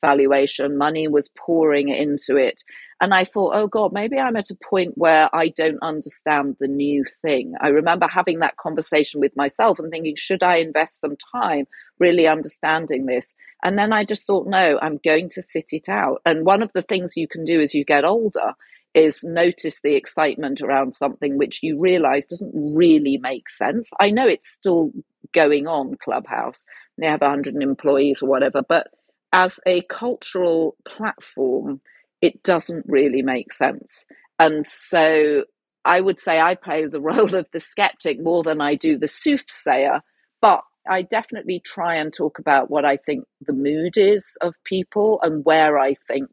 valuation. 0.00 0.78
Money 0.78 1.08
was 1.08 1.30
pouring 1.36 1.88
into 1.90 2.36
it. 2.36 2.62
And 3.00 3.14
I 3.14 3.24
thought, 3.24 3.52
oh 3.54 3.66
God, 3.66 3.92
maybe 3.92 4.18
I'm 4.18 4.36
at 4.36 4.50
a 4.50 4.56
point 4.68 4.92
where 4.96 5.34
I 5.34 5.48
don't 5.50 5.82
understand 5.82 6.56
the 6.60 6.68
new 6.68 7.04
thing. 7.22 7.54
I 7.60 7.68
remember 7.68 8.08
having 8.08 8.40
that 8.40 8.56
conversation 8.58 9.20
with 9.20 9.36
myself 9.36 9.78
and 9.78 9.90
thinking, 9.90 10.16
should 10.16 10.42
I 10.42 10.56
invest 10.56 11.00
some 11.00 11.16
time 11.32 11.66
really 11.98 12.26
understanding 12.28 13.06
this? 13.06 13.34
And 13.64 13.78
then 13.78 13.92
I 13.92 14.04
just 14.04 14.26
thought, 14.26 14.46
no, 14.48 14.78
I'm 14.82 15.00
going 15.04 15.30
to 15.30 15.42
sit 15.42 15.70
it 15.72 15.88
out. 15.88 16.22
And 16.26 16.46
one 16.46 16.62
of 16.62 16.72
the 16.74 16.82
things 16.82 17.16
you 17.16 17.28
can 17.28 17.44
do 17.44 17.60
as 17.60 17.74
you 17.74 17.84
get 17.84 18.04
older 18.04 18.54
is 18.94 19.22
notice 19.24 19.80
the 19.82 19.94
excitement 19.94 20.60
around 20.62 20.94
something 20.94 21.38
which 21.38 21.60
you 21.62 21.78
realize 21.80 22.26
doesn't 22.26 22.52
really 22.54 23.18
make 23.18 23.48
sense. 23.48 23.90
I 24.00 24.10
know 24.10 24.26
it's 24.26 24.50
still 24.50 24.92
going 25.32 25.66
on, 25.68 25.96
Clubhouse. 26.02 26.64
They 26.98 27.06
have 27.06 27.20
100 27.22 27.56
employees 27.62 28.22
or 28.22 28.28
whatever, 28.28 28.62
but 28.68 28.88
as 29.32 29.60
a 29.66 29.82
cultural 29.82 30.76
platform, 30.86 31.80
it 32.20 32.42
doesn't 32.42 32.84
really 32.88 33.22
make 33.22 33.52
sense. 33.52 34.06
And 34.38 34.66
so 34.68 35.44
I 35.84 36.00
would 36.00 36.18
say 36.18 36.40
I 36.40 36.54
play 36.54 36.86
the 36.86 37.00
role 37.00 37.34
of 37.34 37.46
the 37.52 37.60
skeptic 37.60 38.20
more 38.20 38.42
than 38.42 38.60
I 38.60 38.74
do 38.74 38.98
the 38.98 39.08
soothsayer, 39.08 40.00
but 40.40 40.62
I 40.88 41.02
definitely 41.02 41.60
try 41.64 41.96
and 41.96 42.12
talk 42.12 42.38
about 42.38 42.70
what 42.70 42.84
I 42.84 42.96
think 42.96 43.24
the 43.42 43.52
mood 43.52 43.96
is 43.96 44.36
of 44.40 44.54
people 44.64 45.20
and 45.22 45.44
where 45.44 45.78
I 45.78 45.94
think 46.08 46.28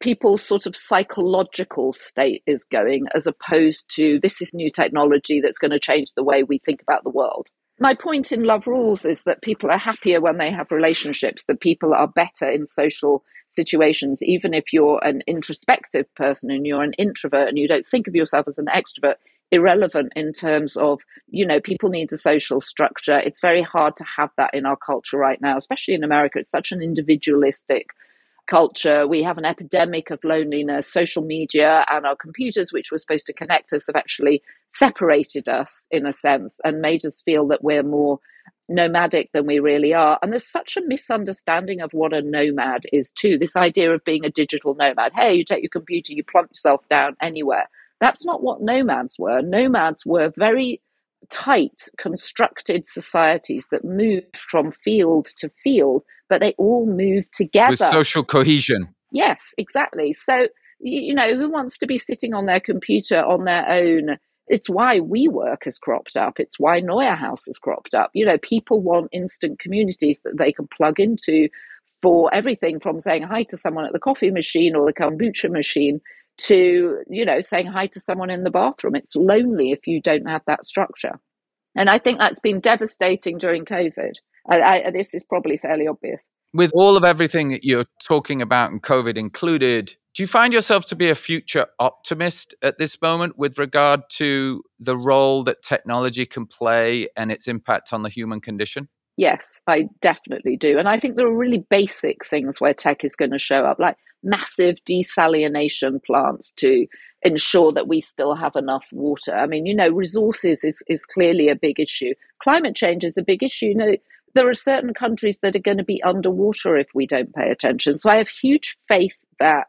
people's 0.00 0.42
sort 0.42 0.66
of 0.66 0.76
psychological 0.76 1.92
state 1.92 2.42
is 2.46 2.64
going, 2.64 3.06
as 3.14 3.26
opposed 3.26 3.86
to 3.96 4.18
this 4.20 4.40
is 4.42 4.52
new 4.52 4.70
technology 4.70 5.40
that's 5.40 5.58
going 5.58 5.70
to 5.70 5.78
change 5.78 6.12
the 6.14 6.24
way 6.24 6.42
we 6.42 6.58
think 6.58 6.82
about 6.82 7.04
the 7.04 7.10
world 7.10 7.48
my 7.80 7.94
point 7.94 8.32
in 8.32 8.44
Love 8.44 8.66
Rules 8.66 9.04
is 9.04 9.22
that 9.22 9.42
people 9.42 9.70
are 9.70 9.78
happier 9.78 10.20
when 10.20 10.38
they 10.38 10.50
have 10.50 10.70
relationships, 10.70 11.44
that 11.44 11.60
people 11.60 11.94
are 11.94 12.08
better 12.08 12.48
in 12.48 12.66
social 12.66 13.24
situations, 13.46 14.22
even 14.22 14.52
if 14.52 14.72
you're 14.72 15.02
an 15.04 15.22
introspective 15.26 16.12
person 16.14 16.50
and 16.50 16.66
you're 16.66 16.82
an 16.82 16.92
introvert 16.94 17.48
and 17.48 17.58
you 17.58 17.68
don't 17.68 17.86
think 17.86 18.08
of 18.08 18.14
yourself 18.14 18.46
as 18.48 18.58
an 18.58 18.66
extrovert, 18.66 19.14
irrelevant 19.50 20.12
in 20.14 20.32
terms 20.32 20.76
of, 20.76 21.00
you 21.28 21.46
know, 21.46 21.60
people 21.60 21.88
need 21.88 22.12
a 22.12 22.16
social 22.16 22.60
structure. 22.60 23.18
It's 23.18 23.40
very 23.40 23.62
hard 23.62 23.96
to 23.96 24.04
have 24.04 24.30
that 24.36 24.54
in 24.54 24.66
our 24.66 24.76
culture 24.76 25.16
right 25.16 25.40
now, 25.40 25.56
especially 25.56 25.94
in 25.94 26.04
America. 26.04 26.38
It's 26.38 26.50
such 26.50 26.72
an 26.72 26.82
individualistic 26.82 27.88
culture. 28.48 29.06
We 29.06 29.22
have 29.22 29.38
an 29.38 29.44
epidemic 29.44 30.10
of 30.10 30.18
loneliness. 30.24 30.90
Social 30.92 31.22
media 31.22 31.84
and 31.90 32.06
our 32.06 32.16
computers, 32.16 32.72
which 32.72 32.90
were 32.90 32.98
supposed 32.98 33.26
to 33.26 33.32
connect 33.32 33.72
us, 33.72 33.86
have 33.86 33.96
actually 33.96 34.42
separated 34.68 35.48
us 35.48 35.86
in 35.90 36.06
a 36.06 36.12
sense 36.12 36.60
and 36.64 36.80
made 36.80 37.04
us 37.04 37.22
feel 37.22 37.46
that 37.48 37.62
we're 37.62 37.82
more 37.82 38.18
nomadic 38.68 39.30
than 39.32 39.46
we 39.46 39.58
really 39.58 39.94
are. 39.94 40.18
And 40.22 40.32
there's 40.32 40.50
such 40.50 40.76
a 40.76 40.82
misunderstanding 40.86 41.80
of 41.80 41.92
what 41.92 42.12
a 42.12 42.22
nomad 42.22 42.84
is, 42.92 43.12
too. 43.12 43.38
This 43.38 43.56
idea 43.56 43.92
of 43.92 44.04
being 44.04 44.24
a 44.24 44.30
digital 44.30 44.74
nomad. 44.74 45.12
Hey, 45.14 45.34
you 45.34 45.44
take 45.44 45.62
your 45.62 45.70
computer, 45.70 46.12
you 46.12 46.24
plump 46.24 46.50
yourself 46.50 46.86
down 46.88 47.16
anywhere. 47.22 47.68
That's 48.00 48.24
not 48.24 48.42
what 48.42 48.62
nomads 48.62 49.18
were. 49.18 49.42
Nomads 49.42 50.04
were 50.06 50.32
very 50.36 50.80
tight, 51.30 51.88
constructed 51.98 52.86
societies 52.86 53.66
that 53.70 53.84
moved 53.84 54.36
from 54.36 54.72
field 54.72 55.26
to 55.38 55.50
field, 55.64 56.04
but 56.28 56.40
they 56.40 56.54
all 56.58 56.86
move 56.86 57.30
together. 57.30 57.70
With 57.70 57.78
social 57.78 58.24
cohesion. 58.24 58.88
Yes, 59.10 59.54
exactly. 59.56 60.12
So, 60.12 60.48
you 60.80 61.14
know, 61.14 61.34
who 61.34 61.50
wants 61.50 61.78
to 61.78 61.86
be 61.86 61.98
sitting 61.98 62.34
on 62.34 62.46
their 62.46 62.60
computer 62.60 63.20
on 63.24 63.44
their 63.44 63.68
own? 63.68 64.16
It's 64.48 64.68
why 64.68 65.00
WeWork 65.00 65.64
has 65.64 65.78
cropped 65.78 66.16
up. 66.16 66.40
It's 66.40 66.58
why 66.58 66.80
Neue 66.80 67.14
House 67.14 67.44
has 67.46 67.58
cropped 67.58 67.94
up. 67.94 68.10
You 68.14 68.24
know, 68.24 68.38
people 68.38 68.80
want 68.80 69.08
instant 69.12 69.58
communities 69.58 70.20
that 70.24 70.38
they 70.38 70.52
can 70.52 70.68
plug 70.68 71.00
into 71.00 71.48
for 72.02 72.32
everything 72.32 72.80
from 72.80 73.00
saying 73.00 73.22
hi 73.22 73.42
to 73.44 73.56
someone 73.56 73.84
at 73.84 73.92
the 73.92 73.98
coffee 73.98 74.30
machine 74.30 74.76
or 74.76 74.86
the 74.86 74.92
kombucha 74.92 75.50
machine 75.50 76.00
to 76.36 77.02
you 77.08 77.24
know 77.24 77.40
saying 77.40 77.66
hi 77.66 77.86
to 77.86 78.00
someone 78.00 78.30
in 78.30 78.44
the 78.44 78.50
bathroom 78.50 78.94
it's 78.94 79.16
lonely 79.16 79.72
if 79.72 79.86
you 79.86 80.00
don't 80.00 80.28
have 80.28 80.42
that 80.46 80.64
structure 80.64 81.18
and 81.74 81.90
i 81.90 81.98
think 81.98 82.18
that's 82.18 82.40
been 82.40 82.60
devastating 82.60 83.38
during 83.38 83.64
covid 83.64 84.12
I, 84.48 84.60
I, 84.86 84.90
this 84.90 85.14
is 85.14 85.22
probably 85.24 85.56
fairly 85.56 85.86
obvious 85.86 86.28
with 86.52 86.70
all 86.74 86.96
of 86.96 87.04
everything 87.04 87.50
that 87.50 87.64
you're 87.64 87.86
talking 88.02 88.42
about 88.42 88.70
and 88.70 88.82
covid 88.82 89.16
included 89.16 89.94
do 90.14 90.22
you 90.22 90.26
find 90.26 90.52
yourself 90.52 90.86
to 90.86 90.96
be 90.96 91.10
a 91.10 91.14
future 91.14 91.66
optimist 91.78 92.54
at 92.62 92.78
this 92.78 93.00
moment 93.00 93.38
with 93.38 93.58
regard 93.58 94.00
to 94.10 94.62
the 94.80 94.96
role 94.96 95.44
that 95.44 95.62
technology 95.62 96.26
can 96.26 96.46
play 96.46 97.08
and 97.16 97.30
its 97.30 97.46
impact 97.46 97.92
on 97.92 98.02
the 98.02 98.08
human 98.08 98.40
condition 98.40 98.88
Yes, 99.18 99.58
I 99.66 99.88
definitely 100.00 100.56
do. 100.56 100.78
And 100.78 100.88
I 100.88 101.00
think 101.00 101.16
there 101.16 101.26
are 101.26 101.36
really 101.36 101.66
basic 101.68 102.24
things 102.24 102.60
where 102.60 102.72
tech 102.72 103.02
is 103.02 103.16
going 103.16 103.32
to 103.32 103.38
show 103.38 103.64
up, 103.64 103.80
like 103.80 103.96
massive 104.22 104.76
desalination 104.88 106.02
plants 106.04 106.52
to 106.58 106.86
ensure 107.22 107.72
that 107.72 107.88
we 107.88 108.00
still 108.00 108.36
have 108.36 108.54
enough 108.54 108.86
water. 108.92 109.34
I 109.34 109.46
mean, 109.46 109.66
you 109.66 109.74
know, 109.74 109.88
resources 109.88 110.62
is, 110.62 110.82
is 110.86 111.04
clearly 111.04 111.48
a 111.48 111.56
big 111.56 111.80
issue. 111.80 112.14
Climate 112.40 112.76
change 112.76 113.04
is 113.04 113.16
a 113.16 113.22
big 113.24 113.42
issue. 113.42 113.66
You 113.66 113.74
know, 113.74 113.96
there 114.38 114.48
are 114.48 114.54
certain 114.54 114.94
countries 114.94 115.40
that 115.42 115.56
are 115.56 115.58
going 115.58 115.78
to 115.78 115.84
be 115.84 116.00
underwater 116.04 116.76
if 116.76 116.86
we 116.94 117.08
don't 117.08 117.34
pay 117.34 117.50
attention. 117.50 117.98
So 117.98 118.08
I 118.08 118.18
have 118.18 118.28
huge 118.28 118.78
faith 118.86 119.24
that 119.40 119.66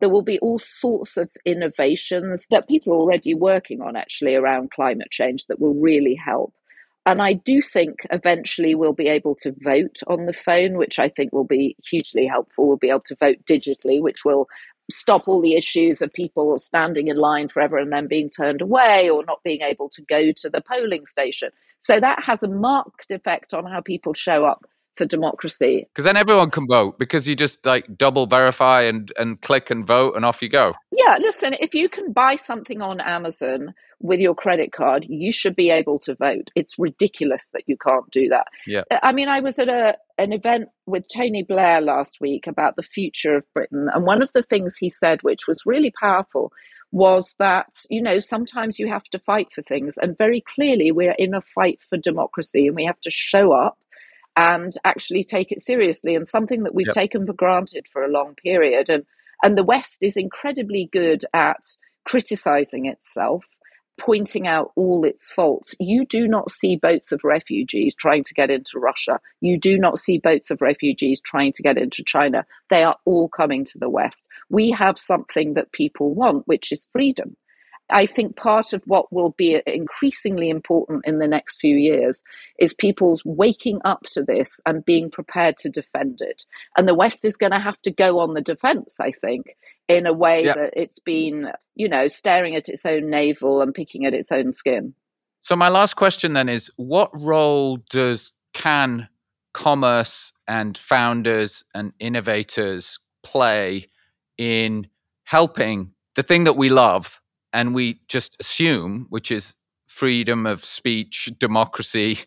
there 0.00 0.08
will 0.08 0.22
be 0.22 0.40
all 0.40 0.58
sorts 0.58 1.16
of 1.16 1.30
innovations 1.44 2.44
that 2.50 2.66
people 2.66 2.94
are 2.94 3.00
already 3.00 3.34
working 3.34 3.80
on 3.80 3.94
actually 3.94 4.34
around 4.34 4.72
climate 4.72 5.12
change 5.12 5.46
that 5.46 5.60
will 5.60 5.74
really 5.74 6.16
help. 6.16 6.52
And 7.06 7.22
I 7.22 7.34
do 7.34 7.62
think 7.62 8.00
eventually 8.10 8.74
we'll 8.74 8.92
be 8.92 9.06
able 9.06 9.36
to 9.36 9.54
vote 9.60 10.00
on 10.08 10.26
the 10.26 10.32
phone, 10.32 10.76
which 10.76 10.98
I 10.98 11.08
think 11.08 11.32
will 11.32 11.44
be 11.44 11.76
hugely 11.88 12.26
helpful. 12.26 12.66
We'll 12.66 12.76
be 12.76 12.90
able 12.90 13.04
to 13.06 13.16
vote 13.16 13.36
digitally, 13.46 14.02
which 14.02 14.24
will 14.24 14.48
stop 14.90 15.28
all 15.28 15.40
the 15.40 15.54
issues 15.54 16.02
of 16.02 16.12
people 16.12 16.58
standing 16.58 17.06
in 17.06 17.16
line 17.16 17.46
forever 17.46 17.78
and 17.78 17.92
then 17.92 18.08
being 18.08 18.30
turned 18.30 18.62
away 18.62 19.08
or 19.08 19.24
not 19.24 19.44
being 19.44 19.60
able 19.62 19.88
to 19.90 20.02
go 20.02 20.32
to 20.32 20.50
the 20.50 20.60
polling 20.60 21.06
station. 21.06 21.50
So 21.78 22.00
that 22.00 22.22
has 22.24 22.42
a 22.42 22.48
marked 22.48 23.10
effect 23.10 23.54
on 23.54 23.64
how 23.64 23.80
people 23.80 24.14
show 24.14 24.44
up 24.44 24.64
for 24.98 25.06
democracy. 25.06 25.86
Because 25.88 26.04
then 26.04 26.16
everyone 26.16 26.50
can 26.50 26.66
vote 26.66 26.98
because 26.98 27.26
you 27.26 27.36
just 27.36 27.64
like 27.64 27.96
double 27.96 28.26
verify 28.26 28.82
and, 28.82 29.10
and 29.16 29.40
click 29.40 29.70
and 29.70 29.86
vote 29.86 30.16
and 30.16 30.24
off 30.24 30.42
you 30.42 30.48
go. 30.48 30.74
Yeah, 30.92 31.16
listen, 31.20 31.54
if 31.60 31.74
you 31.74 31.88
can 31.88 32.12
buy 32.12 32.34
something 32.34 32.82
on 32.82 33.00
Amazon 33.00 33.72
with 34.00 34.20
your 34.20 34.34
credit 34.34 34.72
card, 34.72 35.06
you 35.08 35.32
should 35.32 35.56
be 35.56 35.70
able 35.70 35.98
to 36.00 36.14
vote. 36.16 36.50
It's 36.54 36.78
ridiculous 36.78 37.48
that 37.52 37.62
you 37.66 37.76
can't 37.76 38.10
do 38.10 38.28
that. 38.28 38.48
Yeah. 38.66 38.82
Uh, 38.90 38.98
I 39.02 39.12
mean, 39.12 39.28
I 39.28 39.40
was 39.40 39.58
at 39.58 39.68
a 39.68 39.96
an 40.18 40.32
event 40.32 40.68
with 40.86 41.04
Tony 41.14 41.44
Blair 41.44 41.80
last 41.80 42.18
week 42.20 42.48
about 42.48 42.74
the 42.74 42.82
future 42.82 43.36
of 43.36 43.44
Britain, 43.54 43.88
and 43.94 44.04
one 44.04 44.20
of 44.20 44.32
the 44.32 44.42
things 44.42 44.76
he 44.76 44.90
said, 44.90 45.22
which 45.22 45.46
was 45.46 45.62
really 45.64 45.92
powerful, 46.00 46.52
was 46.90 47.34
that 47.38 47.68
you 47.90 48.00
know 48.00 48.18
sometimes 48.18 48.78
you 48.78 48.88
have 48.88 49.04
to 49.04 49.18
fight 49.18 49.52
for 49.52 49.62
things, 49.62 49.96
and 49.98 50.16
very 50.16 50.40
clearly 50.40 50.92
we're 50.92 51.16
in 51.18 51.34
a 51.34 51.40
fight 51.40 51.82
for 51.82 51.96
democracy, 51.98 52.66
and 52.66 52.76
we 52.76 52.84
have 52.84 53.00
to 53.00 53.10
show 53.10 53.52
up 53.52 53.78
and 54.38 54.74
actually 54.84 55.24
take 55.24 55.50
it 55.50 55.60
seriously 55.60 56.14
and 56.14 56.28
something 56.28 56.62
that 56.62 56.74
we've 56.74 56.86
yep. 56.86 56.94
taken 56.94 57.26
for 57.26 57.32
granted 57.32 57.86
for 57.92 58.04
a 58.04 58.10
long 58.10 58.34
period 58.36 58.88
and 58.88 59.04
and 59.42 59.58
the 59.58 59.64
west 59.64 59.98
is 60.02 60.16
incredibly 60.16 60.88
good 60.92 61.24
at 61.34 61.60
criticizing 62.04 62.86
itself 62.86 63.44
pointing 63.98 64.46
out 64.46 64.72
all 64.76 65.04
its 65.04 65.30
faults. 65.30 65.74
You 65.78 66.06
do 66.06 66.26
not 66.26 66.50
see 66.50 66.76
boats 66.76 67.12
of 67.12 67.20
refugees 67.24 67.94
trying 67.94 68.24
to 68.24 68.34
get 68.34 68.50
into 68.50 68.78
russia. 68.78 69.20
You 69.40 69.58
do 69.58 69.78
not 69.78 69.98
see 69.98 70.18
boats 70.18 70.50
of 70.50 70.60
refugees 70.62 71.20
trying 71.20 71.52
to 71.52 71.62
get 71.62 71.76
into 71.76 72.02
china. 72.04 72.46
They 72.70 72.84
are 72.84 72.96
all 73.04 73.28
coming 73.28 73.64
to 73.66 73.78
the 73.78 73.90
west. 73.90 74.24
We 74.48 74.70
have 74.70 74.98
something 74.98 75.54
that 75.54 75.72
people 75.72 76.14
want 76.14 76.46
which 76.46 76.72
is 76.72 76.88
freedom 76.92 77.36
I 77.90 78.06
think 78.06 78.36
part 78.36 78.72
of 78.72 78.82
what 78.86 79.12
will 79.12 79.30
be 79.30 79.62
increasingly 79.66 80.50
important 80.50 81.06
in 81.06 81.18
the 81.18 81.28
next 81.28 81.58
few 81.60 81.76
years 81.76 82.22
is 82.58 82.74
people's 82.74 83.22
waking 83.24 83.80
up 83.84 84.02
to 84.12 84.22
this 84.22 84.60
and 84.66 84.84
being 84.84 85.10
prepared 85.10 85.56
to 85.58 85.70
defend 85.70 86.20
it. 86.20 86.44
And 86.76 86.86
the 86.86 86.94
West 86.94 87.24
is 87.24 87.36
going 87.36 87.52
to 87.52 87.58
have 87.58 87.80
to 87.82 87.90
go 87.90 88.18
on 88.18 88.34
the 88.34 88.42
defense, 88.42 89.00
I 89.00 89.10
think, 89.10 89.56
in 89.88 90.06
a 90.06 90.12
way 90.12 90.44
yep. 90.44 90.56
that 90.56 90.72
it's 90.76 90.98
been, 90.98 91.50
you 91.74 91.88
know, 91.88 92.08
staring 92.08 92.54
at 92.54 92.68
its 92.68 92.84
own 92.84 93.08
navel 93.08 93.62
and 93.62 93.74
picking 93.74 94.04
at 94.04 94.14
its 94.14 94.30
own 94.30 94.52
skin. 94.52 94.94
So 95.40 95.56
my 95.56 95.68
last 95.68 95.94
question 95.94 96.34
then 96.34 96.48
is 96.48 96.70
what 96.76 97.10
role 97.14 97.78
does 97.88 98.32
can 98.52 99.08
commerce 99.54 100.32
and 100.46 100.76
founders 100.76 101.64
and 101.74 101.92
innovators 101.98 102.98
play 103.22 103.86
in 104.36 104.88
helping 105.24 105.92
the 106.16 106.22
thing 106.22 106.44
that 106.44 106.56
we 106.56 106.68
love 106.68 107.20
and 107.52 107.74
we 107.74 108.00
just 108.08 108.36
assume, 108.40 109.06
which 109.08 109.30
is 109.30 109.54
freedom 109.86 110.46
of 110.46 110.64
speech, 110.64 111.30
democracy, 111.38 112.20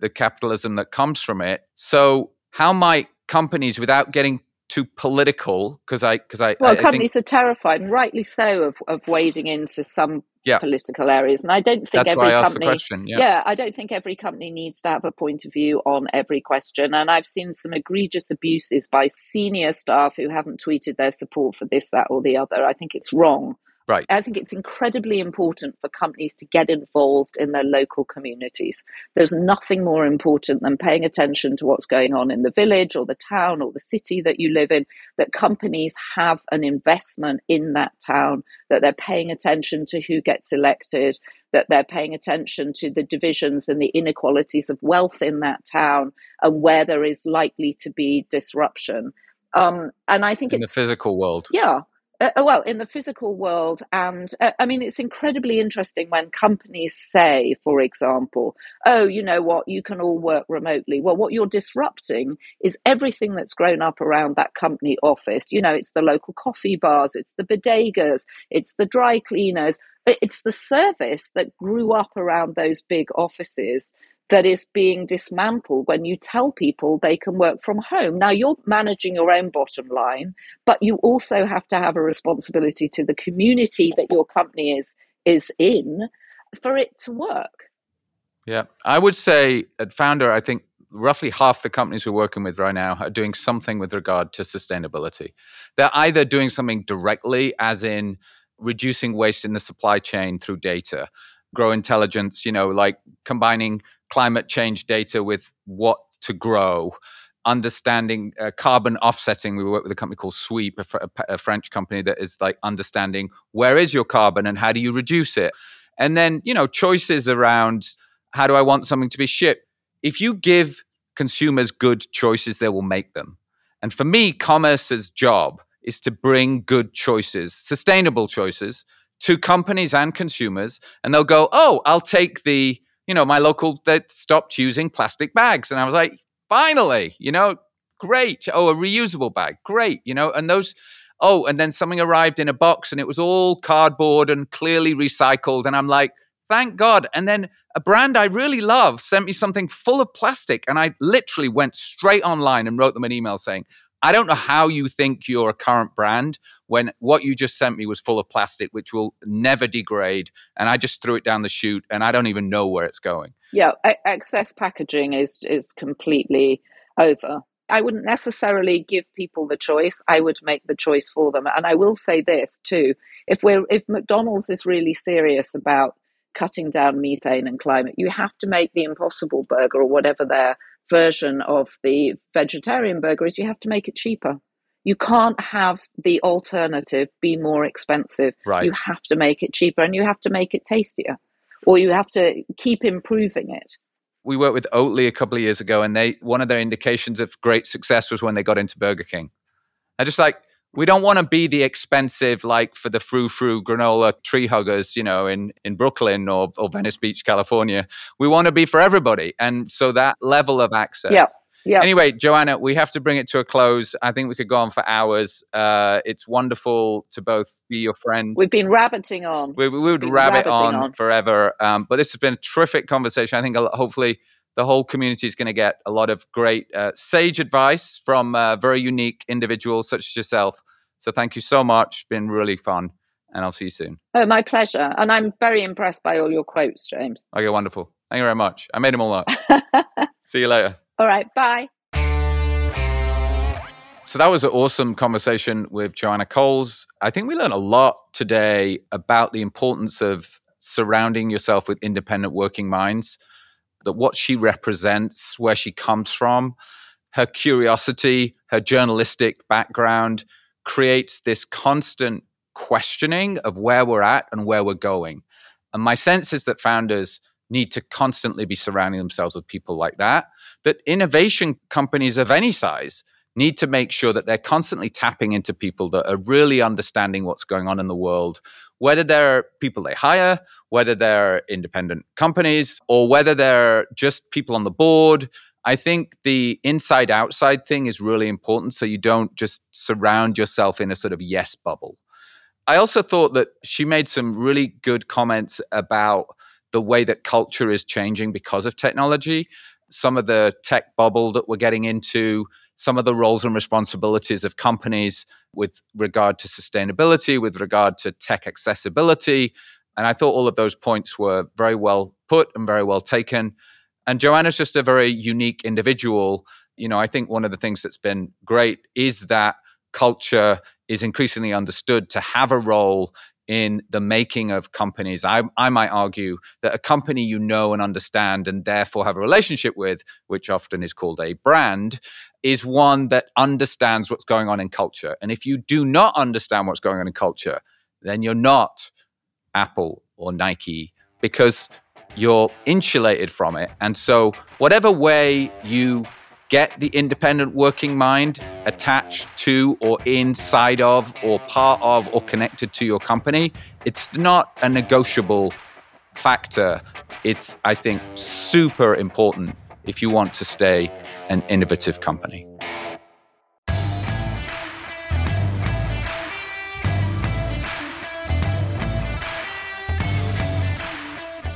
the 0.00 0.08
capitalism 0.08 0.76
that 0.76 0.90
comes 0.90 1.22
from 1.22 1.40
it. 1.40 1.62
So, 1.76 2.30
how 2.50 2.72
might 2.72 3.08
companies, 3.26 3.78
without 3.78 4.12
getting 4.12 4.40
too 4.68 4.84
political, 4.96 5.80
because 5.86 6.02
I, 6.02 6.18
because 6.18 6.40
I, 6.40 6.56
well, 6.60 6.72
I, 6.72 6.76
companies 6.76 7.12
think, 7.12 7.24
are 7.24 7.28
terrified, 7.28 7.80
and 7.80 7.90
rightly 7.90 8.22
so, 8.22 8.62
of, 8.64 8.76
of 8.88 9.06
wading 9.06 9.46
into 9.46 9.84
some 9.84 10.22
yeah. 10.46 10.58
political 10.58 11.10
areas. 11.10 11.42
And 11.42 11.52
I 11.52 11.60
don't 11.60 11.88
think 11.88 12.06
That's 12.06 12.10
every 12.10 12.30
company, 12.30 13.10
yeah. 13.10 13.18
yeah, 13.18 13.42
I 13.44 13.54
don't 13.54 13.74
think 13.74 13.92
every 13.92 14.16
company 14.16 14.50
needs 14.50 14.80
to 14.82 14.88
have 14.88 15.04
a 15.04 15.10
point 15.10 15.44
of 15.44 15.52
view 15.52 15.82
on 15.84 16.06
every 16.12 16.40
question. 16.40 16.94
And 16.94 17.10
I've 17.10 17.26
seen 17.26 17.52
some 17.52 17.72
egregious 17.72 18.30
abuses 18.30 18.88
by 18.90 19.08
senior 19.08 19.72
staff 19.72 20.14
who 20.16 20.28
haven't 20.28 20.62
tweeted 20.64 20.96
their 20.96 21.10
support 21.10 21.56
for 21.56 21.64
this, 21.66 21.88
that, 21.90 22.06
or 22.10 22.22
the 22.22 22.36
other. 22.36 22.64
I 22.64 22.72
think 22.72 22.94
it's 22.94 23.12
wrong. 23.12 23.56
Right. 23.88 24.04
I 24.08 24.20
think 24.20 24.36
it's 24.36 24.52
incredibly 24.52 25.20
important 25.20 25.76
for 25.80 25.88
companies 25.88 26.34
to 26.34 26.46
get 26.46 26.68
involved 26.68 27.36
in 27.38 27.52
their 27.52 27.62
local 27.62 28.04
communities. 28.04 28.82
There's 29.14 29.30
nothing 29.30 29.84
more 29.84 30.04
important 30.04 30.62
than 30.62 30.76
paying 30.76 31.04
attention 31.04 31.56
to 31.58 31.66
what's 31.66 31.86
going 31.86 32.12
on 32.12 32.32
in 32.32 32.42
the 32.42 32.50
village 32.50 32.96
or 32.96 33.06
the 33.06 33.14
town 33.14 33.62
or 33.62 33.70
the 33.72 33.78
city 33.78 34.20
that 34.22 34.40
you 34.40 34.52
live 34.52 34.72
in, 34.72 34.86
that 35.18 35.32
companies 35.32 35.94
have 36.16 36.42
an 36.50 36.64
investment 36.64 37.40
in 37.46 37.74
that 37.74 37.92
town, 38.04 38.42
that 38.70 38.82
they're 38.82 38.92
paying 38.92 39.30
attention 39.30 39.84
to 39.86 40.00
who 40.00 40.20
gets 40.20 40.52
elected, 40.52 41.16
that 41.52 41.66
they're 41.68 41.84
paying 41.84 42.12
attention 42.12 42.72
to 42.74 42.90
the 42.90 43.04
divisions 43.04 43.68
and 43.68 43.80
the 43.80 43.92
inequalities 43.94 44.68
of 44.68 44.78
wealth 44.82 45.22
in 45.22 45.40
that 45.40 45.64
town 45.64 46.12
and 46.42 46.60
where 46.60 46.84
there 46.84 47.04
is 47.04 47.24
likely 47.24 47.72
to 47.80 47.90
be 47.90 48.26
disruption. 48.30 49.12
Um, 49.54 49.92
and 50.08 50.24
I 50.24 50.34
think 50.34 50.52
in 50.52 50.60
it's 50.62 50.74
the 50.74 50.80
physical 50.80 51.16
world. 51.16 51.46
Yeah, 51.52 51.82
uh, 52.20 52.30
uh, 52.36 52.42
well, 52.44 52.62
in 52.62 52.78
the 52.78 52.86
physical 52.86 53.36
world. 53.36 53.82
And 53.92 54.28
uh, 54.40 54.52
I 54.58 54.66
mean, 54.66 54.82
it's 54.82 54.98
incredibly 54.98 55.60
interesting 55.60 56.08
when 56.08 56.30
companies 56.30 56.96
say, 56.96 57.54
for 57.62 57.80
example, 57.80 58.56
oh, 58.86 59.06
you 59.06 59.22
know 59.22 59.42
what, 59.42 59.68
you 59.68 59.82
can 59.82 60.00
all 60.00 60.18
work 60.18 60.46
remotely. 60.48 61.00
Well, 61.00 61.16
what 61.16 61.32
you're 61.32 61.46
disrupting 61.46 62.36
is 62.62 62.78
everything 62.86 63.34
that's 63.34 63.54
grown 63.54 63.82
up 63.82 64.00
around 64.00 64.36
that 64.36 64.54
company 64.54 64.96
office. 65.02 65.52
You 65.52 65.60
know, 65.60 65.74
it's 65.74 65.92
the 65.92 66.02
local 66.02 66.34
coffee 66.34 66.76
bars, 66.76 67.12
it's 67.14 67.34
the 67.36 67.44
bodegas, 67.44 68.24
it's 68.50 68.74
the 68.78 68.86
dry 68.86 69.20
cleaners, 69.20 69.78
it's 70.06 70.42
the 70.42 70.52
service 70.52 71.30
that 71.34 71.56
grew 71.56 71.92
up 71.92 72.16
around 72.16 72.54
those 72.54 72.82
big 72.82 73.08
offices 73.16 73.92
that 74.28 74.44
is 74.44 74.66
being 74.72 75.06
dismantled 75.06 75.86
when 75.86 76.04
you 76.04 76.16
tell 76.16 76.50
people 76.50 76.98
they 76.98 77.16
can 77.16 77.38
work 77.38 77.62
from 77.62 77.78
home. 77.78 78.18
Now, 78.18 78.30
you're 78.30 78.56
managing 78.66 79.14
your 79.14 79.30
own 79.30 79.50
bottom 79.50 79.86
line, 79.88 80.34
but 80.64 80.82
you 80.82 80.96
also 80.96 81.46
have 81.46 81.66
to 81.68 81.76
have 81.76 81.96
a 81.96 82.02
responsibility 82.02 82.88
to 82.88 83.04
the 83.04 83.14
community 83.14 83.92
that 83.96 84.08
your 84.10 84.24
company 84.24 84.76
is, 84.76 84.96
is 85.24 85.52
in 85.58 86.08
for 86.60 86.76
it 86.76 86.98
to 87.04 87.12
work. 87.12 87.70
Yeah, 88.46 88.64
I 88.84 88.98
would 88.98 89.16
say 89.16 89.64
at 89.78 89.92
Founder, 89.92 90.32
I 90.32 90.40
think 90.40 90.62
roughly 90.90 91.30
half 91.30 91.62
the 91.62 91.70
companies 91.70 92.06
we're 92.06 92.12
working 92.12 92.42
with 92.42 92.58
right 92.58 92.74
now 92.74 92.94
are 92.94 93.10
doing 93.10 93.34
something 93.34 93.78
with 93.78 93.92
regard 93.92 94.32
to 94.34 94.42
sustainability. 94.42 95.32
They're 95.76 95.90
either 95.92 96.24
doing 96.24 96.50
something 96.50 96.82
directly, 96.82 97.54
as 97.58 97.84
in 97.84 98.18
reducing 98.58 99.12
waste 99.12 99.44
in 99.44 99.52
the 99.52 99.60
supply 99.60 99.98
chain 99.98 100.38
through 100.38 100.58
data, 100.58 101.08
grow 101.54 101.70
intelligence, 101.72 102.46
you 102.46 102.52
know, 102.52 102.68
like 102.68 102.98
combining 103.24 103.82
climate 104.10 104.48
change 104.48 104.86
data 104.86 105.22
with 105.22 105.52
what 105.64 105.98
to 106.22 106.32
grow, 106.32 106.92
understanding 107.44 108.32
uh, 108.40 108.50
carbon 108.56 108.96
offsetting. 108.98 109.56
We 109.56 109.64
work 109.64 109.84
with 109.84 109.92
a 109.92 109.96
company 109.96 110.16
called 110.16 110.34
Sweep, 110.34 110.78
a, 110.78 110.84
fr- 110.84 110.98
a, 111.28 111.38
French 111.38 111.70
company 111.70 112.02
that 112.02 112.18
is 112.20 112.38
like 112.40 112.58
understanding 112.62 113.30
where 113.52 113.78
is 113.78 113.94
your 113.94 114.04
carbon 114.04 114.46
and 114.46 114.58
how 114.58 114.72
do 114.72 114.80
you 114.80 114.92
reduce 114.92 115.36
it. 115.36 115.52
And 115.98 116.16
then, 116.16 116.42
you 116.44 116.52
know, 116.52 116.66
choices 116.66 117.28
around 117.28 117.88
how 118.32 118.46
do 118.46 118.54
I 118.54 118.62
want 118.62 118.86
something 118.86 119.08
to 119.08 119.18
be 119.18 119.26
shipped. 119.26 119.62
If 120.02 120.20
you 120.20 120.34
give 120.34 120.84
consumers 121.14 121.70
good 121.70 122.02
choices, 122.12 122.58
they 122.58 122.68
will 122.68 122.82
make 122.82 123.14
them. 123.14 123.38
And 123.80 123.94
for 123.94 124.04
me, 124.04 124.32
commerce's 124.32 125.10
job 125.10 125.62
is 125.82 126.00
to 126.00 126.10
bring 126.10 126.62
good 126.62 126.92
choices, 126.92 127.54
sustainable 127.54 128.28
choices 128.28 128.84
to 129.20 129.38
companies 129.38 129.94
and 129.94 130.14
consumers. 130.14 130.80
And 131.02 131.14
they'll 131.14 131.24
go, 131.24 131.48
oh, 131.52 131.80
I'll 131.86 132.00
take 132.00 132.42
the 132.42 132.80
you 133.06 133.14
know, 133.14 133.24
my 133.24 133.38
local 133.38 133.80
that 133.84 134.10
stopped 134.10 134.58
using 134.58 134.90
plastic 134.90 135.34
bags. 135.34 135.70
And 135.70 135.80
I 135.80 135.84
was 135.84 135.94
like, 135.94 136.20
finally, 136.48 137.16
you 137.18 137.32
know, 137.32 137.56
great. 137.98 138.46
Oh, 138.52 138.68
a 138.68 138.74
reusable 138.74 139.32
bag, 139.32 139.56
great, 139.64 140.00
you 140.04 140.14
know, 140.14 140.30
and 140.32 140.50
those 140.50 140.74
oh, 141.20 141.46
and 141.46 141.58
then 141.58 141.70
something 141.70 142.00
arrived 142.00 142.38
in 142.38 142.48
a 142.48 142.52
box 142.52 142.92
and 142.92 143.00
it 143.00 143.06
was 143.06 143.18
all 143.18 143.56
cardboard 143.60 144.28
and 144.28 144.50
clearly 144.50 144.94
recycled. 144.94 145.64
And 145.64 145.74
I'm 145.74 145.88
like, 145.88 146.12
thank 146.50 146.76
God. 146.76 147.06
And 147.14 147.26
then 147.26 147.48
a 147.74 147.80
brand 147.80 148.16
I 148.16 148.24
really 148.24 148.60
love 148.60 149.00
sent 149.00 149.24
me 149.24 149.32
something 149.32 149.68
full 149.68 150.00
of 150.00 150.12
plastic. 150.14 150.64
And 150.68 150.78
I 150.78 150.94
literally 151.00 151.48
went 151.48 151.74
straight 151.74 152.22
online 152.22 152.66
and 152.66 152.78
wrote 152.78 152.94
them 152.94 153.04
an 153.04 153.12
email 153.12 153.38
saying, 153.38 153.64
I 154.02 154.12
don't 154.12 154.26
know 154.26 154.34
how 154.34 154.68
you 154.68 154.88
think 154.88 155.26
you're 155.28 155.50
a 155.50 155.54
current 155.54 155.94
brand 155.94 156.38
when 156.66 156.92
what 156.98 157.22
you 157.22 157.34
just 157.34 157.58
sent 157.58 157.76
me 157.76 157.86
was 157.86 158.00
full 158.00 158.18
of 158.18 158.28
plastic, 158.28 158.70
which 158.72 158.92
will 158.92 159.14
never 159.24 159.66
degrade. 159.66 160.30
And 160.56 160.68
I 160.68 160.76
just 160.76 161.02
threw 161.02 161.14
it 161.14 161.24
down 161.24 161.42
the 161.42 161.48
chute 161.48 161.84
and 161.90 162.04
I 162.04 162.12
don't 162.12 162.26
even 162.26 162.48
know 162.48 162.68
where 162.68 162.84
it's 162.84 162.98
going. 162.98 163.34
Yeah, 163.52 163.72
excess 164.04 164.52
packaging 164.52 165.12
is 165.12 165.40
is 165.42 165.72
completely 165.72 166.62
over. 166.98 167.40
I 167.68 167.80
wouldn't 167.80 168.04
necessarily 168.04 168.80
give 168.80 169.04
people 169.14 169.48
the 169.48 169.56
choice. 169.56 170.00
I 170.06 170.20
would 170.20 170.38
make 170.42 170.62
the 170.66 170.76
choice 170.76 171.10
for 171.10 171.32
them. 171.32 171.46
And 171.56 171.66
I 171.66 171.74
will 171.74 171.96
say 171.96 172.20
this 172.20 172.60
too: 172.64 172.94
if 173.26 173.42
we're 173.42 173.64
if 173.70 173.82
McDonald's 173.88 174.50
is 174.50 174.66
really 174.66 174.94
serious 174.94 175.54
about 175.54 175.94
cutting 176.34 176.70
down 176.70 177.00
methane 177.00 177.46
and 177.46 177.58
climate, 177.58 177.94
you 177.96 178.10
have 178.10 178.36
to 178.38 178.46
make 178.46 178.72
the 178.72 178.84
Impossible 178.84 179.44
Burger 179.44 179.80
or 179.80 179.88
whatever 179.88 180.24
their 180.24 180.58
version 180.90 181.42
of 181.42 181.68
the 181.82 182.14
vegetarian 182.34 183.00
burger 183.00 183.26
is 183.26 183.38
you 183.38 183.46
have 183.46 183.60
to 183.60 183.68
make 183.68 183.88
it 183.88 183.96
cheaper. 183.96 184.38
You 184.84 184.96
can't 184.96 185.40
have 185.40 185.82
the 186.04 186.20
alternative 186.22 187.08
be 187.20 187.36
more 187.36 187.64
expensive. 187.64 188.34
Right. 188.46 188.64
You 188.64 188.72
have 188.72 189.02
to 189.08 189.16
make 189.16 189.42
it 189.42 189.52
cheaper 189.52 189.82
and 189.82 189.94
you 189.94 190.02
have 190.02 190.20
to 190.20 190.30
make 190.30 190.54
it 190.54 190.64
tastier 190.64 191.18
or 191.66 191.78
you 191.78 191.90
have 191.90 192.08
to 192.10 192.42
keep 192.56 192.84
improving 192.84 193.50
it. 193.50 193.74
We 194.24 194.36
worked 194.36 194.54
with 194.54 194.66
Oatly 194.72 195.06
a 195.06 195.12
couple 195.12 195.36
of 195.36 195.42
years 195.42 195.60
ago 195.60 195.82
and 195.82 195.96
they 195.96 196.16
one 196.20 196.40
of 196.40 196.48
their 196.48 196.60
indications 196.60 197.20
of 197.20 197.40
great 197.40 197.66
success 197.66 198.10
was 198.10 198.22
when 198.22 198.34
they 198.34 198.42
got 198.42 198.58
into 198.58 198.78
Burger 198.78 199.04
King. 199.04 199.30
I 199.98 200.04
just 200.04 200.18
like 200.18 200.36
we 200.76 200.86
don't 200.86 201.02
want 201.02 201.18
to 201.18 201.22
be 201.22 201.46
the 201.46 201.62
expensive 201.62 202.44
like 202.44 202.74
for 202.74 202.88
the 202.88 203.00
frou 203.00 203.28
frou 203.28 203.62
granola 203.62 204.12
tree 204.22 204.46
huggers 204.46 204.96
you 204.96 205.02
know 205.02 205.26
in 205.26 205.52
in 205.64 205.76
brooklyn 205.76 206.28
or, 206.28 206.52
or 206.58 206.68
venice 206.68 206.96
beach 206.96 207.24
california 207.24 207.86
we 208.18 208.28
want 208.28 208.46
to 208.46 208.52
be 208.52 208.66
for 208.66 208.80
everybody 208.80 209.34
and 209.40 209.70
so 209.70 209.92
that 209.92 210.16
level 210.20 210.60
of 210.60 210.72
access 210.72 211.12
yeah 211.12 211.26
yeah. 211.68 211.82
Anyway, 211.82 212.12
Joanna, 212.12 212.58
we 212.58 212.76
have 212.76 212.92
to 212.92 213.00
bring 213.00 213.16
it 213.16 213.26
to 213.30 213.40
a 213.40 213.44
close. 213.44 213.96
I 214.00 214.12
think 214.12 214.28
we 214.28 214.36
could 214.36 214.48
go 214.48 214.54
on 214.54 214.70
for 214.70 214.86
hours. 214.88 215.42
Uh, 215.52 216.00
it's 216.04 216.28
wonderful 216.28 217.06
to 217.10 217.20
both 217.20 217.60
be 217.68 217.78
your 217.78 217.94
friend. 217.94 218.36
We've 218.36 218.48
been 218.48 218.68
rabbiting 218.68 219.26
on. 219.26 219.52
We, 219.56 219.68
we 219.68 219.80
would 219.80 220.04
rabbit 220.04 220.46
on, 220.46 220.76
on, 220.76 220.92
forever. 220.92 221.54
Um, 221.60 221.84
but 221.88 221.96
this 221.96 222.12
has 222.12 222.20
been 222.20 222.34
a 222.34 222.36
terrific 222.36 222.86
conversation. 222.86 223.36
I 223.36 223.42
think 223.42 223.56
hopefully 223.56 224.20
the 224.54 224.64
whole 224.64 224.84
community 224.84 225.26
is 225.26 225.34
going 225.34 225.46
to 225.46 225.52
get 225.52 225.80
a 225.84 225.90
lot 225.90 226.08
of 226.08 226.30
great 226.30 226.72
uh, 226.72 226.92
sage 226.94 227.40
advice 227.40 228.00
from 228.04 228.36
uh, 228.36 228.54
very 228.56 228.80
unique 228.80 229.24
individuals 229.28 229.88
such 229.88 230.06
as 230.06 230.16
yourself. 230.16 230.62
So 230.98 231.10
thank 231.10 231.36
you 231.36 231.42
so 231.42 231.62
much. 231.62 232.06
Been 232.08 232.30
really 232.30 232.56
fun. 232.56 232.90
And 233.32 233.44
I'll 233.44 233.52
see 233.52 233.66
you 233.66 233.70
soon. 233.70 233.98
Oh, 234.14 234.24
my 234.24 234.42
pleasure. 234.42 234.94
And 234.96 235.12
I'm 235.12 235.32
very 235.40 235.62
impressed 235.62 236.02
by 236.02 236.18
all 236.18 236.30
your 236.30 236.44
quotes, 236.44 236.86
James. 236.88 237.22
Okay, 237.36 237.48
wonderful. 237.48 237.92
Thank 238.10 238.20
you 238.20 238.24
very 238.24 238.34
much. 238.34 238.68
I 238.72 238.78
made 238.78 238.94
them 238.94 239.00
all 239.02 239.12
up. 239.12 239.28
see 240.24 240.40
you 240.40 240.48
later. 240.48 240.76
All 240.98 241.06
right. 241.06 241.26
Bye. 241.34 241.68
So 244.06 244.18
that 244.18 244.28
was 244.28 244.44
an 244.44 244.50
awesome 244.50 244.94
conversation 244.94 245.66
with 245.68 245.92
Joanna 245.92 246.26
Coles. 246.26 246.86
I 247.02 247.10
think 247.10 247.26
we 247.26 247.34
learned 247.34 247.52
a 247.52 247.58
lot 247.58 247.96
today 248.12 248.78
about 248.92 249.32
the 249.32 249.42
importance 249.42 250.00
of 250.00 250.40
surrounding 250.60 251.28
yourself 251.28 251.68
with 251.68 251.78
independent 251.82 252.32
working 252.32 252.68
minds 252.68 253.18
that 253.84 253.94
what 253.94 254.16
she 254.16 254.36
represents, 254.36 255.38
where 255.38 255.56
she 255.56 255.72
comes 255.72 256.12
from, 256.12 256.54
her 257.10 257.26
curiosity, 257.26 258.36
her 258.46 258.60
journalistic 258.60 259.46
background 259.48 260.24
creates 260.66 261.20
this 261.20 261.46
constant 261.46 262.24
questioning 262.54 263.38
of 263.38 263.56
where 263.56 263.84
we're 263.84 264.02
at 264.02 264.26
and 264.32 264.44
where 264.44 264.62
we're 264.62 264.74
going. 264.74 265.22
And 265.72 265.82
my 265.82 265.94
sense 265.94 266.32
is 266.32 266.44
that 266.44 266.60
founders 266.60 267.20
need 267.48 267.70
to 267.72 267.80
constantly 267.80 268.44
be 268.44 268.54
surrounding 268.54 268.98
themselves 268.98 269.34
with 269.34 269.46
people 269.46 269.76
like 269.76 269.96
that. 269.98 270.28
That 270.64 270.82
innovation 270.86 271.58
companies 271.70 272.16
of 272.16 272.30
any 272.30 272.52
size 272.52 273.04
need 273.36 273.56
to 273.58 273.66
make 273.66 273.92
sure 273.92 274.12
that 274.12 274.26
they're 274.26 274.38
constantly 274.38 274.88
tapping 274.88 275.32
into 275.32 275.52
people 275.54 275.90
that 275.90 276.08
are 276.10 276.16
really 276.16 276.62
understanding 276.62 277.24
what's 277.24 277.44
going 277.44 277.68
on 277.68 277.78
in 277.78 277.86
the 277.86 277.94
world, 277.94 278.40
whether 278.78 279.04
they're 279.04 279.44
people 279.60 279.82
they 279.82 279.94
hire, 279.94 280.40
whether 280.70 280.94
they're 280.94 281.42
independent 281.48 282.04
companies, 282.16 282.80
or 282.88 283.08
whether 283.08 283.34
they're 283.34 283.86
just 283.94 284.30
people 284.30 284.56
on 284.56 284.64
the 284.64 284.70
board. 284.70 285.28
I 285.66 285.74
think 285.74 286.14
the 286.22 286.60
inside 286.62 287.10
outside 287.10 287.66
thing 287.66 287.86
is 287.86 288.00
really 288.00 288.28
important 288.28 288.72
so 288.72 288.86
you 288.86 288.98
don't 288.98 289.34
just 289.34 289.60
surround 289.72 290.38
yourself 290.38 290.80
in 290.80 290.92
a 290.92 290.96
sort 290.96 291.12
of 291.12 291.20
yes 291.20 291.56
bubble. 291.56 291.98
I 292.68 292.76
also 292.76 293.02
thought 293.02 293.34
that 293.34 293.48
she 293.64 293.84
made 293.84 294.08
some 294.08 294.36
really 294.36 294.68
good 294.82 295.08
comments 295.08 295.60
about 295.72 296.26
the 296.72 296.80
way 296.80 297.02
that 297.04 297.24
culture 297.24 297.70
is 297.70 297.84
changing 297.84 298.32
because 298.32 298.64
of 298.64 298.76
technology. 298.76 299.48
Some 299.90 300.16
of 300.16 300.26
the 300.26 300.52
tech 300.62 300.94
bubble 300.96 301.32
that 301.32 301.48
we're 301.48 301.56
getting 301.56 301.84
into, 301.84 302.46
some 302.76 302.96
of 302.96 303.04
the 303.04 303.14
roles 303.14 303.44
and 303.44 303.54
responsibilities 303.54 304.44
of 304.44 304.56
companies 304.56 305.26
with 305.52 305.80
regard 305.96 306.38
to 306.40 306.48
sustainability, 306.48 307.40
with 307.40 307.60
regard 307.60 307.98
to 307.98 308.12
tech 308.12 308.46
accessibility. 308.46 309.52
And 309.96 310.06
I 310.06 310.12
thought 310.12 310.32
all 310.32 310.46
of 310.46 310.56
those 310.56 310.74
points 310.74 311.18
were 311.18 311.46
very 311.56 311.74
well 311.74 312.14
put 312.28 312.48
and 312.54 312.66
very 312.66 312.84
well 312.84 313.00
taken. 313.00 313.54
And 314.06 314.20
Joanna's 314.20 314.56
just 314.56 314.76
a 314.76 314.82
very 314.82 315.10
unique 315.10 315.62
individual. 315.64 316.46
You 316.76 316.88
know, 316.88 316.98
I 316.98 317.06
think 317.06 317.28
one 317.28 317.44
of 317.44 317.50
the 317.50 317.56
things 317.56 317.82
that's 317.82 317.96
been 317.96 318.32
great 318.44 318.80
is 318.94 319.22
that 319.22 319.56
culture 319.92 320.60
is 320.88 321.02
increasingly 321.02 321.52
understood 321.52 322.10
to 322.10 322.20
have 322.20 322.52
a 322.52 322.58
role 322.58 323.14
in 323.48 323.80
the 323.90 324.00
making 324.00 324.50
of 324.50 324.72
companies. 324.72 325.24
I, 325.24 325.42
I 325.56 325.68
might 325.68 325.88
argue 325.88 326.38
that 326.62 326.74
a 326.74 326.78
company 326.78 327.22
you 327.22 327.38
know 327.38 327.72
and 327.72 327.80
understand 327.80 328.48
and 328.48 328.64
therefore 328.64 329.04
have 329.04 329.16
a 329.16 329.20
relationship 329.20 329.76
with, 329.76 330.02
which 330.26 330.50
often 330.50 330.82
is 330.82 330.92
called 330.92 331.20
a 331.20 331.34
brand, 331.34 332.00
is 332.42 332.66
one 332.66 333.08
that 333.08 333.26
understands 333.36 334.10
what's 334.10 334.24
going 334.24 334.48
on 334.48 334.60
in 334.60 334.68
culture. 334.68 335.16
And 335.22 335.30
if 335.30 335.46
you 335.46 335.58
do 335.58 335.84
not 335.84 336.14
understand 336.16 336.66
what's 336.66 336.80
going 336.80 336.98
on 336.98 337.06
in 337.06 337.12
culture, 337.12 337.60
then 338.02 338.22
you're 338.22 338.34
not 338.34 338.90
Apple 339.54 340.02
or 340.16 340.32
Nike 340.32 340.92
because 341.20 341.68
you're 342.16 342.50
insulated 342.64 343.30
from 343.30 343.56
it. 343.56 343.70
And 343.80 343.96
so, 343.96 344.32
whatever 344.58 344.90
way 344.90 345.50
you 345.62 346.04
get 346.48 346.78
the 346.78 346.88
independent 346.88 347.54
working 347.54 347.98
mind 347.98 348.38
attached 348.66 349.26
to 349.36 349.76
or 349.80 349.98
inside 350.04 350.80
of 350.80 351.12
or 351.22 351.38
part 351.40 351.80
of 351.82 352.08
or 352.14 352.22
connected 352.22 352.72
to 352.72 352.84
your 352.84 352.98
company, 352.98 353.52
it's 353.84 354.12
not 354.14 354.56
a 354.62 354.68
negotiable 354.68 355.52
factor. 356.14 356.80
It's, 357.24 357.56
I 357.64 357.74
think, 357.74 358.00
super 358.14 358.94
important 358.94 359.56
if 359.84 360.02
you 360.02 360.10
want 360.10 360.34
to 360.34 360.44
stay 360.44 360.90
an 361.28 361.42
innovative 361.48 362.00
company. 362.00 362.46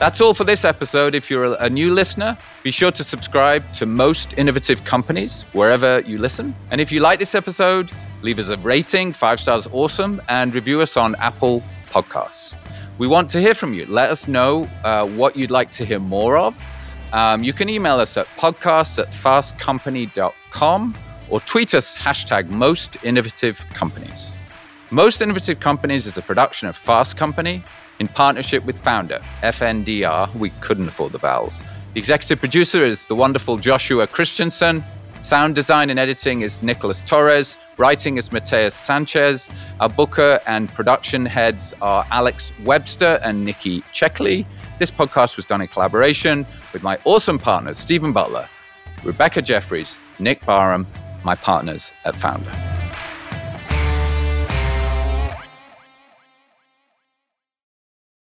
That's 0.01 0.23
all 0.23 0.33
for 0.33 0.45
this 0.45 0.65
episode. 0.65 1.15
If 1.15 1.29
you're 1.29 1.55
a 1.63 1.69
new 1.69 1.93
listener, 1.93 2.35
be 2.63 2.71
sure 2.71 2.91
to 2.91 3.05
subscribe 3.05 3.71
to 3.75 3.85
Most 3.85 4.33
Innovative 4.39 4.83
Companies 4.87 5.43
wherever 5.53 6.01
you 6.07 6.17
listen. 6.17 6.55
And 6.71 6.81
if 6.81 6.91
you 6.91 7.01
like 7.01 7.19
this 7.19 7.35
episode, 7.35 7.93
leave 8.23 8.39
us 8.39 8.49
a 8.49 8.57
rating, 8.57 9.13
five 9.13 9.39
stars 9.41 9.69
awesome, 9.73 10.23
and 10.31 10.55
review 10.55 10.81
us 10.81 10.97
on 10.97 11.17
Apple 11.17 11.63
Podcasts. 11.91 12.57
We 12.97 13.09
want 13.09 13.29
to 13.29 13.43
hear 13.43 13.53
from 13.53 13.75
you. 13.75 13.85
Let 13.85 14.09
us 14.09 14.27
know 14.27 14.65
uh, 14.85 15.07
what 15.07 15.37
you'd 15.37 15.51
like 15.51 15.71
to 15.73 15.85
hear 15.85 15.99
more 15.99 16.39
of. 16.39 16.57
Um, 17.13 17.45
you 17.45 17.53
can 17.53 17.69
email 17.69 18.01
us 18.01 18.17
at 18.17 18.27
podcasts 18.39 18.99
at 18.99 19.13
fastcompany.com 19.13 20.95
or 21.29 21.41
tweet 21.41 21.75
us 21.75 21.95
hashtag 21.95 22.49
most 22.49 22.97
innovative 23.05 23.63
companies. 23.75 24.39
Most 24.93 25.23
Innovative 25.23 25.61
Companies 25.61 26.07
is 26.07 26.19
a 26.19 26.23
production 26.23 26.67
of 26.67 26.75
Fast 26.75 27.17
Company 27.17 27.63
in 28.01 28.09
partnership 28.09 28.65
with 28.65 28.81
Founder, 28.81 29.21
FNDR. 29.43 30.35
We 30.35 30.51
couldn't 30.61 30.89
afford 30.89 31.13
the 31.13 31.19
vowels. 31.19 31.63
The 31.95 32.01
executive 32.01 32.41
producer 32.41 32.85
is 32.85 33.07
the 33.07 33.15
wonderful 33.15 33.59
Joshua 33.59 34.07
Christensen. 34.07 34.83
Sound 35.21 35.55
design 35.55 35.91
and 35.91 35.99
editing 35.99 36.41
is 36.41 36.63
Nicholas 36.63 37.03
Torres. 37.03 37.59
Writing 37.77 38.17
is 38.17 38.33
Mateus 38.33 38.75
Sanchez. 38.75 39.51
Our 39.81 39.91
booker 39.91 40.41
and 40.47 40.73
production 40.73 41.27
heads 41.27 41.75
are 41.83 42.07
Alex 42.11 42.53
Webster 42.65 43.21
and 43.23 43.45
Nikki 43.45 43.83
Checkley. 43.93 44.47
This 44.79 44.91
podcast 44.91 45.37
was 45.37 45.45
done 45.45 45.61
in 45.61 45.69
collaboration 45.69 46.47
with 46.73 46.83
my 46.83 46.99
awesome 47.05 47.39
partners, 47.39 47.77
Stephen 47.77 48.15
Butler, 48.15 48.49
Rebecca 49.05 49.43
Jeffries, 49.43 49.99
Nick 50.19 50.45
Barham, 50.47 50.87
my 51.23 51.35
partners 51.35 51.93
at 52.07 52.17
Founder. 52.17 52.80